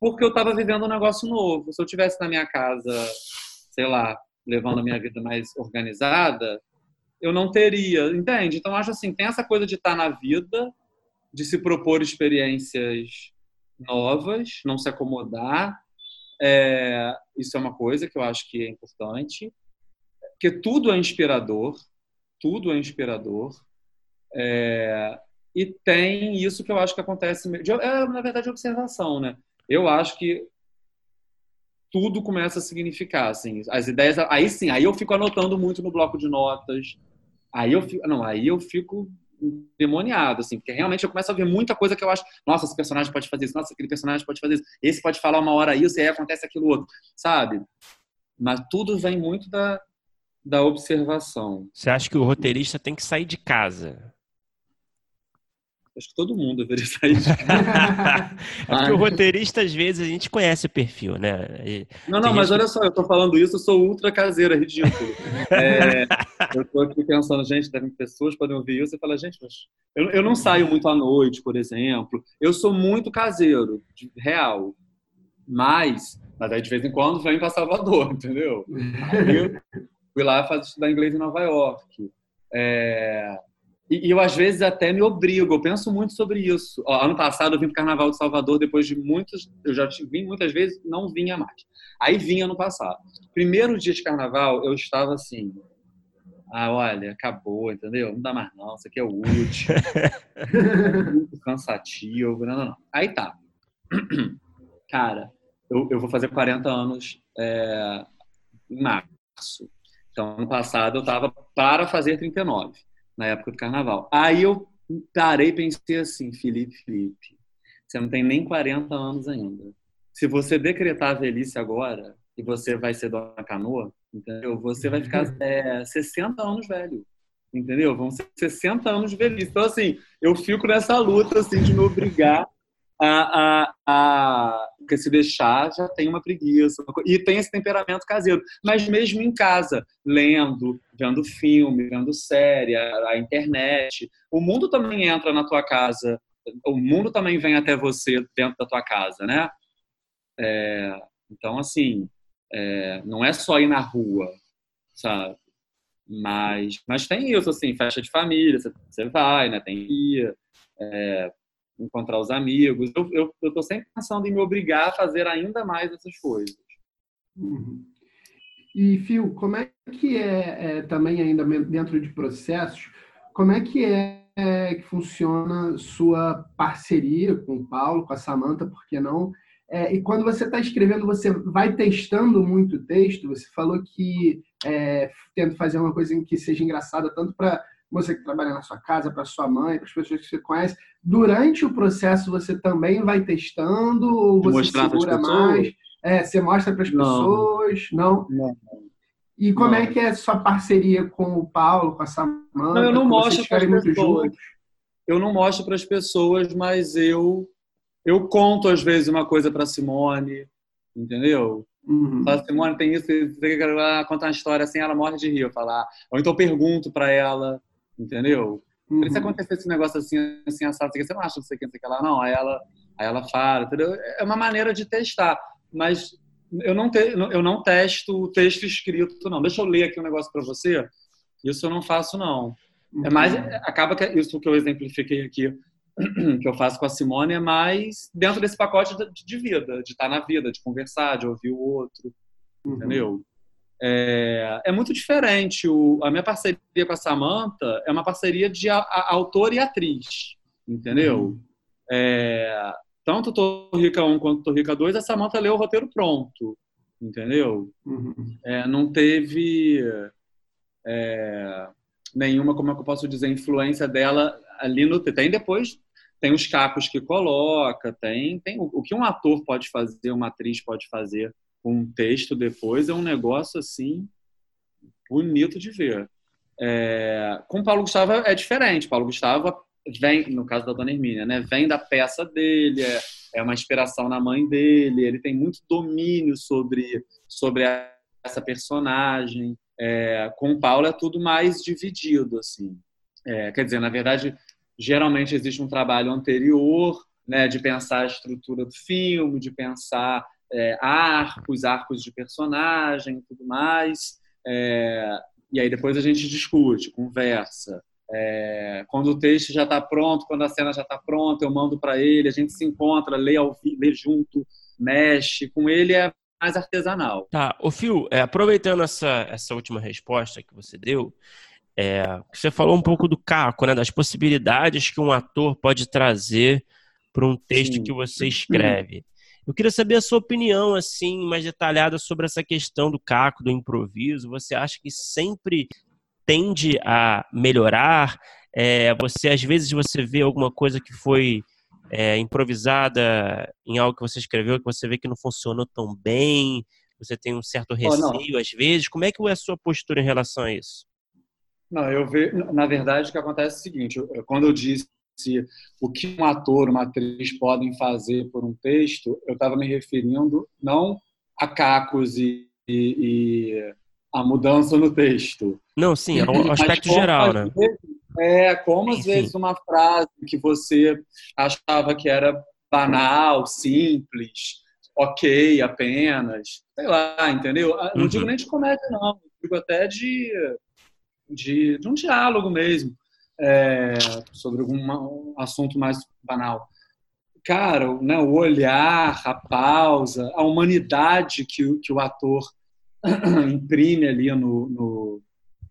porque 0.00 0.24
eu 0.24 0.32
tava 0.32 0.54
vivendo 0.54 0.84
um 0.84 0.88
negócio 0.88 1.28
novo. 1.28 1.72
Se 1.72 1.80
eu 1.80 1.86
tivesse 1.86 2.20
na 2.20 2.28
minha 2.28 2.46
casa, 2.46 2.92
sei 3.70 3.86
lá, 3.86 4.16
levando 4.46 4.80
a 4.80 4.82
minha 4.82 5.00
vida 5.00 5.20
mais 5.20 5.48
organizada, 5.56 6.60
eu 7.20 7.32
não 7.32 7.50
teria, 7.50 8.06
entende? 8.10 8.58
Então 8.58 8.76
acho 8.76 8.90
assim, 8.90 9.14
tem 9.14 9.26
essa 9.26 9.42
coisa 9.42 9.66
de 9.66 9.74
estar 9.74 9.90
tá 9.90 9.96
na 9.96 10.08
vida 10.10 10.70
de 11.36 11.44
se 11.44 11.58
propor 11.58 12.00
experiências 12.00 13.30
novas, 13.78 14.62
não 14.64 14.78
se 14.78 14.88
acomodar. 14.88 15.78
É, 16.40 17.14
isso 17.36 17.54
é 17.54 17.60
uma 17.60 17.74
coisa 17.74 18.08
que 18.08 18.16
eu 18.16 18.22
acho 18.22 18.50
que 18.50 18.62
é 18.62 18.70
importante, 18.70 19.52
porque 20.32 20.50
tudo 20.50 20.90
é 20.90 20.96
inspirador, 20.96 21.76
tudo 22.40 22.72
é 22.72 22.78
inspirador. 22.78 23.54
É, 24.34 25.18
e 25.54 25.66
tem 25.66 26.42
isso 26.42 26.64
que 26.64 26.72
eu 26.72 26.78
acho 26.78 26.94
que 26.94 27.02
acontece. 27.02 27.50
É, 27.54 28.06
na 28.06 28.22
verdade, 28.22 28.48
observação, 28.48 29.20
né? 29.20 29.36
Eu 29.68 29.88
acho 29.88 30.18
que 30.18 30.42
tudo 31.92 32.22
começa 32.22 32.60
a 32.60 32.62
significar, 32.62 33.28
assim, 33.28 33.60
as 33.68 33.88
ideias. 33.88 34.18
Aí 34.30 34.48
sim, 34.48 34.70
aí 34.70 34.84
eu 34.84 34.94
fico 34.94 35.12
anotando 35.12 35.58
muito 35.58 35.82
no 35.82 35.92
bloco 35.92 36.16
de 36.16 36.30
notas. 36.30 36.98
Aí 37.52 37.74
eu 37.74 37.82
fico, 37.82 38.08
não, 38.08 38.22
aí 38.22 38.46
eu 38.46 38.58
fico 38.58 39.10
demoniado, 39.78 40.40
assim, 40.40 40.58
porque 40.58 40.72
realmente 40.72 41.04
eu 41.04 41.10
começo 41.10 41.30
a 41.30 41.34
ver 41.34 41.44
muita 41.44 41.74
coisa 41.74 41.94
que 41.94 42.02
eu 42.02 42.10
acho, 42.10 42.24
nossa, 42.46 42.64
esse 42.64 42.76
personagem 42.76 43.12
pode 43.12 43.28
fazer 43.28 43.44
isso, 43.44 43.54
nossa, 43.56 43.72
aquele 43.72 43.88
personagem 43.88 44.24
pode 44.26 44.40
fazer 44.40 44.54
isso, 44.54 44.64
esse 44.82 45.02
pode 45.02 45.20
falar 45.20 45.38
uma 45.38 45.52
hora 45.52 45.76
isso 45.76 45.98
e 45.98 46.02
aí 46.02 46.08
acontece 46.08 46.46
aquilo 46.46 46.66
outro, 46.66 46.86
sabe? 47.14 47.60
Mas 48.38 48.60
tudo 48.70 48.98
vem 48.98 49.18
muito 49.18 49.48
da, 49.50 49.80
da 50.44 50.62
observação. 50.62 51.68
Você 51.72 51.90
acha 51.90 52.08
que 52.08 52.18
o 52.18 52.24
roteirista 52.24 52.78
tem 52.78 52.94
que 52.94 53.04
sair 53.04 53.24
de 53.24 53.36
casa? 53.36 54.14
Acho 55.96 56.08
que 56.08 56.14
todo 56.14 56.36
mundo 56.36 56.58
deveria 56.58 56.84
sair 56.84 57.16
de 57.16 57.24
casa. 57.24 58.36
é 58.68 58.76
porque 58.76 58.92
o 58.92 58.96
roteirista, 58.96 59.62
às 59.62 59.72
vezes, 59.72 60.06
a 60.06 60.08
gente 60.08 60.28
conhece 60.28 60.66
o 60.66 60.70
perfil, 60.70 61.18
né? 61.18 61.46
E 61.64 61.86
não, 62.06 62.20
não, 62.20 62.34
mas 62.34 62.50
olha 62.50 62.68
só, 62.68 62.84
eu 62.84 62.90
tô 62.90 63.02
falando 63.04 63.38
isso, 63.38 63.56
eu 63.56 63.60
sou 63.60 63.82
ultra 63.82 64.12
caseiro, 64.12 64.52
é 64.52 64.58
ridículo. 64.58 65.10
é, 65.50 66.04
eu 66.54 66.64
tô 66.66 66.82
aqui 66.82 67.02
pensando, 67.02 67.44
gente, 67.44 67.70
devem 67.70 67.88
pessoas 67.88 68.36
podem 68.36 68.54
ouvir 68.54 68.82
isso 68.82 68.94
e 68.94 68.98
falar, 68.98 69.16
gente, 69.16 69.38
mas 69.40 69.54
eu, 69.96 70.10
eu 70.10 70.22
não 70.22 70.34
saio 70.34 70.68
muito 70.68 70.86
à 70.86 70.94
noite, 70.94 71.42
por 71.42 71.56
exemplo. 71.56 72.22
Eu 72.38 72.52
sou 72.52 72.72
muito 72.72 73.10
caseiro, 73.10 73.82
real. 74.18 74.74
Mas, 75.48 76.20
mas 76.38 76.52
aí 76.52 76.60
de 76.60 76.68
vez 76.68 76.84
em 76.84 76.90
quando 76.90 77.22
vem 77.22 77.38
para 77.38 77.48
Salvador, 77.48 78.12
entendeu? 78.12 78.66
Aí 79.12 79.36
eu 79.36 79.60
fui 80.12 80.22
lá 80.22 80.44
fazer 80.46 80.62
estudar 80.62 80.90
inglês 80.90 81.14
em 81.14 81.18
Nova 81.18 81.40
York. 81.40 82.10
É, 82.52 83.38
e, 83.88 84.08
e, 84.08 84.10
eu, 84.10 84.18
às 84.18 84.34
vezes, 84.34 84.62
até 84.62 84.92
me 84.92 85.00
obrigo. 85.00 85.54
Eu 85.54 85.60
penso 85.60 85.92
muito 85.92 86.12
sobre 86.12 86.40
isso. 86.40 86.82
Ó, 86.86 87.04
ano 87.04 87.16
passado, 87.16 87.54
eu 87.54 87.60
vim 87.60 87.66
para 87.66 87.72
o 87.72 87.74
Carnaval 87.74 88.10
de 88.10 88.16
Salvador 88.16 88.58
depois 88.58 88.86
de 88.86 88.96
muitos... 88.96 89.48
Eu 89.64 89.72
já 89.72 89.88
vim 90.10 90.24
muitas 90.24 90.52
vezes, 90.52 90.80
não 90.84 91.08
vinha 91.08 91.36
mais. 91.36 91.64
Aí 92.00 92.18
vinha 92.18 92.46
no 92.46 92.56
passado. 92.56 92.98
Primeiro 93.32 93.78
dia 93.78 93.92
de 93.92 94.02
Carnaval, 94.02 94.64
eu 94.64 94.74
estava 94.74 95.14
assim... 95.14 95.52
Ah, 96.52 96.70
olha, 96.72 97.12
acabou, 97.12 97.72
entendeu? 97.72 98.12
Não 98.12 98.20
dá 98.20 98.32
mais 98.32 98.50
não, 98.56 98.76
isso 98.76 98.86
aqui 98.86 99.00
é 99.00 99.02
o 99.02 99.08
último. 99.08 99.74
muito 101.12 101.38
cansativo. 101.42 102.46
Não, 102.46 102.56
não, 102.56 102.64
não. 102.66 102.76
Aí 102.92 103.08
tá. 103.08 103.36
Cara, 104.88 105.30
eu, 105.68 105.88
eu 105.90 105.98
vou 105.98 106.08
fazer 106.08 106.28
40 106.28 106.68
anos 106.68 107.20
é, 107.36 108.06
em 108.70 108.80
março. 108.80 109.68
Então, 110.12 110.36
ano 110.36 110.48
passado, 110.48 110.98
eu 110.98 111.00
estava 111.00 111.32
para 111.54 111.86
fazer 111.86 112.16
39 112.16 112.78
na 113.16 113.26
época 113.26 113.52
do 113.52 113.56
carnaval. 113.56 114.08
Aí 114.12 114.42
eu 114.42 114.68
parei 115.14 115.48
e 115.48 115.52
pensei 115.52 115.98
assim, 115.98 116.32
Felipe, 116.32 116.76
Felipe, 116.84 117.36
você 117.86 118.00
não 118.00 118.08
tem 118.08 118.22
nem 118.22 118.44
40 118.44 118.94
anos 118.94 119.28
ainda. 119.28 119.64
Se 120.12 120.26
você 120.26 120.58
decretar 120.58 121.10
a 121.10 121.18
velhice 121.18 121.58
agora 121.58 122.16
e 122.36 122.42
você 122.42 122.76
vai 122.76 122.94
ser 122.94 123.08
dona 123.08 123.44
canoa, 123.44 123.92
entendeu? 124.12 124.58
Você 124.60 124.88
vai 124.88 125.02
ficar 125.02 125.24
é, 125.40 125.84
60 125.84 126.42
anos 126.42 126.66
velho, 126.66 127.04
entendeu? 127.52 127.96
Vão 127.96 128.10
ser 128.10 128.26
60 128.38 128.88
anos 128.90 129.10
de 129.10 129.16
velhice. 129.16 129.50
Então, 129.50 129.64
assim, 129.64 129.98
eu 130.20 130.34
fico 130.34 130.66
nessa 130.66 130.98
luta, 130.98 131.40
assim, 131.40 131.62
de 131.62 131.72
me 131.72 131.80
obrigar 131.80 132.46
a, 133.00 133.64
a, 133.64 133.74
a 133.86 134.68
porque 134.78 134.96
se 134.96 135.10
deixar 135.10 135.70
já 135.72 135.88
tem 135.88 136.08
uma 136.08 136.22
preguiça 136.22 136.84
e 137.04 137.18
tem 137.18 137.38
esse 137.38 137.50
temperamento 137.50 138.06
caseiro. 138.06 138.42
Mas 138.64 138.88
mesmo 138.88 139.20
em 139.20 139.34
casa 139.34 139.84
lendo 140.04 140.80
vendo 140.98 141.24
filme 141.24 141.88
vendo 141.88 142.12
série 142.12 142.76
a, 142.76 143.10
a, 143.10 143.18
internet 143.18 144.08
o 144.30 144.40
mundo 144.40 144.70
também 144.70 145.08
entra 145.08 145.32
na 145.32 145.44
tua 145.44 145.62
casa 145.62 146.20
o 146.64 146.76
mundo 146.76 147.10
também 147.10 147.38
vem 147.38 147.56
até 147.56 147.76
você 147.76 148.24
dentro 148.36 148.56
da 148.58 148.66
tua 148.66 148.82
casa 148.82 149.26
né? 149.26 149.50
É, 150.38 151.00
então 151.30 151.58
assim 151.58 152.08
é, 152.52 153.02
não 153.04 153.24
é 153.24 153.32
só 153.32 153.58
ir 153.58 153.66
na 153.66 153.80
rua 153.80 154.30
sabe? 154.94 155.36
Mas 156.08 156.80
mas 156.86 157.08
tem 157.08 157.32
isso 157.32 157.50
assim 157.50 157.76
festa 157.76 158.00
de 158.00 158.10
família 158.10 158.58
você, 158.58 158.72
você 158.88 159.08
vai 159.08 159.50
né? 159.50 159.60
Tem 159.60 159.86
dia 159.86 160.34
é, 160.80 161.32
encontrar 161.78 162.18
os 162.18 162.30
amigos. 162.30 162.92
Eu 163.12 163.32
estou 163.42 163.62
sempre 163.62 163.86
pensando 163.94 164.26
em 164.26 164.32
me 164.32 164.40
obrigar 164.40 164.88
a 164.88 164.92
fazer 164.92 165.26
ainda 165.26 165.64
mais 165.64 165.92
essas 165.92 166.18
coisas. 166.18 166.56
Uhum. 167.36 167.84
E, 168.74 168.98
Fio, 168.98 169.32
como 169.34 169.56
é 169.56 169.70
que 169.90 170.16
é, 170.18 170.78
é, 170.78 170.82
também 170.82 171.20
ainda 171.22 171.44
dentro 171.44 172.00
de 172.00 172.10
processos, 172.10 172.90
como 173.32 173.52
é 173.52 173.60
que 173.60 173.84
é, 173.84 174.22
é 174.36 174.74
que 174.74 174.82
funciona 174.82 175.78
sua 175.78 176.44
parceria 176.56 177.34
com 177.36 177.56
o 177.56 177.66
Paulo, 177.66 178.04
com 178.06 178.12
a 178.12 178.18
Samanta, 178.18 178.66
por 178.66 178.86
que 178.86 179.00
não? 179.00 179.32
É, 179.68 179.92
e 179.92 180.00
quando 180.00 180.24
você 180.24 180.44
está 180.44 180.60
escrevendo, 180.60 181.06
você 181.06 181.30
vai 181.30 181.74
testando 181.74 182.42
muito 182.42 182.76
o 182.76 182.84
texto. 182.84 183.28
Você 183.28 183.46
falou 183.54 183.82
que 183.82 184.42
é, 184.64 185.10
tenta 185.34 185.56
fazer 185.56 185.78
uma 185.78 185.92
coisa 185.92 186.14
que 186.24 186.36
seja 186.36 186.62
engraçada 186.62 187.12
tanto 187.14 187.34
para 187.34 187.64
você 187.90 188.14
que 188.14 188.24
trabalha 188.24 188.54
na 188.54 188.62
sua 188.62 188.78
casa, 188.78 189.10
para 189.10 189.24
sua 189.24 189.48
mãe, 189.48 189.76
para 189.76 189.86
as 189.86 189.92
pessoas 189.92 190.20
que 190.20 190.26
você 190.26 190.38
conhece. 190.38 190.76
Durante 191.02 191.64
o 191.64 191.72
processo, 191.72 192.30
você 192.30 192.58
também 192.58 193.02
vai 193.02 193.24
testando 193.24 194.08
ou 194.08 194.42
você 194.42 194.58
Mostrar 194.58 194.90
segura 194.90 195.18
mais? 195.18 195.72
É, 196.02 196.22
você 196.22 196.40
mostra 196.40 196.72
para 196.72 196.82
as 196.82 196.90
pessoas? 196.90 197.88
Não? 197.92 198.26
Não. 198.28 198.56
E 199.38 199.52
como 199.52 199.70
não. 199.70 199.78
é 199.78 199.86
que 199.86 199.98
é 199.98 200.08
a 200.08 200.14
sua 200.14 200.38
parceria 200.38 201.04
com 201.04 201.38
o 201.38 201.46
Paulo, 201.46 201.96
com 201.96 202.02
a 202.02 202.06
Samanta? 202.06 202.46
Não, 202.54 202.84
eu 202.84 202.92
não 202.92 203.04
mostro 203.04 203.46
para 203.46 203.64
as 203.64 203.82
pessoas. 203.82 204.32
Eu 205.06 205.18
não 205.18 205.32
mostro 205.32 205.64
para 205.64 205.74
as 205.74 205.84
pessoas, 205.84 206.52
mas 206.54 206.96
eu 206.96 207.48
eu 208.04 208.28
conto 208.28 208.68
às 208.68 208.82
vezes 208.82 209.08
uma 209.08 209.26
coisa 209.26 209.50
para 209.50 209.66
Simone, 209.66 210.48
entendeu? 210.96 211.66
Uhum. 211.84 212.22
Fala, 212.22 212.44
Simone, 212.44 212.76
tem 212.76 212.94
isso, 212.94 213.06
você 213.06 213.56
quer 213.56 214.06
contar 214.06 214.26
uma 214.26 214.32
história 214.32 214.62
assim, 214.62 214.78
ela 214.78 214.94
morre 214.94 215.16
de 215.16 215.28
rir, 215.28 215.40
eu 215.40 215.50
falar. 215.50 215.86
Ou 216.10 216.18
então 216.18 216.34
pergunto 216.34 216.92
para 216.92 217.10
ela, 217.10 217.60
entendeu? 217.98 218.62
Uhum. 218.88 219.00
Por 219.00 219.06
isso 219.08 219.18
acontecer 219.18 219.54
esse 219.54 219.68
negócio 219.68 219.98
assim, 219.98 220.16
assim, 220.46 220.64
assado, 220.64 220.92
você 220.94 221.12
não 221.12 221.20
acha, 221.20 221.38
não 221.38 221.44
sei 221.44 221.56
o 221.56 221.58
que, 221.58 221.66
não 221.66 221.70
sei 221.72 221.78
o 221.78 221.80
que 221.82 221.88
lá, 221.88 222.02
não. 222.02 222.20
Aí 222.20 222.32
ela, 222.32 222.60
aí 222.98 223.06
ela 223.06 223.28
fala, 223.28 223.64
entendeu? 223.64 223.94
É 223.94 224.24
uma 224.24 224.36
maneira 224.36 224.72
de 224.72 224.84
testar, 224.84 225.38
mas 225.72 226.10
eu 226.62 226.74
não, 226.74 226.90
te, 226.90 226.98
eu 226.98 227.42
não 227.42 227.62
testo 227.62 228.12
o 228.16 228.30
texto 228.30 228.64
escrito, 228.64 229.28
não. 229.28 229.42
Deixa 229.42 229.60
eu 229.60 229.66
ler 229.66 229.84
aqui 229.84 229.98
um 229.98 230.04
negócio 230.04 230.30
para 230.32 230.44
você. 230.44 230.88
Isso 231.44 231.66
eu 231.66 231.70
não 231.70 231.82
faço, 231.82 232.16
não. 232.16 232.54
É 233.04 233.10
mais, 233.10 233.34
uhum. 233.34 233.40
acaba 233.62 233.96
que 233.96 234.04
isso 234.18 234.40
que 234.40 234.48
eu 234.48 234.54
exemplifiquei 234.54 235.22
aqui, 235.22 235.52
que 236.40 236.48
eu 236.48 236.54
faço 236.54 236.78
com 236.78 236.86
a 236.86 236.88
Simone, 236.88 237.34
é 237.34 237.40
mais 237.40 238.10
dentro 238.14 238.40
desse 238.40 238.56
pacote 238.56 238.96
de 239.12 239.38
vida, 239.38 239.82
de 239.82 239.92
estar 239.92 240.08
na 240.08 240.20
vida, 240.20 240.52
de 240.52 240.62
conversar, 240.62 241.16
de 241.16 241.26
ouvir 241.26 241.50
o 241.50 241.58
outro, 241.58 242.14
uhum. 242.64 242.74
entendeu? 242.74 243.22
É, 243.80 244.62
é 244.64 244.72
muito 244.72 244.92
diferente. 244.92 245.68
O, 245.68 246.00
a 246.02 246.10
minha 246.10 246.22
parceria 246.22 246.58
com 246.86 246.92
a 246.92 246.96
Samantha 246.96 247.82
é 247.86 247.92
uma 247.92 248.04
parceria 248.04 248.48
de 248.48 248.68
a, 248.68 248.78
a, 248.78 249.14
autor 249.14 249.52
e 249.52 249.58
atriz, 249.58 250.36
entendeu? 250.66 251.20
Uhum. 251.20 251.40
É, 251.90 252.72
tanto 253.04 253.32
Torrica 253.32 254.02
1 254.02 254.18
quanto 254.18 254.42
Torrica 254.42 254.74
2, 254.74 254.96
a 254.96 255.00
Samantha 255.00 255.38
leu 255.38 255.54
o 255.54 255.56
roteiro 255.56 255.88
pronto, 255.92 256.56
entendeu? 257.00 257.70
Uhum. 257.84 258.38
É, 258.44 258.66
não 258.66 258.90
teve 258.90 259.84
é, 260.86 261.68
nenhuma, 262.14 262.54
como 262.54 262.70
é 262.70 262.74
que 262.74 262.80
eu 262.80 262.84
posso 262.84 263.06
dizer, 263.06 263.28
influência 263.28 263.86
dela 263.86 264.40
ali 264.58 264.86
no... 264.86 264.98
Tem 264.98 265.30
depois, 265.30 265.78
tem 266.18 266.32
os 266.32 266.46
capos 266.46 266.88
que 266.88 267.00
coloca, 267.00 267.92
tem, 267.92 268.40
tem 268.40 268.58
o, 268.58 268.70
o 268.72 268.82
que 268.82 268.94
um 268.94 269.04
ator 269.04 269.44
pode 269.44 269.68
fazer, 269.68 270.10
uma 270.10 270.28
atriz 270.28 270.64
pode 270.64 270.88
fazer 270.88 271.34
um 271.70 271.90
texto 271.90 272.34
depois 272.36 272.88
é 272.88 272.94
um 272.94 273.02
negócio 273.02 273.58
assim 273.58 274.08
bonito 275.08 275.58
de 275.58 275.70
ver. 275.70 276.08
É, 276.60 277.42
com 277.48 277.62
Paulo 277.62 277.82
Gustavo 277.82 278.12
é 278.12 278.34
diferente. 278.34 278.88
Paulo 278.88 279.06
Gustavo 279.06 279.54
vem, 280.00 280.30
no 280.30 280.46
caso 280.46 280.66
da 280.66 280.72
Dona 280.72 280.90
Hermínia, 280.90 281.26
né, 281.26 281.40
vem 281.40 281.68
da 281.68 281.78
peça 281.78 282.24
dele, 282.24 282.82
é, 282.82 283.00
é 283.34 283.42
uma 283.42 283.54
inspiração 283.54 284.08
na 284.08 284.20
mãe 284.20 284.48
dele, 284.48 285.04
ele 285.04 285.18
tem 285.18 285.34
muito 285.34 285.60
domínio 285.68 286.36
sobre, 286.36 287.04
sobre 287.28 287.64
essa 288.24 288.40
personagem. 288.40 289.56
É, 289.78 290.32
com 290.36 290.58
Paulo 290.58 290.86
é 290.86 290.92
tudo 290.92 291.20
mais 291.20 291.62
dividido, 291.62 292.38
assim. 292.38 292.78
É, 293.26 293.52
quer 293.52 293.64
dizer, 293.64 293.80
na 293.80 293.90
verdade, 293.90 294.36
geralmente 294.78 295.34
existe 295.34 295.62
um 295.62 295.68
trabalho 295.68 296.10
anterior, 296.10 297.04
né, 297.26 297.48
de 297.48 297.58
pensar 297.58 298.02
a 298.02 298.06
estrutura 298.06 298.64
do 298.64 298.72
filme, 298.72 299.40
de 299.40 299.50
pensar 299.50 300.24
é, 300.52 300.78
arcos, 300.80 301.64
arcos 301.64 302.02
de 302.02 302.12
personagem 302.12 303.22
tudo 303.28 303.46
mais. 303.46 304.18
É, 304.46 305.18
e 305.52 305.60
aí 305.60 305.68
depois 305.68 305.96
a 305.96 306.00
gente 306.00 306.28
discute, 306.28 306.90
conversa. 306.90 307.82
É, 308.12 308.84
quando 308.88 309.10
o 309.10 309.18
texto 309.18 309.52
já 309.52 309.64
está 309.64 309.80
pronto, 309.80 310.26
quando 310.26 310.42
a 310.44 310.48
cena 310.48 310.72
já 310.72 310.82
está 310.82 310.96
pronta, 310.98 311.44
eu 311.44 311.50
mando 311.50 311.78
para 311.78 311.98
ele, 311.98 312.28
a 312.28 312.32
gente 312.32 312.52
se 312.52 312.64
encontra, 312.64 313.16
lê, 313.16 313.36
ao, 313.36 313.58
lê 313.78 313.92
junto, 313.92 314.46
mexe. 314.78 315.48
Com 315.50 315.68
ele 315.68 315.92
é 315.92 316.12
mais 316.40 316.56
artesanal. 316.56 317.26
Tá, 317.30 317.56
o 317.60 317.70
Fio, 317.70 318.06
é, 318.10 318.20
aproveitando 318.20 318.82
essa, 318.82 319.26
essa 319.30 319.54
última 319.54 319.80
resposta 319.80 320.42
que 320.42 320.54
você 320.54 320.78
deu, 320.78 321.12
é, 321.76 322.20
você 322.32 322.50
falou 322.50 322.76
um 322.76 322.82
pouco 322.82 323.08
do 323.08 323.16
caco, 323.16 323.66
né, 323.66 323.74
das 323.74 323.90
possibilidades 323.90 324.90
que 324.90 325.00
um 325.00 325.12
ator 325.12 325.56
pode 325.56 325.88
trazer 325.90 326.64
para 327.12 327.26
um 327.26 327.36
texto 327.36 327.74
Sim. 327.74 327.82
que 327.82 327.92
você 327.92 328.28
escreve. 328.28 329.04
Eu 329.46 329.54
queria 329.54 329.70
saber 329.70 329.94
a 329.94 330.00
sua 330.00 330.18
opinião, 330.18 330.74
assim, 330.74 331.24
mais 331.24 331.44
detalhada 331.44 331.98
sobre 331.98 332.26
essa 332.26 332.42
questão 332.42 332.90
do 332.90 332.98
caco, 332.98 333.44
do 333.44 333.50
improviso. 333.50 334.28
Você 334.28 334.56
acha 334.56 334.78
que 334.82 334.90
sempre 334.90 335.68
tende 336.26 336.78
a 336.84 337.24
melhorar? 337.32 338.18
É, 338.52 338.92
você 339.00 339.28
às 339.28 339.42
vezes 339.42 339.70
você 339.70 340.04
vê 340.04 340.22
alguma 340.22 340.50
coisa 340.50 340.80
que 340.80 340.92
foi 340.92 341.42
é, 341.90 342.16
improvisada 342.18 343.52
em 343.64 343.78
algo 343.78 343.94
que 343.94 344.02
você 344.02 344.18
escreveu 344.18 344.58
que 344.58 344.64
você 344.64 344.88
vê 344.88 344.98
que 344.98 345.06
não 345.06 345.16
funcionou 345.16 345.66
tão 345.66 345.94
bem, 345.94 346.66
você 346.98 347.16
tem 347.16 347.34
um 347.34 347.42
certo 347.42 347.74
receio 347.74 348.34
oh, 348.34 348.38
às 348.38 348.50
vezes. 348.50 348.88
Como 348.88 349.04
é 349.04 349.12
que 349.12 349.22
é 349.28 349.32
a 349.32 349.36
sua 349.36 349.56
postura 349.56 350.00
em 350.00 350.04
relação 350.04 350.44
a 350.44 350.52
isso? 350.52 350.86
Não, 351.70 351.90
eu 351.90 352.08
vejo, 352.08 352.36
na 352.52 352.66
verdade, 352.66 353.08
o 353.10 353.12
que 353.12 353.18
acontece 353.18 353.56
é 353.56 353.58
o 353.58 353.62
seguinte: 353.62 354.00
quando 354.24 354.46
eu 354.46 354.52
disse 354.52 354.88
o 355.80 355.90
que 355.90 356.16
um 356.18 356.24
ator, 356.24 356.68
uma 356.68 356.82
atriz 356.82 357.36
podem 357.38 357.76
fazer 357.76 358.30
por 358.30 358.44
um 358.44 358.54
texto, 358.54 359.20
eu 359.26 359.34
estava 359.34 359.56
me 359.56 359.66
referindo 359.66 360.48
não 360.62 360.98
a 361.38 361.46
cacos 361.46 362.16
e, 362.16 362.48
e, 362.68 363.52
e, 363.52 363.74
a 364.14 364.24
mudança 364.24 364.76
no 364.76 364.92
texto. 364.94 365.60
Não, 365.76 365.94
sim, 365.94 366.20
é 366.20 366.30
um 366.30 366.50
aspecto 366.50 366.88
geral, 366.88 367.32
né? 367.32 367.50
é, 368.18 368.54
como 368.54 368.90
às 368.90 369.02
sim, 369.02 369.10
vezes 369.10 369.34
uma 369.34 369.54
frase 369.54 370.08
que 370.26 370.38
você 370.38 370.98
achava 371.36 371.94
que 371.94 372.08
era 372.08 372.42
banal, 372.70 373.46
simples, 373.46 374.62
ok 374.96 375.60
apenas, 375.60 376.62
sei 376.74 376.86
lá, 376.86 377.30
entendeu? 377.30 377.76
Não 377.94 378.02
uhum. 378.02 378.08
digo 378.08 378.24
nem 378.24 378.36
de 378.36 378.46
comédia, 378.46 378.88
não. 378.90 379.20
Digo 379.42 379.56
até 379.56 379.86
de, 379.86 380.32
de, 381.28 381.78
de 381.78 381.88
um 381.88 381.94
diálogo 381.94 382.48
mesmo 382.48 382.96
é, 383.40 383.94
sobre 384.32 384.60
algum 384.60 385.38
assunto 385.38 385.78
mais 385.78 385.98
banal. 386.22 386.68
Cara, 387.44 387.94
né, 388.00 388.18
o 388.18 388.32
olhar, 388.32 389.22
a 389.24 389.34
pausa, 389.34 390.32
a 390.34 390.42
humanidade 390.42 391.44
que, 391.44 391.78
que 391.78 391.92
o 391.92 392.00
ator 392.00 392.42
imprime 393.52 394.08
ali 394.08 394.30
no, 394.32 394.68
no, 394.68 395.22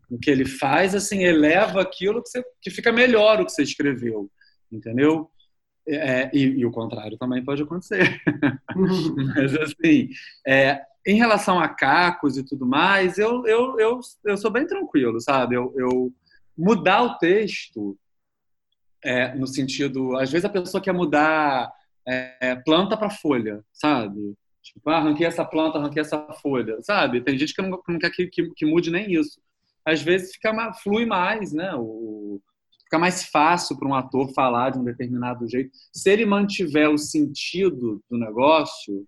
no, 0.09 0.19
que 0.19 0.29
ele 0.29 0.45
faz, 0.45 0.95
assim, 0.95 1.23
eleva 1.23 1.81
aquilo 1.81 2.23
que, 2.23 2.29
você, 2.29 2.43
que 2.61 2.69
fica 2.69 2.93
melhor 2.93 3.41
o 3.41 3.45
que 3.45 3.51
você 3.51 3.63
escreveu, 3.63 4.29
entendeu? 4.71 5.29
É, 5.87 6.31
e, 6.33 6.43
e, 6.43 6.65
o 6.65 6.71
contrário 6.71 7.17
também 7.17 7.43
pode 7.43 7.61
acontecer. 7.61 8.19
Mas, 9.35 9.55
assim, 9.55 10.09
é, 10.47 10.81
em 11.05 11.17
relação 11.17 11.59
a 11.59 11.67
cacos 11.67 12.37
e 12.37 12.43
tudo 12.43 12.65
mais, 12.65 13.19
eu, 13.19 13.45
eu, 13.45 13.79
eu, 13.79 13.99
eu 14.25 14.37
sou 14.37 14.49
bem 14.49 14.65
tranquilo, 14.65 15.21
sabe? 15.21 15.55
Eu, 15.55 15.73
eu 15.77 16.11
mudar 16.57 17.03
o 17.03 17.17
texto 17.17 17.97
é, 19.03 19.35
no 19.35 19.45
sentido, 19.45 20.17
às 20.17 20.31
vezes 20.31 20.45
a 20.45 20.49
pessoa 20.49 20.81
quer 20.81 20.93
mudar 20.93 21.71
é, 22.07 22.55
planta 22.55 22.97
para 22.97 23.09
folha, 23.09 23.63
sabe? 23.71 24.35
Tipo, 24.61 24.89
ah, 24.89 24.97
arranquei 24.97 25.27
essa 25.27 25.45
planta, 25.45 25.77
arranquei 25.77 26.01
essa 26.01 26.19
folha, 26.41 26.81
sabe? 26.81 27.21
Tem 27.21 27.37
gente 27.37 27.53
que 27.53 27.61
não, 27.61 27.79
não 27.87 27.99
quer 27.99 28.09
que, 28.09 28.27
que, 28.27 28.49
que, 28.55 28.65
mude 28.65 28.89
nem 28.89 29.13
isso. 29.13 29.39
Às 29.85 30.01
vezes 30.01 30.33
fica 30.33 30.73
flui 30.81 31.05
mais, 31.05 31.53
né? 31.53 31.71
O, 31.75 32.41
fica 32.83 32.97
mais 32.97 33.25
fácil 33.25 33.77
para 33.77 33.87
um 33.87 33.93
ator 33.93 34.33
falar 34.33 34.71
de 34.71 34.79
um 34.79 34.83
determinado 34.83 35.47
jeito. 35.47 35.69
Se 35.93 36.09
ele 36.09 36.25
mantiver 36.25 36.89
o 36.89 36.97
sentido 36.97 38.01
do 38.09 38.17
negócio, 38.17 39.05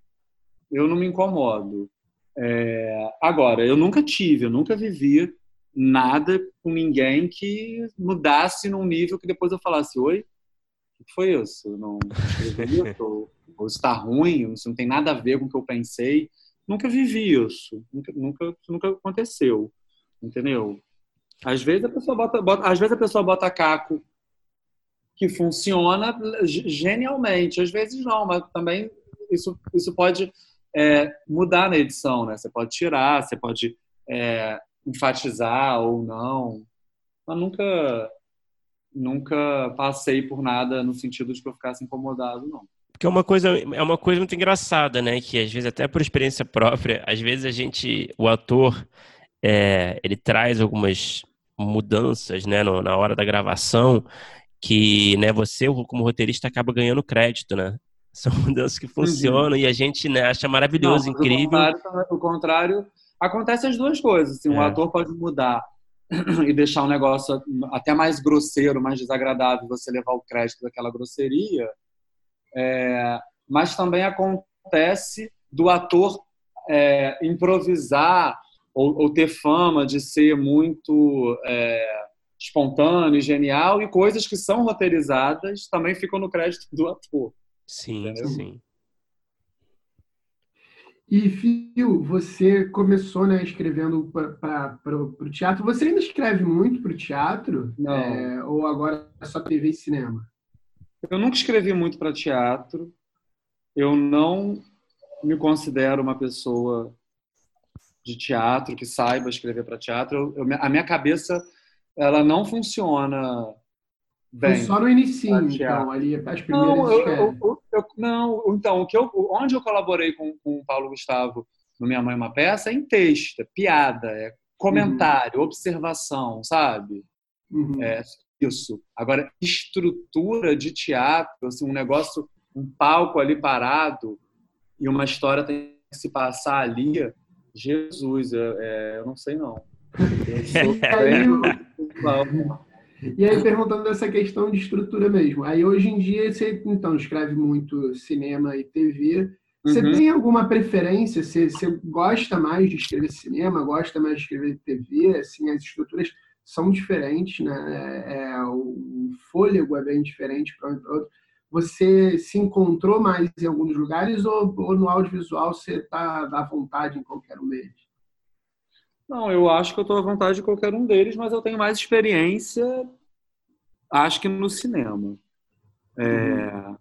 eu 0.71 0.87
não 0.87 0.95
me 0.95 1.07
incomodo. 1.07 1.89
É, 2.37 3.09
agora, 3.19 3.65
eu 3.65 3.75
nunca 3.75 4.03
tive, 4.03 4.45
eu 4.45 4.51
nunca 4.51 4.75
vivi 4.75 5.33
nada 5.79 6.39
com 6.63 6.71
ninguém 6.71 7.29
que 7.29 7.85
mudasse 7.99 8.67
num 8.67 8.83
nível 8.83 9.19
que 9.19 9.27
depois 9.27 9.51
eu 9.51 9.59
falasse, 9.59 9.99
oi, 9.99 10.25
o 10.99 11.03
que 11.03 11.13
foi 11.13 11.39
isso? 11.39 11.77
Não 11.77 11.99
escrevi 12.43 12.89
isso? 12.89 13.03
ou, 13.03 13.31
ou 13.55 13.67
está 13.67 13.93
ruim? 13.93 14.53
Isso 14.53 14.67
não 14.67 14.75
tem 14.75 14.87
nada 14.87 15.11
a 15.11 15.13
ver 15.13 15.37
com 15.37 15.45
o 15.45 15.49
que 15.49 15.55
eu 15.55 15.61
pensei. 15.61 16.31
Nunca 16.67 16.89
vivi 16.89 17.31
isso. 17.31 17.85
Nunca, 17.93 18.11
nunca, 18.15 18.57
nunca 18.67 18.89
aconteceu. 18.89 19.71
Entendeu? 20.21 20.81
Às 21.45 21.61
vezes 21.61 21.85
a 21.85 21.89
pessoa 21.89 22.17
bota, 22.17 22.41
bota, 22.41 22.67
às 22.67 22.79
vezes 22.79 22.93
a 22.93 22.97
pessoa 22.97 23.23
bota 23.23 23.51
caco 23.51 24.03
que 25.15 25.29
funciona 25.29 26.17
genialmente. 26.43 27.61
Às 27.61 27.69
vezes 27.69 28.03
não, 28.03 28.25
mas 28.25 28.41
também 28.51 28.89
isso, 29.29 29.59
isso 29.75 29.93
pode 29.93 30.33
é, 30.75 31.13
mudar 31.27 31.69
na 31.69 31.77
edição, 31.77 32.25
né? 32.25 32.35
Você 32.35 32.49
pode 32.49 32.71
tirar, 32.71 33.21
você 33.21 33.37
pode 33.37 33.77
é, 34.09 34.59
enfatizar 34.87 35.81
ou 35.81 36.03
não. 36.03 36.63
Mas 37.27 37.37
nunca, 37.37 38.09
nunca 38.95 39.73
passei 39.75 40.21
por 40.21 40.41
nada 40.41 40.81
no 40.81 40.93
sentido 40.93 41.33
de 41.33 41.41
que 41.41 41.49
eu 41.49 41.53
ficasse 41.53 41.83
incomodado, 41.83 42.47
não. 42.47 42.61
Porque 42.91 43.05
é 43.05 43.09
uma 43.09 43.23
coisa, 43.23 43.49
é 43.49 43.83
uma 43.83 43.97
coisa 43.97 44.19
muito 44.19 44.33
engraçada, 44.33 45.01
né? 45.01 45.21
Que 45.21 45.39
às 45.39 45.51
vezes, 45.51 45.67
até 45.67 45.87
por 45.87 46.01
experiência 46.01 46.43
própria, 46.43 47.03
às 47.05 47.19
vezes 47.19 47.45
a 47.45 47.51
gente, 47.51 48.11
o 48.17 48.27
ator, 48.27 48.87
é, 49.43 49.99
ele 50.03 50.15
traz 50.15 50.59
algumas 50.59 51.23
mudanças, 51.59 52.45
né, 52.45 52.63
no, 52.63 52.81
na 52.81 52.95
hora 52.95 53.15
da 53.15 53.25
gravação, 53.25 54.03
que, 54.61 55.17
né, 55.17 55.31
você 55.31 55.65
como 55.87 56.03
roteirista 56.03 56.47
acaba 56.47 56.73
ganhando 56.73 57.03
crédito, 57.03 57.55
né? 57.55 57.77
São 58.11 58.31
mudanças 58.49 58.79
que 58.79 58.87
funcionam 58.87 59.51
uhum. 59.51 59.57
e 59.57 59.67
a 59.67 59.73
gente 59.73 60.09
né, 60.09 60.23
acha 60.23 60.47
maravilhoso, 60.47 61.05
Não, 61.05 61.11
incrível. 61.11 61.59
O 61.59 61.71
contrário, 61.71 62.05
o 62.09 62.17
contrário 62.17 62.87
acontece 63.19 63.67
as 63.67 63.77
duas 63.77 63.99
coisas. 63.99 64.37
Assim, 64.37 64.53
é. 64.53 64.57
O 64.57 64.61
ator 64.61 64.91
pode 64.91 65.11
mudar 65.13 65.63
e 66.47 66.53
deixar 66.53 66.83
um 66.83 66.87
negócio 66.87 67.41
até 67.71 67.93
mais 67.93 68.19
grosseiro, 68.19 68.81
mais 68.81 68.99
desagradável, 68.99 69.67
você 69.67 69.91
levar 69.91 70.13
o 70.13 70.21
crédito 70.21 70.61
daquela 70.61 70.91
grosseria. 70.91 71.69
É, 72.55 73.19
mas 73.47 73.75
também 73.75 74.03
acontece 74.03 75.31
do 75.51 75.69
ator 75.69 76.19
é, 76.69 77.17
improvisar 77.25 78.39
ou, 78.73 78.95
ou, 78.97 79.13
ter 79.13 79.27
fama 79.27 79.85
de 79.85 79.99
ser 79.99 80.35
muito 80.35 81.37
é, 81.45 82.07
espontâneo 82.39 83.17
e 83.17 83.21
genial 83.21 83.81
e 83.81 83.87
coisas 83.87 84.27
que 84.27 84.37
são 84.37 84.63
roteirizadas 84.63 85.67
também 85.67 85.95
ficam 85.95 86.19
no 86.19 86.29
crédito 86.29 86.67
do 86.71 86.87
ator. 86.87 87.33
Sim, 87.65 88.07
entendeu? 88.07 88.27
sim. 88.27 88.61
E, 91.09 91.29
Fio, 91.29 92.03
você 92.03 92.65
começou 92.65 93.25
né, 93.25 93.41
escrevendo 93.41 94.11
para 94.11 94.97
o 94.97 95.29
teatro. 95.29 95.63
Você 95.63 95.85
ainda 95.85 95.99
escreve 95.99 96.43
muito 96.43 96.81
para 96.81 96.91
o 96.91 96.97
teatro? 96.97 97.73
Não. 97.79 97.93
É, 97.93 98.43
ou 98.43 98.67
agora 98.67 99.09
é 99.21 99.25
só 99.25 99.39
TV 99.39 99.69
e 99.69 99.73
cinema? 99.73 100.29
Eu 101.09 101.17
nunca 101.17 101.37
escrevi 101.37 101.71
muito 101.71 101.97
para 101.97 102.11
teatro. 102.11 102.93
Eu 103.73 103.95
não 103.95 104.61
me 105.23 105.37
considero 105.37 106.01
uma 106.01 106.17
pessoa 106.17 106.93
de 108.03 108.17
teatro 108.17 108.75
que 108.75 108.85
saiba 108.85 109.29
escrever 109.29 109.63
para 109.63 109.77
teatro. 109.77 110.33
Eu, 110.35 110.45
a 110.59 110.67
minha 110.67 110.83
cabeça 110.83 111.41
ela 111.95 112.21
não 112.21 112.43
funciona 112.43 113.53
Bem, 114.31 114.55
Foi 114.55 114.65
só 114.65 114.79
no 114.79 114.89
início, 114.89 115.33
então, 115.39 115.89
ali 115.89 116.15
as 116.15 116.41
primeiras 116.41 116.77
não, 116.77 116.91
eu, 116.91 117.07
eu, 117.07 117.61
eu, 117.73 117.85
não, 117.97 118.43
então, 118.49 118.81
o 118.81 118.85
que 118.85 118.97
eu, 118.97 119.09
onde 119.31 119.55
eu 119.55 119.61
colaborei 119.61 120.13
com, 120.13 120.37
com 120.43 120.59
o 120.59 120.65
Paulo 120.65 120.89
Gustavo 120.89 121.47
no 121.79 121.87
Minha 121.87 122.01
Mãe 122.01 122.15
Uma 122.15 122.33
Peça 122.33 122.69
é 122.69 122.73
em 122.73 122.85
texto, 122.85 123.39
é 123.39 123.47
piada, 123.55 124.07
é 124.07 124.33
comentário, 124.57 125.39
uhum. 125.39 125.45
observação, 125.45 126.43
sabe? 126.43 127.05
Uhum. 127.49 127.81
É 127.81 128.01
isso. 128.41 128.81
Agora, 128.95 129.31
estrutura 129.41 130.55
de 130.55 130.71
teatro, 130.71 131.47
assim, 131.47 131.67
um 131.67 131.73
negócio, 131.73 132.29
um 132.55 132.69
palco 132.77 133.19
ali 133.19 133.39
parado 133.39 134.19
e 134.79 134.89
uma 134.89 135.05
história 135.05 135.43
tem 135.43 135.77
que 135.91 135.97
se 135.97 136.11
passar 136.11 136.59
ali, 136.59 137.11
Jesus, 137.55 138.33
eu, 138.33 138.59
é, 138.59 138.99
eu 138.99 139.05
não 139.05 139.15
sei 139.15 139.35
não. 139.35 139.55
Eu 140.27 140.45
sou 140.45 140.75
e 143.01 143.25
aí, 143.25 143.41
perguntando 143.41 143.83
dessa 143.83 144.09
questão 144.09 144.49
de 144.49 144.57
estrutura 144.57 145.09
mesmo. 145.09 145.43
Aí, 145.43 145.63
hoje 145.63 145.89
em 145.89 145.99
dia, 145.99 146.31
você 146.31 146.61
então 146.65 146.95
escreve 146.95 147.35
muito 147.35 147.93
cinema 147.95 148.55
e 148.55 148.63
TV. 148.63 149.31
Você 149.63 149.81
uhum. 149.81 149.91
tem 149.91 150.09
alguma 150.09 150.47
preferência? 150.47 151.21
Você, 151.23 151.49
você, 151.49 151.79
gosta 151.83 152.39
mais 152.39 152.69
de 152.69 152.77
escrever 152.77 153.11
cinema? 153.11 153.63
Gosta 153.63 153.99
mais 153.99 154.17
de 154.17 154.21
escrever 154.23 154.59
TV? 154.65 155.17
Assim, 155.17 155.49
as 155.49 155.61
estruturas 155.61 156.09
são 156.43 156.71
diferentes, 156.71 157.45
né? 157.45 158.03
É, 158.07 158.23
é 158.23 158.43
o 158.43 159.11
fôlego 159.31 159.75
é 159.75 159.83
bem 159.83 160.01
diferente 160.01 160.55
para 160.57 160.69
um 160.69 160.73
e 160.73 160.79
para 160.79 160.93
outro. 160.93 161.09
Você 161.49 162.17
se 162.17 162.37
encontrou 162.37 163.01
mais 163.01 163.29
em 163.39 163.45
alguns 163.45 163.75
lugares 163.75 164.25
ou, 164.25 164.53
ou 164.57 164.75
no 164.75 164.89
audiovisual 164.89 165.53
você 165.53 165.77
está 165.77 166.27
à 166.31 166.43
vontade 166.43 166.97
em 166.97 167.03
qualquer 167.03 167.39
um 167.39 167.47
deles? 167.47 167.86
Não, 169.07 169.31
eu 169.31 169.49
acho 169.49 169.73
que 169.73 169.79
eu 169.79 169.83
estou 169.83 169.97
à 169.97 170.01
vontade 170.01 170.37
de 170.37 170.43
qualquer 170.43 170.73
um 170.73 170.85
deles, 170.85 171.15
mas 171.15 171.31
eu 171.31 171.41
tenho 171.41 171.57
mais 171.57 171.77
experiência, 171.77 172.65
acho 173.89 174.19
que 174.19 174.27
no 174.27 174.49
cinema. 174.49 175.17
É, 175.97 176.75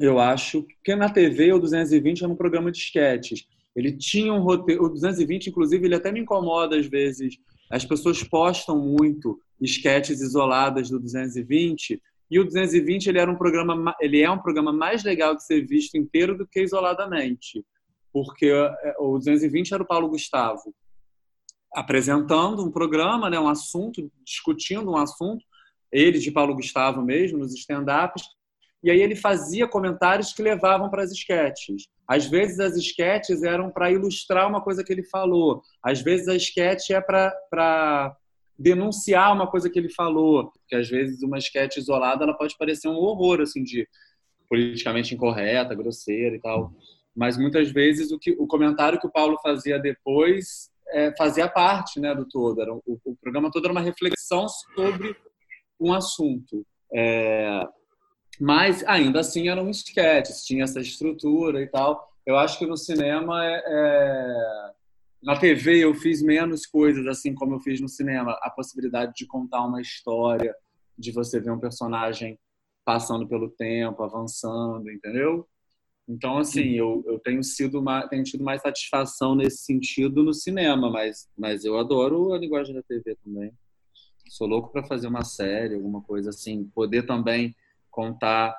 eu 0.00 0.18
acho 0.18 0.66
que 0.82 0.96
na 0.96 1.10
TV 1.10 1.52
o 1.52 1.58
220 1.58 2.24
era 2.24 2.32
um 2.32 2.36
programa 2.36 2.72
de 2.72 2.78
sketches. 2.78 3.46
Ele 3.76 3.92
tinha 3.92 4.32
um 4.32 4.40
roteiro. 4.40 4.84
O 4.84 4.88
220, 4.88 5.48
inclusive, 5.48 5.84
ele 5.84 5.94
até 5.94 6.10
me 6.10 6.20
incomoda 6.20 6.78
às 6.78 6.86
vezes. 6.86 7.36
As 7.70 7.84
pessoas 7.84 8.22
postam 8.22 8.78
muito 8.78 9.38
sketches 9.60 10.20
isoladas 10.20 10.88
do 10.88 10.98
220 10.98 12.00
e 12.30 12.38
o 12.38 12.44
220 12.44 13.08
ele 13.08 13.18
era 13.18 13.30
um 13.30 13.36
programa, 13.36 13.94
ele 14.00 14.22
é 14.22 14.30
um 14.30 14.38
programa 14.38 14.72
mais 14.72 15.04
legal 15.04 15.36
de 15.36 15.44
ser 15.44 15.66
visto 15.66 15.96
inteiro 15.96 16.36
do 16.36 16.46
que 16.46 16.62
isoladamente, 16.62 17.64
porque 18.12 18.46
é, 18.46 18.94
o 18.98 19.18
220 19.18 19.74
era 19.74 19.82
o 19.82 19.86
Paulo 19.86 20.08
Gustavo 20.08 20.74
apresentando 21.74 22.64
um 22.64 22.70
programa, 22.70 23.30
né, 23.30 23.38
um 23.38 23.48
assunto, 23.48 24.10
discutindo 24.24 24.90
um 24.90 24.96
assunto, 24.96 25.44
ele 25.92 26.18
de 26.18 26.30
Paulo 26.30 26.54
Gustavo 26.54 27.02
mesmo, 27.02 27.38
nos 27.38 27.54
stand-ups, 27.54 28.22
e 28.82 28.90
aí 28.90 29.00
ele 29.00 29.14
fazia 29.14 29.68
comentários 29.68 30.32
que 30.32 30.42
levavam 30.42 30.88
para 30.88 31.02
as 31.02 31.10
esquetes. 31.10 31.86
Às 32.08 32.26
vezes 32.26 32.58
as 32.58 32.76
esquetes 32.76 33.42
eram 33.42 33.70
para 33.70 33.90
ilustrar 33.90 34.48
uma 34.48 34.60
coisa 34.60 34.82
que 34.82 34.92
ele 34.92 35.04
falou, 35.04 35.62
às 35.82 36.00
vezes 36.00 36.28
a 36.28 36.34
esquete 36.34 36.94
é 36.94 37.00
para 37.00 38.16
denunciar 38.58 39.32
uma 39.32 39.46
coisa 39.46 39.70
que 39.70 39.78
ele 39.78 39.90
falou, 39.90 40.50
porque 40.50 40.74
às 40.74 40.88
vezes 40.88 41.22
uma 41.22 41.38
esquete 41.38 41.78
isolada 41.78 42.24
ela 42.24 42.36
pode 42.36 42.56
parecer 42.58 42.88
um 42.88 42.96
horror 42.96 43.40
assim 43.40 43.62
de 43.62 43.86
politicamente 44.48 45.14
incorreta, 45.14 45.74
grosseira 45.74 46.34
e 46.34 46.40
tal, 46.40 46.72
mas 47.14 47.38
muitas 47.38 47.70
vezes 47.70 48.10
o 48.10 48.18
que 48.18 48.32
o 48.32 48.46
comentário 48.46 48.98
que 48.98 49.06
o 49.06 49.12
Paulo 49.12 49.38
fazia 49.42 49.78
depois 49.78 50.69
é, 50.92 51.14
fazia 51.16 51.48
parte 51.48 52.00
né 52.00 52.14
do 52.14 52.26
todo, 52.26 52.60
era, 52.60 52.72
o, 52.72 52.82
o 52.86 53.16
programa 53.20 53.50
todo 53.50 53.64
era 53.64 53.72
uma 53.72 53.80
reflexão 53.80 54.46
sobre 54.48 55.16
um 55.80 55.92
assunto. 55.92 56.66
É, 56.92 57.66
mas 58.40 58.82
ainda 58.84 59.20
assim 59.20 59.48
eram 59.48 59.68
esquetes, 59.68 60.44
tinha 60.44 60.64
essa 60.64 60.80
estrutura 60.80 61.62
e 61.62 61.66
tal. 61.66 62.08
Eu 62.24 62.36
acho 62.36 62.58
que 62.58 62.66
no 62.66 62.76
cinema, 62.76 63.44
é, 63.44 63.62
é... 63.66 64.70
na 65.22 65.38
TV 65.38 65.84
eu 65.84 65.94
fiz 65.94 66.22
menos 66.22 66.66
coisas 66.66 67.06
assim 67.06 67.34
como 67.34 67.54
eu 67.54 67.60
fiz 67.60 67.80
no 67.80 67.88
cinema. 67.88 68.38
A 68.42 68.50
possibilidade 68.50 69.12
de 69.14 69.26
contar 69.26 69.64
uma 69.66 69.80
história, 69.80 70.54
de 70.98 71.12
você 71.12 71.38
ver 71.38 71.50
um 71.50 71.60
personagem 71.60 72.38
passando 72.84 73.28
pelo 73.28 73.50
tempo, 73.50 74.02
avançando, 74.02 74.90
entendeu? 74.90 75.46
Então, 76.10 76.38
assim, 76.38 76.72
eu, 76.72 77.04
eu 77.06 77.20
tenho, 77.20 77.40
sido 77.44 77.80
mais, 77.80 78.08
tenho 78.08 78.24
tido 78.24 78.42
mais 78.42 78.60
satisfação 78.60 79.36
nesse 79.36 79.58
sentido 79.58 80.24
no 80.24 80.34
cinema, 80.34 80.90
mas, 80.90 81.30
mas 81.38 81.64
eu 81.64 81.78
adoro 81.78 82.32
a 82.32 82.38
linguagem 82.38 82.74
da 82.74 82.82
TV 82.82 83.16
também. 83.24 83.52
Sou 84.28 84.48
louco 84.48 84.72
para 84.72 84.82
fazer 84.82 85.06
uma 85.06 85.22
série, 85.22 85.76
alguma 85.76 86.02
coisa 86.02 86.30
assim. 86.30 86.64
Poder 86.74 87.06
também 87.06 87.54
contar, 87.92 88.56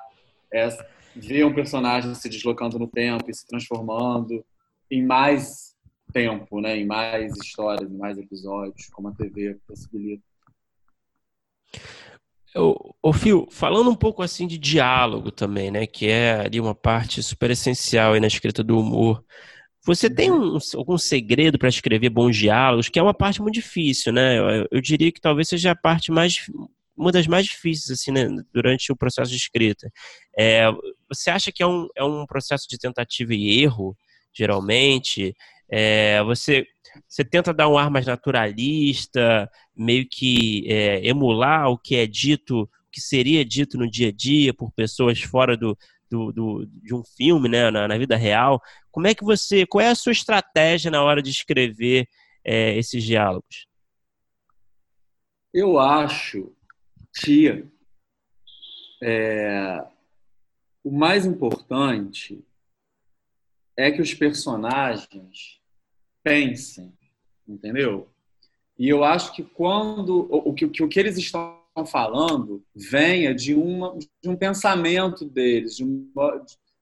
essa, 0.50 0.82
ver 1.14 1.44
um 1.44 1.54
personagem 1.54 2.14
se 2.14 2.26
deslocando 2.26 2.78
no 2.78 2.88
tempo 2.88 3.30
e 3.30 3.34
se 3.34 3.46
transformando 3.46 4.42
em 4.90 5.04
mais 5.04 5.76
tempo, 6.10 6.58
né? 6.58 6.78
em 6.78 6.86
mais 6.86 7.36
histórias, 7.36 7.90
em 7.90 7.98
mais 7.98 8.16
episódios, 8.16 8.88
como 8.88 9.08
a 9.08 9.14
TV 9.14 9.58
possibilita. 9.66 10.24
Ô, 12.54 13.12
Fio, 13.12 13.48
falando 13.50 13.90
um 13.90 13.94
pouco 13.94 14.22
assim 14.22 14.46
de 14.46 14.58
diálogo 14.58 15.30
também, 15.30 15.70
né, 15.70 15.86
que 15.86 16.08
é 16.08 16.40
ali 16.40 16.60
uma 16.60 16.74
parte 16.74 17.22
super 17.22 17.50
essencial 17.50 18.12
aí 18.12 18.20
na 18.20 18.26
escrita 18.26 18.62
do 18.62 18.78
humor. 18.78 19.24
Você 19.84 20.08
tem 20.08 20.30
um, 20.30 20.58
algum 20.76 20.96
segredo 20.98 21.58
para 21.58 21.68
escrever 21.68 22.10
bons 22.10 22.36
diálogos, 22.36 22.88
que 22.88 22.98
é 22.98 23.02
uma 23.02 23.14
parte 23.14 23.42
muito 23.42 23.54
difícil, 23.54 24.12
né? 24.12 24.38
Eu, 24.38 24.68
eu, 24.70 24.80
diria 24.80 25.10
que 25.10 25.20
talvez 25.20 25.48
seja 25.48 25.72
a 25.72 25.76
parte 25.76 26.12
mais 26.12 26.46
uma 26.96 27.10
das 27.10 27.26
mais 27.26 27.46
difíceis 27.46 27.90
assim, 27.90 28.12
né, 28.12 28.28
durante 28.52 28.92
o 28.92 28.96
processo 28.96 29.30
de 29.30 29.36
escrita. 29.36 29.90
É, 30.38 30.66
você 31.08 31.30
acha 31.30 31.50
que 31.50 31.62
é 31.62 31.66
um, 31.66 31.88
é 31.96 32.04
um 32.04 32.26
processo 32.26 32.68
de 32.68 32.78
tentativa 32.78 33.34
e 33.34 33.60
erro, 33.62 33.96
geralmente? 34.32 35.34
É, 35.68 36.22
você, 36.22 36.66
você 37.08 37.24
tenta 37.24 37.52
dar 37.52 37.68
um 37.68 37.78
ar 37.78 37.90
mais 37.90 38.06
naturalista, 38.06 39.50
meio 39.76 40.06
que 40.08 40.64
é, 40.66 41.06
emular 41.06 41.70
o 41.70 41.78
que 41.78 41.96
é 41.96 42.06
dito, 42.06 42.62
o 42.62 42.68
que 42.90 43.00
seria 43.00 43.44
dito 43.44 43.78
no 43.78 43.90
dia 43.90 44.08
a 44.08 44.12
dia 44.12 44.52
por 44.52 44.70
pessoas 44.72 45.20
fora 45.20 45.56
do, 45.56 45.76
do, 46.10 46.32
do, 46.32 46.66
de 46.66 46.94
um 46.94 47.02
filme, 47.02 47.48
né, 47.48 47.70
na, 47.70 47.88
na, 47.88 47.98
vida 47.98 48.16
real. 48.16 48.60
Como 48.90 49.06
é 49.06 49.14
que 49.14 49.24
você, 49.24 49.66
qual 49.66 49.80
é 49.80 49.88
a 49.88 49.94
sua 49.94 50.12
estratégia 50.12 50.90
na 50.90 51.02
hora 51.02 51.22
de 51.22 51.30
escrever 51.30 52.06
é, 52.44 52.76
esses 52.76 53.02
diálogos? 53.02 53.66
Eu 55.52 55.78
acho 55.78 56.54
tia, 57.12 57.70
é, 59.02 59.84
o 60.84 60.90
mais 60.90 61.26
importante 61.26 62.42
é 63.76 63.90
que 63.90 64.00
os 64.00 64.14
personagens 64.14 65.61
pensem, 66.22 66.92
entendeu? 67.46 68.08
E 68.78 68.88
eu 68.88 69.04
acho 69.04 69.32
que 69.32 69.42
quando 69.42 70.28
o 70.30 70.52
que, 70.54 70.64
o 70.64 70.88
que 70.88 70.98
eles 70.98 71.16
estão 71.16 71.58
falando 71.86 72.62
venha 72.74 73.34
de, 73.34 73.54
uma, 73.54 73.96
de 74.22 74.28
um 74.28 74.36
pensamento 74.36 75.24
deles, 75.24 75.76
de 75.76 75.84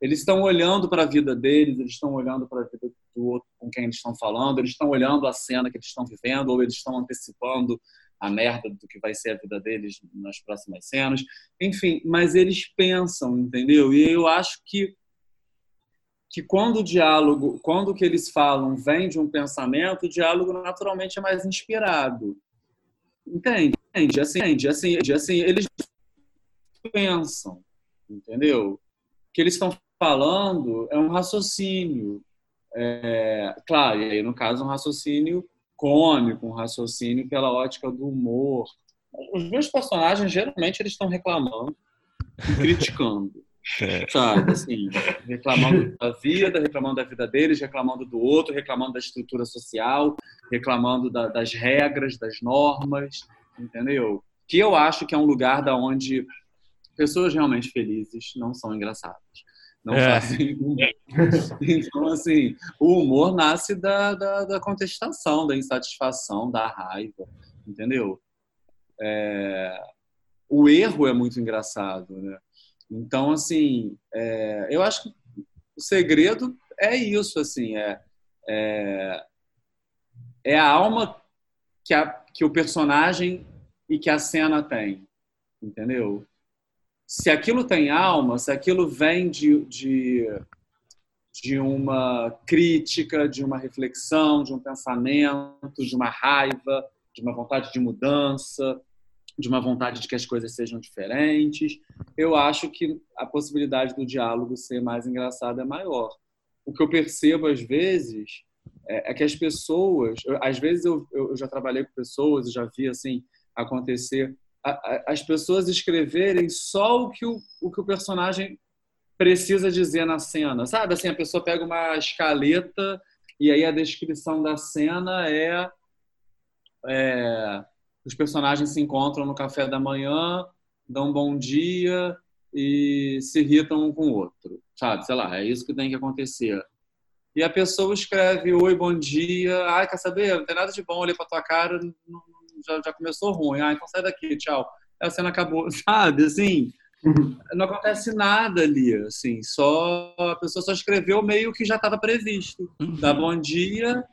eles 0.01 0.21
estão 0.21 0.41
olhando 0.43 0.89
para 0.89 1.03
a 1.03 1.07
vida 1.07 1.37
deles, 1.37 1.79
eles 1.79 1.93
estão 1.93 2.15
olhando 2.15 2.49
para 2.49 2.63
a 2.63 2.65
vida 2.65 2.91
do 3.15 3.27
outro 3.27 3.49
com 3.59 3.69
quem 3.71 3.85
eles 3.85 3.97
estão 3.97 4.17
falando, 4.17 4.59
eles 4.59 4.71
estão 4.71 4.89
olhando 4.89 5.27
a 5.27 5.33
cena 5.33 5.71
que 5.71 5.77
eles 5.77 5.89
estão 5.89 6.07
vivendo, 6.07 6.49
ou 6.49 6.63
eles 6.63 6.75
estão 6.75 6.97
antecipando 6.97 7.79
a 8.19 8.31
merda 8.31 8.69
do 8.71 8.87
que 8.87 8.99
vai 8.99 9.15
ser 9.15 9.31
a 9.31 9.39
vida 9.39 9.61
deles 9.61 10.01
nas 10.15 10.41
próximas 10.41 10.87
cenas. 10.87 11.23
Enfim, 11.61 12.01
mas 12.05 12.35
eles 12.35 12.67
pensam, 12.75 13.39
entendeu? 13.39 13.93
E 13.93 14.11
eu 14.11 14.27
acho 14.27 14.61
que 14.65 14.95
que 16.31 16.43
quando 16.43 16.79
o 16.79 16.85
diálogo, 16.85 17.59
quando 17.61 17.91
o 17.91 17.95
que 17.95 18.05
eles 18.05 18.31
falam 18.31 18.77
vem 18.77 19.09
de 19.09 19.19
um 19.19 19.29
pensamento, 19.29 20.07
o 20.07 20.09
diálogo 20.09 20.53
naturalmente 20.53 21.19
é 21.19 21.23
mais 21.23 21.45
inspirado. 21.45 22.37
Entende? 23.27 23.75
Entende? 23.89 24.21
Assim, 24.21 24.39
entende? 24.39 24.69
Assim, 24.69 24.97
assim, 25.13 25.41
eles 25.41 25.67
pensam, 26.93 27.61
entendeu? 28.09 28.75
O 28.75 28.81
que 29.35 29.41
eles 29.41 29.55
estão 29.55 29.77
falando 29.99 30.89
é 30.91 30.97
um 30.97 31.09
raciocínio. 31.09 32.23
É, 32.75 33.55
claro, 33.67 34.01
e 34.01 34.11
aí 34.13 34.23
no 34.23 34.33
caso 34.33 34.65
um 34.65 34.69
raciocínio 34.69 35.45
cômico, 35.77 36.47
um 36.47 36.53
raciocínio 36.53 37.29
pela 37.29 37.51
ótica 37.53 37.91
do 37.91 38.07
humor. 38.07 38.69
Os 39.35 39.51
meus 39.51 39.67
personagens, 39.67 40.31
geralmente, 40.31 40.81
eles 40.81 40.93
estão 40.93 41.09
reclamando 41.09 41.77
criticando. 42.57 43.45
É. 43.81 44.09
Sabe, 44.09 44.53
assim, 44.53 44.89
reclamando 45.27 45.95
da 45.99 46.13
vida, 46.13 46.59
reclamando 46.59 46.97
da 46.97 47.05
vida 47.05 47.27
deles, 47.27 47.61
reclamando 47.61 48.05
do 48.05 48.19
outro, 48.19 48.55
reclamando 48.55 48.95
da 48.95 48.99
estrutura 48.99 49.45
social, 49.45 50.17
reclamando 50.51 51.11
da, 51.11 51.29
das 51.29 51.53
regras, 51.53 52.19
das 52.19 52.41
normas, 52.41 53.27
entendeu? 53.59 54.25
Que 54.49 54.59
eu 54.59 54.75
acho 54.75 55.07
que 55.07 55.15
é 55.15 55.19
um 55.19 55.27
lugar 55.27 55.63
da 55.63 55.77
onde 55.77 56.27
pessoas 56.97 57.35
realmente 57.35 57.71
felizes 57.71 58.33
não 58.37 58.55
são 58.55 58.75
engraçadas 58.75 59.21
não 59.85 59.95
é. 59.95 60.21
fazem 60.21 60.55
humor. 60.55 60.77
Então, 61.61 62.07
assim, 62.09 62.55
o 62.79 63.01
humor 63.01 63.35
nasce 63.35 63.75
da, 63.75 64.15
da, 64.15 64.45
da, 64.45 64.61
contestação, 64.61 65.47
da 65.47 65.57
insatisfação, 65.57 66.51
da 66.51 66.67
raiva, 66.67 67.29
entendeu? 67.67 68.21
É... 69.01 69.83
O 70.49 70.69
erro 70.69 71.07
é 71.07 71.13
muito 71.13 71.41
engraçado, 71.41 72.21
né? 72.21 72.39
Então, 72.91 73.33
assim, 73.33 73.97
é... 74.13 74.69
eu 74.71 74.83
acho 74.83 75.05
que 75.05 75.15
o 75.77 75.81
segredo 75.81 76.57
é 76.79 76.97
isso, 76.97 77.39
assim, 77.39 77.77
é, 77.77 78.01
é, 78.49 79.25
é 80.45 80.59
a 80.59 80.69
alma 80.69 81.21
que, 81.85 81.95
a, 81.95 82.07
que 82.35 82.45
o 82.45 82.51
personagem 82.51 83.47
e 83.89 83.99
que 83.99 84.11
a 84.11 84.19
cena 84.19 84.63
tem, 84.63 85.07
entendeu? 85.63 86.27
se 87.11 87.29
aquilo 87.29 87.65
tem 87.65 87.91
alma, 87.91 88.39
se 88.39 88.53
aquilo 88.53 88.89
vem 88.89 89.29
de, 89.29 89.65
de, 89.65 90.29
de 91.43 91.59
uma 91.59 92.31
crítica, 92.47 93.29
de 93.29 93.45
uma 93.45 93.59
reflexão, 93.59 94.45
de 94.45 94.55
um 94.55 94.61
pensamento, 94.61 95.85
de 95.85 95.97
uma 95.97 96.09
raiva, 96.09 96.89
de 97.13 97.21
uma 97.21 97.35
vontade 97.35 97.73
de 97.73 97.81
mudança, 97.81 98.81
de 99.41 99.49
uma 99.49 99.61
vontade 99.61 100.01
de 100.01 100.07
que 100.07 100.15
as 100.15 100.27
coisas 100.27 100.55
sejam 100.55 100.79
diferentes, 100.79 101.79
eu 102.17 102.37
acho 102.37 102.71
que 102.71 103.01
a 103.17 103.27
possibilidade 103.27 103.95
do 103.95 104.07
diálogo 104.07 104.57
ser 104.57 104.81
mais 104.81 105.07
engraçado 105.07 105.61
é 105.61 105.65
maior. 105.65 106.15
O 106.65 106.73
que 106.73 106.83
eu 106.83 106.89
percebo 106.89 107.47
às 107.47 107.61
vezes 107.61 108.45
é, 108.89 109.11
é 109.11 109.15
que 109.15 109.25
as 109.25 109.35
pessoas, 109.35 110.21
eu, 110.25 110.39
às 110.43 110.59
vezes 110.59 110.85
eu, 110.85 111.07
eu 111.13 111.37
já 111.37 111.49
trabalhei 111.49 111.85
com 111.85 111.93
pessoas 111.93 112.47
e 112.47 112.53
já 112.53 112.65
vi 112.77 112.89
assim 112.89 113.25
acontecer 113.57 114.37
as 115.07 115.23
pessoas 115.23 115.69
escreverem 115.69 116.49
só 116.49 117.05
o 117.05 117.11
que 117.11 117.25
o, 117.25 117.41
o 117.63 117.71
que 117.71 117.81
o 117.81 117.85
personagem 117.85 118.59
precisa 119.17 119.71
dizer 119.71 120.05
na 120.05 120.19
cena, 120.19 120.67
sabe? 120.67 120.95
Assim, 120.95 121.09
a 121.09 121.15
pessoa 121.15 121.43
pega 121.43 121.65
uma 121.65 121.97
escaleta 121.97 123.01
e 123.39 123.51
aí 123.51 123.65
a 123.65 123.71
descrição 123.71 124.43
da 124.43 124.57
cena 124.57 125.29
é, 125.29 125.71
é 126.87 127.65
os 128.11 128.15
personagens 128.15 128.71
se 128.71 128.81
encontram 128.81 129.25
no 129.25 129.35
café 129.35 129.69
da 129.69 129.79
manhã, 129.79 130.45
dão 130.89 131.11
um 131.11 131.13
bom 131.13 131.39
dia 131.39 132.17
e 132.53 133.21
se 133.23 133.41
irritam 133.41 133.87
um 133.87 133.93
com 133.93 134.09
o 134.09 134.15
outro, 134.15 134.61
sabe? 134.75 135.07
Sei 135.07 135.15
lá, 135.15 135.39
é 135.39 135.45
isso 135.45 135.65
que 135.65 135.73
tem 135.73 135.89
que 135.89 135.95
acontecer. 135.95 136.61
E 137.35 137.43
a 137.45 137.49
pessoa 137.49 137.95
escreve: 137.95 138.53
Oi, 138.53 138.75
bom 138.75 138.93
dia. 138.99 139.65
Ai, 139.67 139.89
quer 139.89 139.97
saber? 139.97 140.37
Não 140.37 140.45
tem 140.45 140.57
nada 140.57 140.73
de 140.73 140.83
bom, 140.83 140.99
olhei 140.99 141.15
pra 141.15 141.25
tua 141.25 141.41
cara, 141.41 141.79
não, 141.79 142.21
já, 142.67 142.81
já 142.85 142.93
começou 142.93 143.31
ruim. 143.31 143.61
Ah, 143.61 143.73
então 143.73 143.87
sai 143.87 144.03
daqui, 144.03 144.37
tchau. 144.37 144.69
A 145.01 145.09
cena 145.09 145.29
acabou, 145.29 145.69
sabe? 145.89 146.25
Assim, 146.25 146.73
não 147.55 147.67
acontece 147.67 148.13
nada 148.13 148.63
ali, 148.63 148.93
assim, 149.07 149.41
só 149.43 150.15
a 150.19 150.35
pessoa 150.35 150.63
só 150.63 150.73
escreveu 150.73 151.23
meio 151.23 151.53
que 151.53 151.65
já 151.65 151.77
estava 151.77 151.97
previsto. 151.97 152.69
Uhum. 152.81 152.97
Dá 152.97 153.15
bom 153.15 153.37
dia 153.41 154.05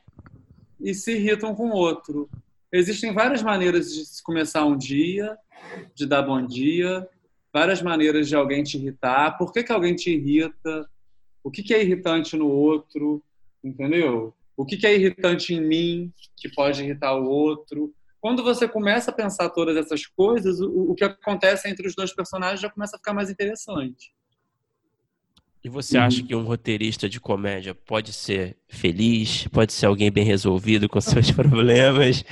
e 0.80 0.94
se 0.94 1.14
irritam 1.14 1.56
com 1.56 1.70
o 1.72 1.76
outro. 1.76 2.30
Existem 2.78 3.14
várias 3.14 3.42
maneiras 3.42 3.94
de 3.94 4.06
se 4.06 4.24
começar 4.24 4.66
um 4.66 4.78
dia, 4.78 5.38
de 5.96 6.06
dar 6.06 6.22
bom 6.22 6.46
dia, 6.46 7.08
várias 7.52 7.82
maneiras 7.82 8.28
de 8.28 8.36
alguém 8.36 8.64
te 8.64 8.78
irritar. 8.78 9.38
Por 9.38 9.52
que, 9.52 9.64
que 9.64 9.72
alguém 9.72 9.96
te 9.96 10.12
irrita? 10.12 10.88
O 11.44 11.50
que, 11.50 11.64
que 11.64 11.74
é 11.74 11.82
irritante 11.82 12.38
no 12.38 12.48
outro? 12.48 13.24
Entendeu? 13.64 14.34
O 14.56 14.66
que, 14.66 14.78
que 14.78 14.88
é 14.88 14.96
irritante 14.96 15.54
em 15.54 15.62
mim 15.62 16.14
que 16.36 16.50
pode 16.50 16.84
irritar 16.84 17.16
o 17.16 17.26
outro? 17.28 17.94
Quando 18.20 18.44
você 18.44 18.68
começa 18.68 19.12
a 19.12 19.14
pensar 19.14 19.50
todas 19.50 19.76
essas 19.78 20.06
coisas, 20.06 20.60
o, 20.60 20.92
o 20.92 20.96
que 20.96 21.04
acontece 21.04 21.70
entre 21.70 21.88
os 21.88 21.96
dois 21.96 22.14
personagens 22.14 22.60
já 22.60 22.70
começa 22.70 22.96
a 22.96 23.00
ficar 23.00 23.14
mais 23.14 23.30
interessante. 23.30 24.12
E 25.68 25.70
você 25.70 25.98
acha 25.98 26.24
que 26.24 26.34
um 26.34 26.44
roteirista 26.44 27.10
de 27.10 27.20
comédia 27.20 27.76
pode 27.76 28.14
ser 28.14 28.56
feliz, 28.70 29.50
pode 29.50 29.74
ser 29.74 29.88
alguém 29.88 30.10
bem 30.10 30.24
resolvido 30.24 30.88
com 30.88 31.00
seus 31.04 31.30
problemas? 31.30 32.24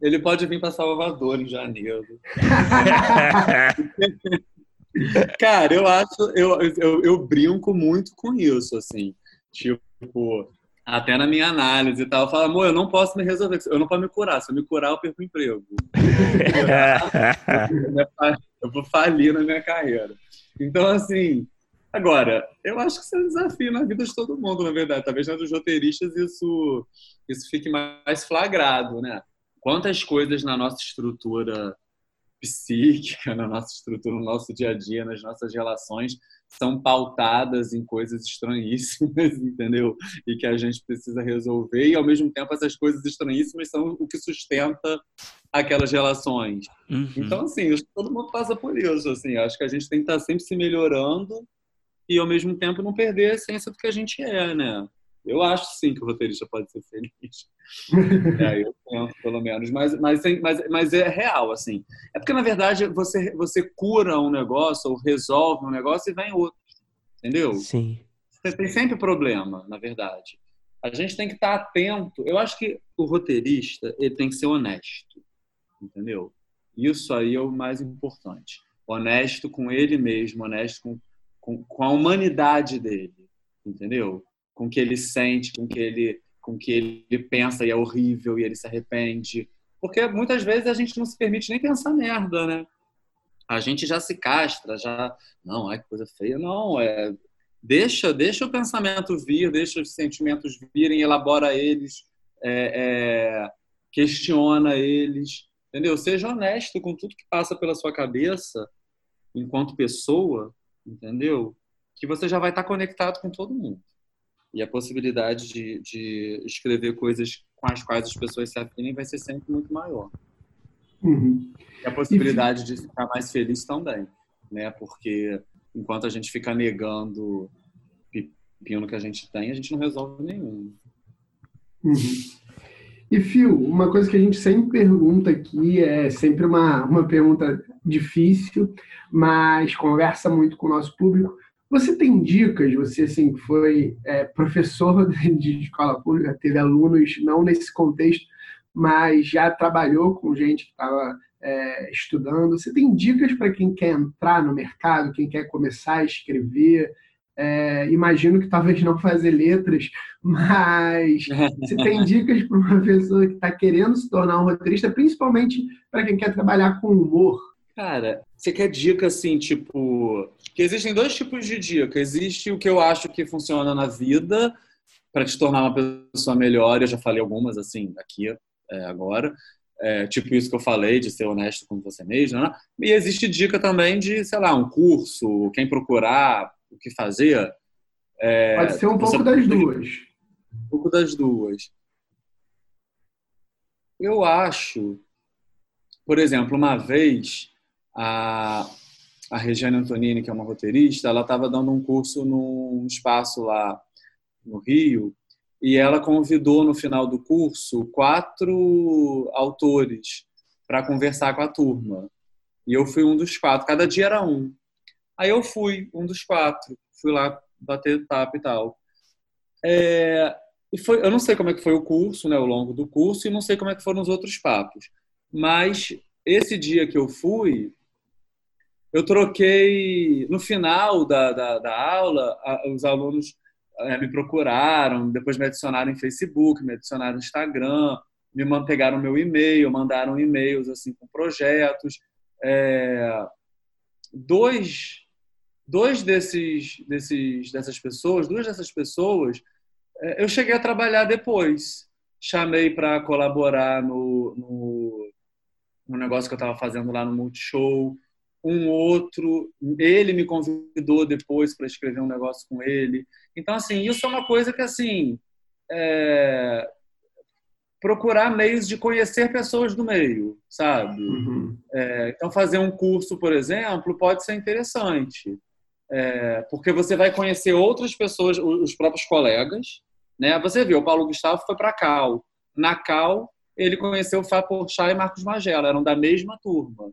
Ele 0.00 0.18
pode 0.20 0.46
vir 0.46 0.58
para 0.58 0.70
Salvador 0.70 1.38
em 1.38 1.46
janeiro. 1.46 2.18
Cara, 5.38 5.74
eu 5.74 5.86
acho, 5.86 6.32
eu, 6.34 6.58
eu, 6.78 7.04
eu, 7.04 7.18
brinco 7.18 7.74
muito 7.74 8.12
com 8.16 8.32
isso, 8.32 8.78
assim. 8.78 9.14
Tipo, 9.52 10.50
até 10.82 11.18
na 11.18 11.26
minha 11.26 11.48
análise 11.48 12.04
e 12.04 12.06
tal, 12.06 12.24
eu 12.24 12.30
falo, 12.30 12.44
amor, 12.44 12.68
eu 12.68 12.72
não 12.72 12.88
posso 12.88 13.18
me 13.18 13.24
resolver, 13.24 13.58
eu 13.66 13.78
não 13.78 13.86
posso 13.86 14.00
me 14.00 14.08
curar. 14.08 14.40
Se 14.40 14.50
eu 14.50 14.56
me 14.56 14.62
curar, 14.62 14.92
eu 14.92 14.98
perco 14.98 15.20
o 15.20 15.24
emprego. 15.24 15.62
eu 18.62 18.70
vou 18.70 18.82
falir 18.84 19.34
na 19.34 19.40
minha 19.40 19.62
carreira. 19.62 20.14
Então, 20.60 20.86
assim, 20.86 21.46
agora, 21.92 22.46
eu 22.64 22.78
acho 22.78 22.98
que 22.98 23.04
isso 23.06 23.16
é 23.16 23.18
um 23.18 23.26
desafio 23.26 23.72
na 23.72 23.84
vida 23.84 24.04
de 24.04 24.14
todo 24.14 24.36
mundo, 24.36 24.62
na 24.62 24.70
verdade. 24.70 25.04
Talvez 25.04 25.26
na 25.26 25.36
dos 25.36 25.50
roteiristas 25.50 26.16
isso, 26.16 26.86
isso 27.28 27.48
fique 27.50 27.68
mais 27.68 28.24
flagrado, 28.24 29.00
né? 29.00 29.22
Quantas 29.60 30.04
coisas 30.04 30.44
na 30.44 30.56
nossa 30.56 30.76
estrutura 30.82 31.76
psíquica, 32.40 33.34
na 33.34 33.48
nossa 33.48 33.72
estrutura, 33.72 34.14
no 34.14 34.24
nosso 34.24 34.52
dia 34.52 34.70
a 34.70 34.74
dia, 34.74 35.04
nas 35.04 35.22
nossas 35.22 35.54
relações, 35.54 36.18
são 36.46 36.80
pautadas 36.80 37.72
em 37.72 37.84
coisas 37.84 38.24
estranhíssimas, 38.26 39.32
entendeu? 39.38 39.96
E 40.26 40.36
que 40.36 40.46
a 40.46 40.56
gente 40.56 40.84
precisa 40.86 41.22
resolver, 41.22 41.88
e 41.88 41.94
ao 41.94 42.04
mesmo 42.04 42.30
tempo 42.30 42.52
essas 42.52 42.76
coisas 42.76 43.04
estranhíssimas 43.04 43.70
são 43.70 43.96
o 43.98 44.06
que 44.06 44.18
sustenta 44.18 45.00
aquelas 45.54 45.92
relações. 45.92 46.66
Uhum. 46.90 47.08
Então, 47.16 47.42
assim, 47.42 47.72
todo 47.94 48.12
mundo 48.12 48.32
passa 48.32 48.56
por 48.56 48.76
isso, 48.76 49.08
assim, 49.08 49.36
acho 49.36 49.56
que 49.56 49.62
a 49.62 49.68
gente 49.68 49.88
tem 49.88 50.00
que 50.00 50.10
estar 50.10 50.18
sempre 50.18 50.42
se 50.42 50.56
melhorando 50.56 51.46
e 52.08 52.18
ao 52.18 52.26
mesmo 52.26 52.56
tempo 52.56 52.82
não 52.82 52.92
perder 52.92 53.30
a 53.30 53.34
essência 53.34 53.70
do 53.70 53.78
que 53.78 53.86
a 53.86 53.90
gente 53.92 54.20
é, 54.20 54.52
né? 54.52 54.86
Eu 55.24 55.40
acho 55.40 55.64
sim 55.78 55.94
que 55.94 56.02
o 56.02 56.06
roteirista 56.06 56.46
pode 56.50 56.70
ser 56.70 56.82
feliz. 56.82 57.48
é, 58.42 58.62
eu 58.62 58.74
tento, 58.86 59.14
pelo 59.22 59.40
menos. 59.40 59.70
Mas, 59.70 59.98
mas, 59.98 60.20
mas, 60.42 60.68
mas 60.68 60.92
é 60.92 61.08
real, 61.08 61.50
assim. 61.50 61.82
É 62.14 62.18
porque, 62.18 62.32
na 62.32 62.42
verdade, 62.42 62.86
você, 62.88 63.32
você 63.34 63.62
cura 63.74 64.20
um 64.20 64.30
negócio 64.30 64.90
ou 64.90 64.98
resolve 64.98 65.64
um 65.64 65.70
negócio 65.70 66.10
e 66.10 66.14
vem 66.14 66.34
outro. 66.34 66.58
Entendeu? 67.18 67.54
Sim. 67.54 68.00
Você 68.30 68.54
tem 68.54 68.68
sempre 68.68 68.98
problema, 68.98 69.64
na 69.66 69.78
verdade. 69.78 70.38
A 70.82 70.92
gente 70.92 71.16
tem 71.16 71.26
que 71.26 71.34
estar 71.34 71.54
atento. 71.54 72.22
Eu 72.26 72.36
acho 72.36 72.58
que 72.58 72.78
o 72.94 73.06
roteirista 73.06 73.94
ele 73.98 74.14
tem 74.14 74.28
que 74.28 74.34
ser 74.34 74.46
honesto 74.46 75.23
entendeu? 75.80 76.32
Isso 76.76 77.14
aí 77.14 77.34
é 77.34 77.40
o 77.40 77.50
mais 77.50 77.80
importante. 77.80 78.60
Honesto 78.86 79.48
com 79.48 79.70
ele 79.70 79.96
mesmo, 79.96 80.44
honesto 80.44 80.82
com, 80.82 80.98
com, 81.40 81.64
com 81.64 81.84
a 81.84 81.90
humanidade 81.90 82.78
dele, 82.78 83.14
entendeu? 83.64 84.24
Com 84.54 84.66
o 84.66 84.70
que 84.70 84.80
ele 84.80 84.96
sente, 84.96 85.52
com 85.52 85.64
o 85.64 85.68
que 85.68 85.78
ele, 85.78 86.20
com 86.40 86.58
que 86.58 86.72
ele 86.72 87.18
pensa 87.18 87.64
e 87.64 87.70
é 87.70 87.76
horrível 87.76 88.38
e 88.38 88.44
ele 88.44 88.56
se 88.56 88.66
arrepende. 88.66 89.48
Porque 89.80 90.06
muitas 90.06 90.42
vezes 90.42 90.66
a 90.66 90.74
gente 90.74 90.98
não 90.98 91.06
se 91.06 91.16
permite 91.16 91.50
nem 91.50 91.60
pensar 91.60 91.92
merda, 91.92 92.46
né? 92.46 92.66
A 93.48 93.60
gente 93.60 93.86
já 93.86 94.00
se 94.00 94.16
castra, 94.16 94.78
já. 94.78 95.14
Não, 95.44 95.68
ai 95.68 95.78
que 95.78 95.88
coisa 95.88 96.06
feia. 96.06 96.38
Não, 96.38 96.80
é. 96.80 97.14
Deixa, 97.62 98.12
deixa 98.12 98.44
o 98.44 98.50
pensamento 98.50 99.18
vir, 99.18 99.50
deixa 99.50 99.80
os 99.80 99.94
sentimentos 99.94 100.58
virem, 100.74 101.00
elabora 101.00 101.54
eles, 101.54 102.04
é, 102.42 102.72
é, 102.74 103.50
questiona 103.90 104.76
eles 104.76 105.48
Entendeu? 105.74 105.96
Seja 105.96 106.28
honesto 106.28 106.80
com 106.80 106.94
tudo 106.94 107.16
que 107.16 107.24
passa 107.28 107.56
pela 107.56 107.74
sua 107.74 107.92
cabeça 107.92 108.68
enquanto 109.34 109.74
pessoa, 109.74 110.54
entendeu? 110.86 111.56
Que 111.96 112.06
você 112.06 112.28
já 112.28 112.38
vai 112.38 112.50
estar 112.50 112.62
conectado 112.62 113.20
com 113.20 113.28
todo 113.28 113.52
mundo. 113.52 113.82
E 114.54 114.62
a 114.62 114.68
possibilidade 114.68 115.48
de, 115.48 115.80
de 115.80 116.40
escrever 116.46 116.94
coisas 116.94 117.44
com 117.56 117.72
as 117.72 117.82
quais 117.82 118.06
as 118.06 118.14
pessoas 118.14 118.52
se 118.52 118.58
afinem 118.60 118.94
vai 118.94 119.04
ser 119.04 119.18
sempre 119.18 119.50
muito 119.50 119.72
maior. 119.74 120.12
Uhum. 121.02 121.52
E 121.82 121.88
a 121.88 121.90
possibilidade 121.90 122.62
e... 122.62 122.66
de 122.66 122.82
ficar 122.82 123.08
mais 123.08 123.32
feliz 123.32 123.64
também, 123.64 124.06
né? 124.52 124.70
Porque 124.70 125.42
enquanto 125.74 126.06
a 126.06 126.10
gente 126.10 126.30
fica 126.30 126.54
negando 126.54 127.50
pepino 128.12 128.86
que 128.86 128.94
a 128.94 129.00
gente 129.00 129.28
tem, 129.32 129.50
a 129.50 129.54
gente 129.54 129.72
não 129.72 129.80
resolve 129.80 130.22
nenhum. 130.22 130.72
Uhum. 131.82 131.94
E, 133.14 133.20
Fio, 133.20 133.56
uma 133.56 133.92
coisa 133.92 134.10
que 134.10 134.16
a 134.16 134.20
gente 134.20 134.36
sempre 134.36 134.80
pergunta 134.80 135.30
aqui, 135.30 135.80
é 135.80 136.10
sempre 136.10 136.44
uma, 136.44 136.84
uma 136.84 137.06
pergunta 137.06 137.64
difícil, 137.86 138.74
mas 139.08 139.76
conversa 139.76 140.28
muito 140.28 140.56
com 140.56 140.66
o 140.66 140.70
nosso 140.70 140.96
público. 140.96 141.32
Você 141.70 141.96
tem 141.96 142.20
dicas? 142.20 142.74
Você 142.74 143.02
assim, 143.02 143.36
foi 143.36 143.96
é, 144.04 144.24
professor 144.24 145.08
de 145.38 145.60
escola 145.60 146.02
pública, 146.02 146.36
teve 146.40 146.58
alunos, 146.58 147.22
não 147.22 147.44
nesse 147.44 147.72
contexto, 147.72 148.26
mas 148.74 149.28
já 149.28 149.48
trabalhou 149.48 150.16
com 150.16 150.34
gente 150.34 150.64
que 150.64 150.70
estava 150.72 151.16
é, 151.40 151.92
estudando. 151.92 152.58
Você 152.58 152.72
tem 152.72 152.92
dicas 152.96 153.32
para 153.34 153.52
quem 153.52 153.72
quer 153.72 153.92
entrar 153.92 154.42
no 154.42 154.52
mercado, 154.52 155.12
quem 155.12 155.28
quer 155.28 155.44
começar 155.44 155.98
a 155.98 156.04
escrever? 156.04 156.90
É, 157.36 157.90
imagino 157.90 158.40
que 158.40 158.46
talvez 158.46 158.80
não 158.82 158.98
fazer 158.98 159.30
letras, 159.30 159.90
mas 160.22 161.26
você 161.58 161.76
tem 161.76 162.04
dicas 162.04 162.44
para 162.44 162.58
uma 162.58 162.80
pessoa 162.80 163.26
que 163.26 163.34
está 163.34 163.50
querendo 163.50 163.96
se 163.96 164.08
tornar 164.08 164.40
um 164.40 164.44
roteirista, 164.44 164.90
principalmente 164.90 165.66
para 165.90 166.04
quem 166.04 166.16
quer 166.16 166.32
trabalhar 166.32 166.80
com 166.80 166.88
humor? 166.88 167.40
Cara, 167.76 168.22
você 168.36 168.52
quer 168.52 168.68
dica 168.68 169.08
assim, 169.08 169.36
tipo. 169.36 170.32
Que 170.54 170.62
existem 170.62 170.94
dois 170.94 171.14
tipos 171.14 171.44
de 171.44 171.58
dica. 171.58 171.98
Existe 171.98 172.52
o 172.52 172.58
que 172.58 172.68
eu 172.68 172.78
acho 172.78 173.08
que 173.08 173.26
funciona 173.26 173.74
na 173.74 173.86
vida 173.86 174.54
para 175.12 175.24
te 175.24 175.36
tornar 175.36 175.62
uma 175.62 175.74
pessoa 176.12 176.36
melhor. 176.36 176.80
Eu 176.80 176.86
já 176.86 176.98
falei 176.98 177.20
algumas 177.20 177.58
assim 177.58 177.92
aqui 177.98 178.28
é, 178.70 178.84
agora. 178.84 179.34
É, 179.80 180.06
tipo 180.06 180.32
isso 180.34 180.48
que 180.48 180.54
eu 180.54 180.60
falei, 180.60 181.00
de 181.00 181.10
ser 181.10 181.26
honesto 181.26 181.66
com 181.68 181.80
você 181.80 182.04
mesmo. 182.04 182.40
Né? 182.40 182.52
E 182.80 182.92
existe 182.92 183.26
dica 183.26 183.58
também 183.58 183.98
de, 183.98 184.24
sei 184.24 184.38
lá, 184.38 184.54
um 184.54 184.68
curso, 184.68 185.50
quem 185.52 185.68
procurar, 185.68 186.52
o 186.74 186.78
que 186.78 186.90
fazer. 186.94 187.52
É, 188.20 188.56
Pode 188.56 188.74
ser 188.74 188.86
um 188.86 188.98
pouco 188.98 189.22
das 189.22 189.46
duas. 189.46 189.88
Um 190.52 190.68
pouco 190.68 190.90
das 190.90 191.14
duas. 191.14 191.70
Eu 193.98 194.24
acho, 194.24 195.00
por 196.04 196.18
exemplo, 196.18 196.56
uma 196.56 196.76
vez 196.76 197.50
a, 197.96 198.68
a 199.30 199.38
Regiane 199.38 199.76
Antonini, 199.76 200.22
que 200.22 200.30
é 200.30 200.32
uma 200.32 200.44
roteirista, 200.44 201.08
ela 201.08 201.22
estava 201.22 201.48
dando 201.48 201.70
um 201.70 201.82
curso 201.82 202.24
num 202.24 202.86
espaço 202.86 203.44
lá 203.44 203.80
no 204.44 204.58
Rio 204.58 205.14
e 205.62 205.76
ela 205.76 206.00
convidou 206.00 206.64
no 206.64 206.74
final 206.74 207.06
do 207.06 207.18
curso 207.18 207.86
quatro 207.86 209.30
autores 209.32 210.26
para 210.66 210.86
conversar 210.86 211.34
com 211.34 211.42
a 211.42 211.48
turma. 211.48 212.10
E 212.66 212.74
eu 212.74 212.86
fui 212.86 213.04
um 213.04 213.16
dos 213.16 213.36
quatro. 213.38 213.66
Cada 213.66 213.86
dia 213.86 214.06
era 214.06 214.24
um. 214.24 214.54
Aí 215.18 215.30
eu 215.30 215.42
fui, 215.42 215.88
um 215.94 216.06
dos 216.06 216.22
quatro. 216.22 216.76
Fui 217.00 217.12
lá 217.12 217.40
bater 217.60 218.06
papo 218.06 218.36
e 218.36 218.40
tal. 218.40 218.78
É, 219.64 220.34
e 220.72 220.78
foi, 220.78 221.04
eu 221.04 221.10
não 221.10 221.18
sei 221.18 221.36
como 221.36 221.50
é 221.50 221.54
que 221.54 221.62
foi 221.62 221.72
o 221.72 221.82
curso, 221.82 222.28
né, 222.28 222.36
ao 222.36 222.46
longo 222.46 222.72
do 222.72 222.86
curso, 222.86 223.26
e 223.26 223.30
não 223.30 223.40
sei 223.40 223.56
como 223.56 223.70
é 223.70 223.74
que 223.74 223.82
foram 223.82 224.02
os 224.02 224.08
outros 224.08 224.36
papos. 224.38 224.90
Mas 225.32 225.96
esse 226.26 226.58
dia 226.58 226.86
que 226.86 226.98
eu 226.98 227.08
fui, 227.08 227.72
eu 228.92 229.04
troquei. 229.04 230.26
No 230.28 230.38
final 230.38 231.04
da, 231.04 231.32
da, 231.32 231.58
da 231.58 231.92
aula, 231.92 232.38
a, 232.44 232.68
os 232.68 232.84
alunos 232.84 233.36
é, 233.80 233.98
me 233.98 234.10
procuraram, 234.10 235.10
depois 235.10 235.36
me 235.36 235.46
adicionaram 235.46 235.90
em 235.90 235.98
Facebook, 235.98 236.62
me 236.62 236.74
adicionaram 236.74 237.14
no 237.14 237.18
Instagram, 237.18 237.98
me 238.34 238.44
pegaram 238.66 238.98
meu 238.98 239.16
e-mail, 239.16 239.70
mandaram 239.70 240.18
e-mails 240.18 240.68
assim 240.68 240.92
com 240.94 241.06
projetos. 241.06 242.00
É, 242.42 243.26
dois 244.12 245.03
dois 245.66 246.02
desses, 246.02 246.76
desses 246.86 247.50
dessas 247.50 247.78
pessoas, 247.78 248.28
duas 248.28 248.46
dessas 248.46 248.70
pessoas, 248.70 249.42
é, 250.00 250.22
eu 250.22 250.28
cheguei 250.28 250.54
a 250.54 250.60
trabalhar 250.60 251.04
depois. 251.04 251.88
Chamei 252.20 252.70
para 252.70 253.00
colaborar 253.00 253.82
no, 253.82 254.34
no, 254.36 255.12
no, 255.86 255.98
negócio 255.98 256.28
que 256.28 256.34
eu 256.34 256.38
estava 256.38 256.56
fazendo 256.56 256.90
lá 256.90 257.04
no 257.04 257.14
Multishow. 257.14 257.96
Um 258.42 258.68
outro, 258.68 259.50
ele 259.78 260.12
me 260.12 260.24
convidou 260.24 261.06
depois 261.06 261.56
para 261.56 261.66
escrever 261.66 262.00
um 262.00 262.06
negócio 262.06 262.46
com 262.48 262.62
ele. 262.62 263.06
Então, 263.36 263.54
assim, 263.54 263.82
isso 263.82 264.04
é 264.04 264.08
uma 264.08 264.26
coisa 264.26 264.52
que, 264.52 264.62
assim, 264.62 265.18
é, 265.70 266.66
procurar 267.80 268.34
meios 268.34 268.66
de 268.66 268.78
conhecer 268.78 269.30
pessoas 269.30 269.74
do 269.74 269.84
meio, 269.84 270.38
sabe? 270.48 271.00
Uhum. 271.02 271.58
É, 271.72 272.08
então, 272.10 272.30
fazer 272.30 272.58
um 272.58 272.70
curso, 272.70 273.18
por 273.18 273.32
exemplo, 273.32 273.96
pode 273.98 274.24
ser 274.24 274.34
interessante, 274.34 275.38
é, 275.90 276.42
porque 276.50 276.72
você 276.72 276.96
vai 276.96 277.12
conhecer 277.14 277.52
outras 277.52 277.94
pessoas, 277.94 278.38
os 278.38 278.74
próprios 278.74 279.04
colegas, 279.06 279.80
né? 280.18 280.38
Você 280.40 280.64
viu, 280.64 280.78
o 280.78 280.84
Paulo 280.84 281.06
Gustavo 281.06 281.42
foi 281.46 281.56
para 281.56 281.72
Cal. 281.72 282.24
Na 282.56 282.76
Cal, 282.76 283.30
ele 283.56 283.76
conheceu 283.76 284.20
o 284.20 284.24
Fábio 284.24 284.48
Porchat 284.48 284.90
e 284.90 284.94
Marcos 284.94 285.22
Magela, 285.22 285.68
eram 285.68 285.82
da 285.82 285.94
mesma 285.94 286.38
turma. 286.42 286.90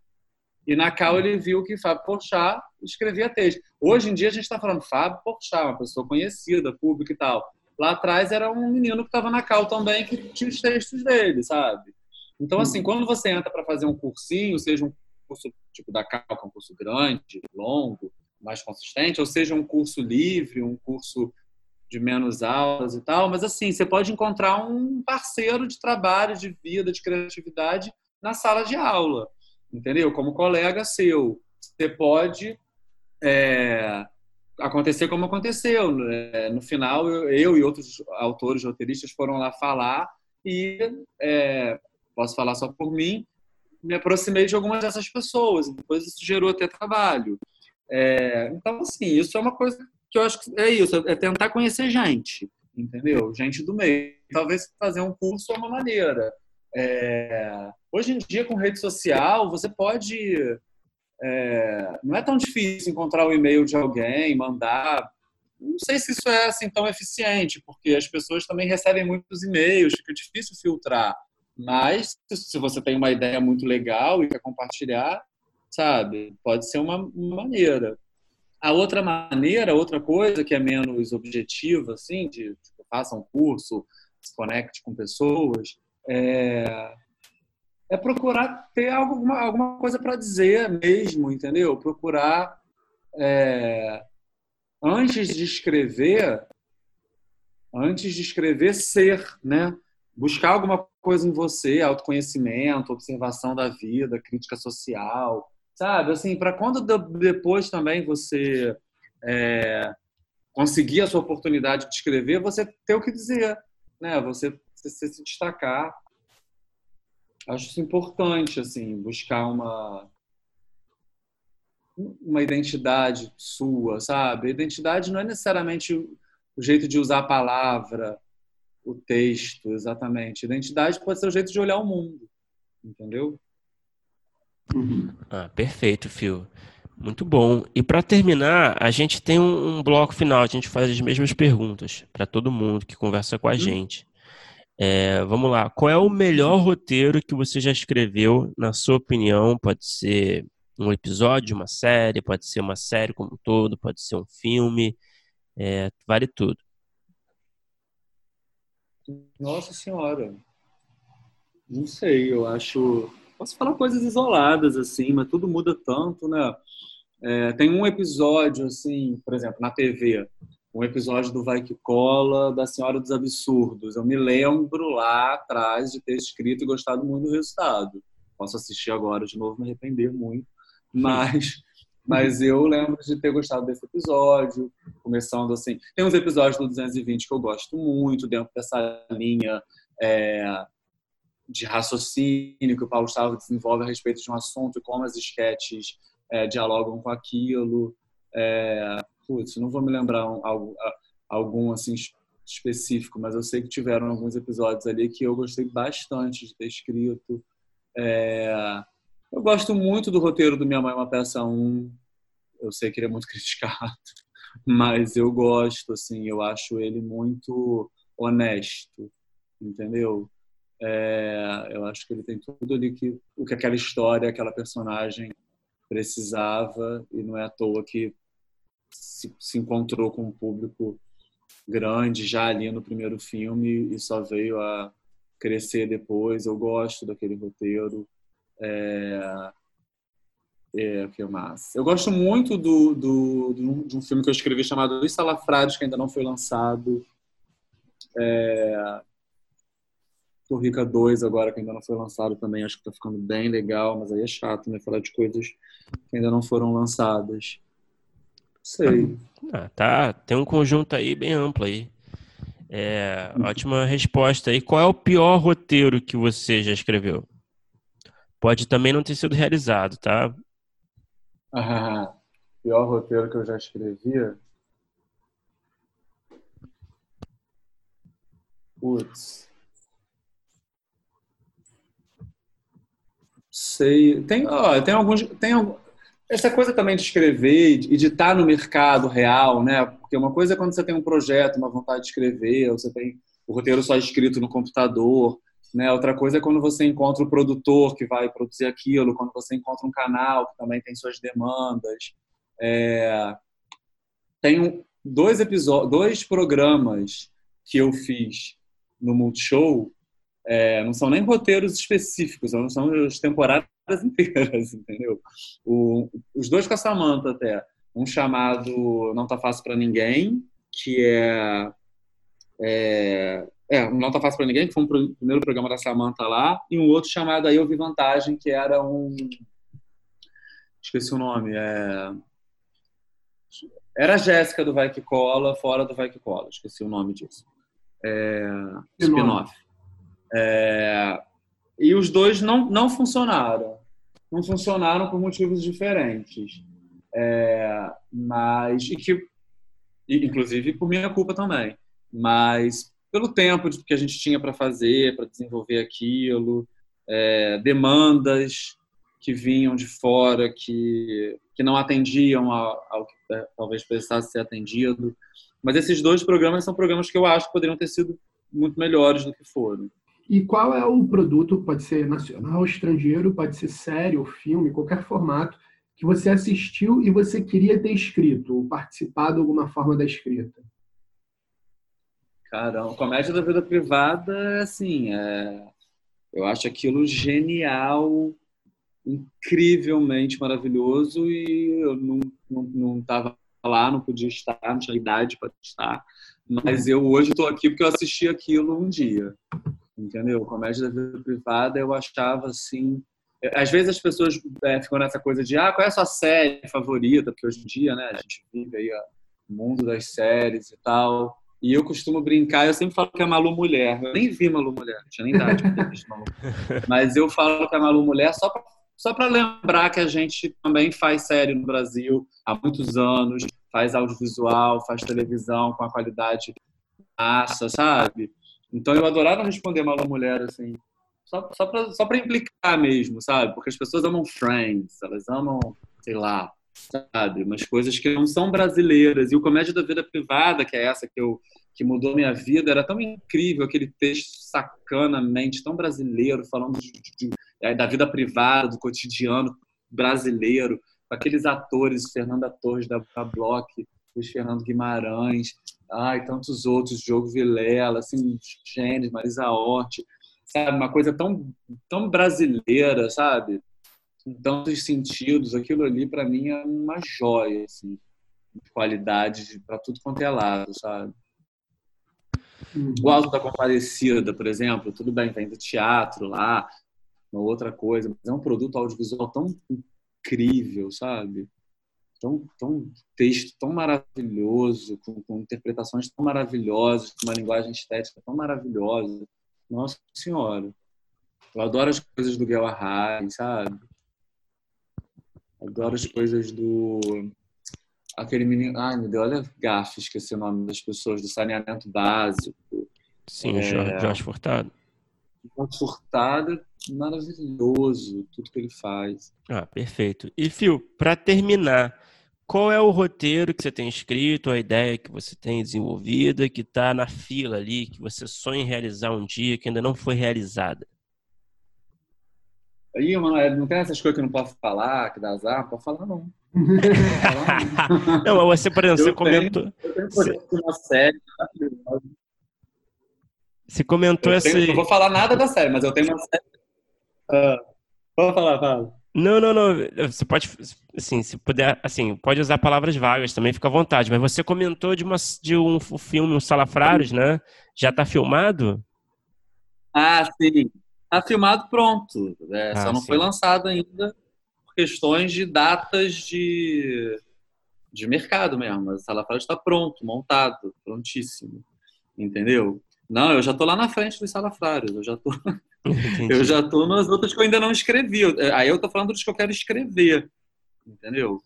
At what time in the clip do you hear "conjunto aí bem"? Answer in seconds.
260.46-261.34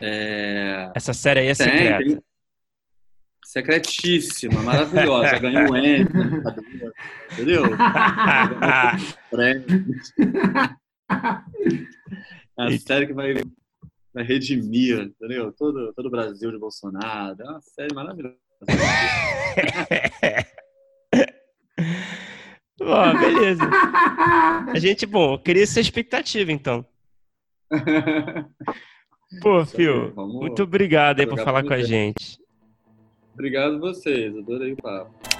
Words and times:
É... 0.00 0.90
Essa 0.94 1.12
série 1.12 1.40
aí 1.40 1.48
é 1.48 1.54
tem, 1.54 1.66
secreta. 1.66 2.04
Tem... 2.04 2.22
Secretíssima, 3.44 4.62
maravilhosa. 4.62 5.38
Ganhou 5.38 5.70
o 5.70 5.76
Emmy, 5.76 6.06
entendeu? 7.32 7.64
É 12.58 12.64
a 12.64 12.78
série 12.78 13.06
que 13.06 13.12
vai, 13.12 13.34
vai 14.14 14.24
redimir, 14.24 15.00
entendeu? 15.00 15.52
Todo, 15.52 15.92
todo 15.94 16.06
o 16.06 16.10
Brasil 16.10 16.50
de 16.50 16.58
Bolsonaro. 16.58 17.36
É 17.40 17.44
uma 17.44 17.60
série 17.60 17.94
maravilhosa. 17.94 18.36
Ó, 22.84 23.18
beleza. 23.18 23.62
A 24.72 24.78
gente, 24.78 25.06
bom, 25.06 25.38
cria 25.38 25.62
essa 25.62 25.80
expectativa, 25.80 26.50
então. 26.52 26.84
Pô, 29.40 29.64
Fio, 29.64 30.12
muito 30.16 30.62
obrigado 30.62 31.20
aí 31.20 31.26
por 31.26 31.38
falar 31.38 31.62
com 31.64 31.72
a 31.72 31.82
gente. 31.82 32.38
Obrigado 33.32 33.76
a 33.76 33.78
vocês, 33.78 34.36
adorei 34.36 34.72
o 34.72 34.76
papo. 34.76 35.31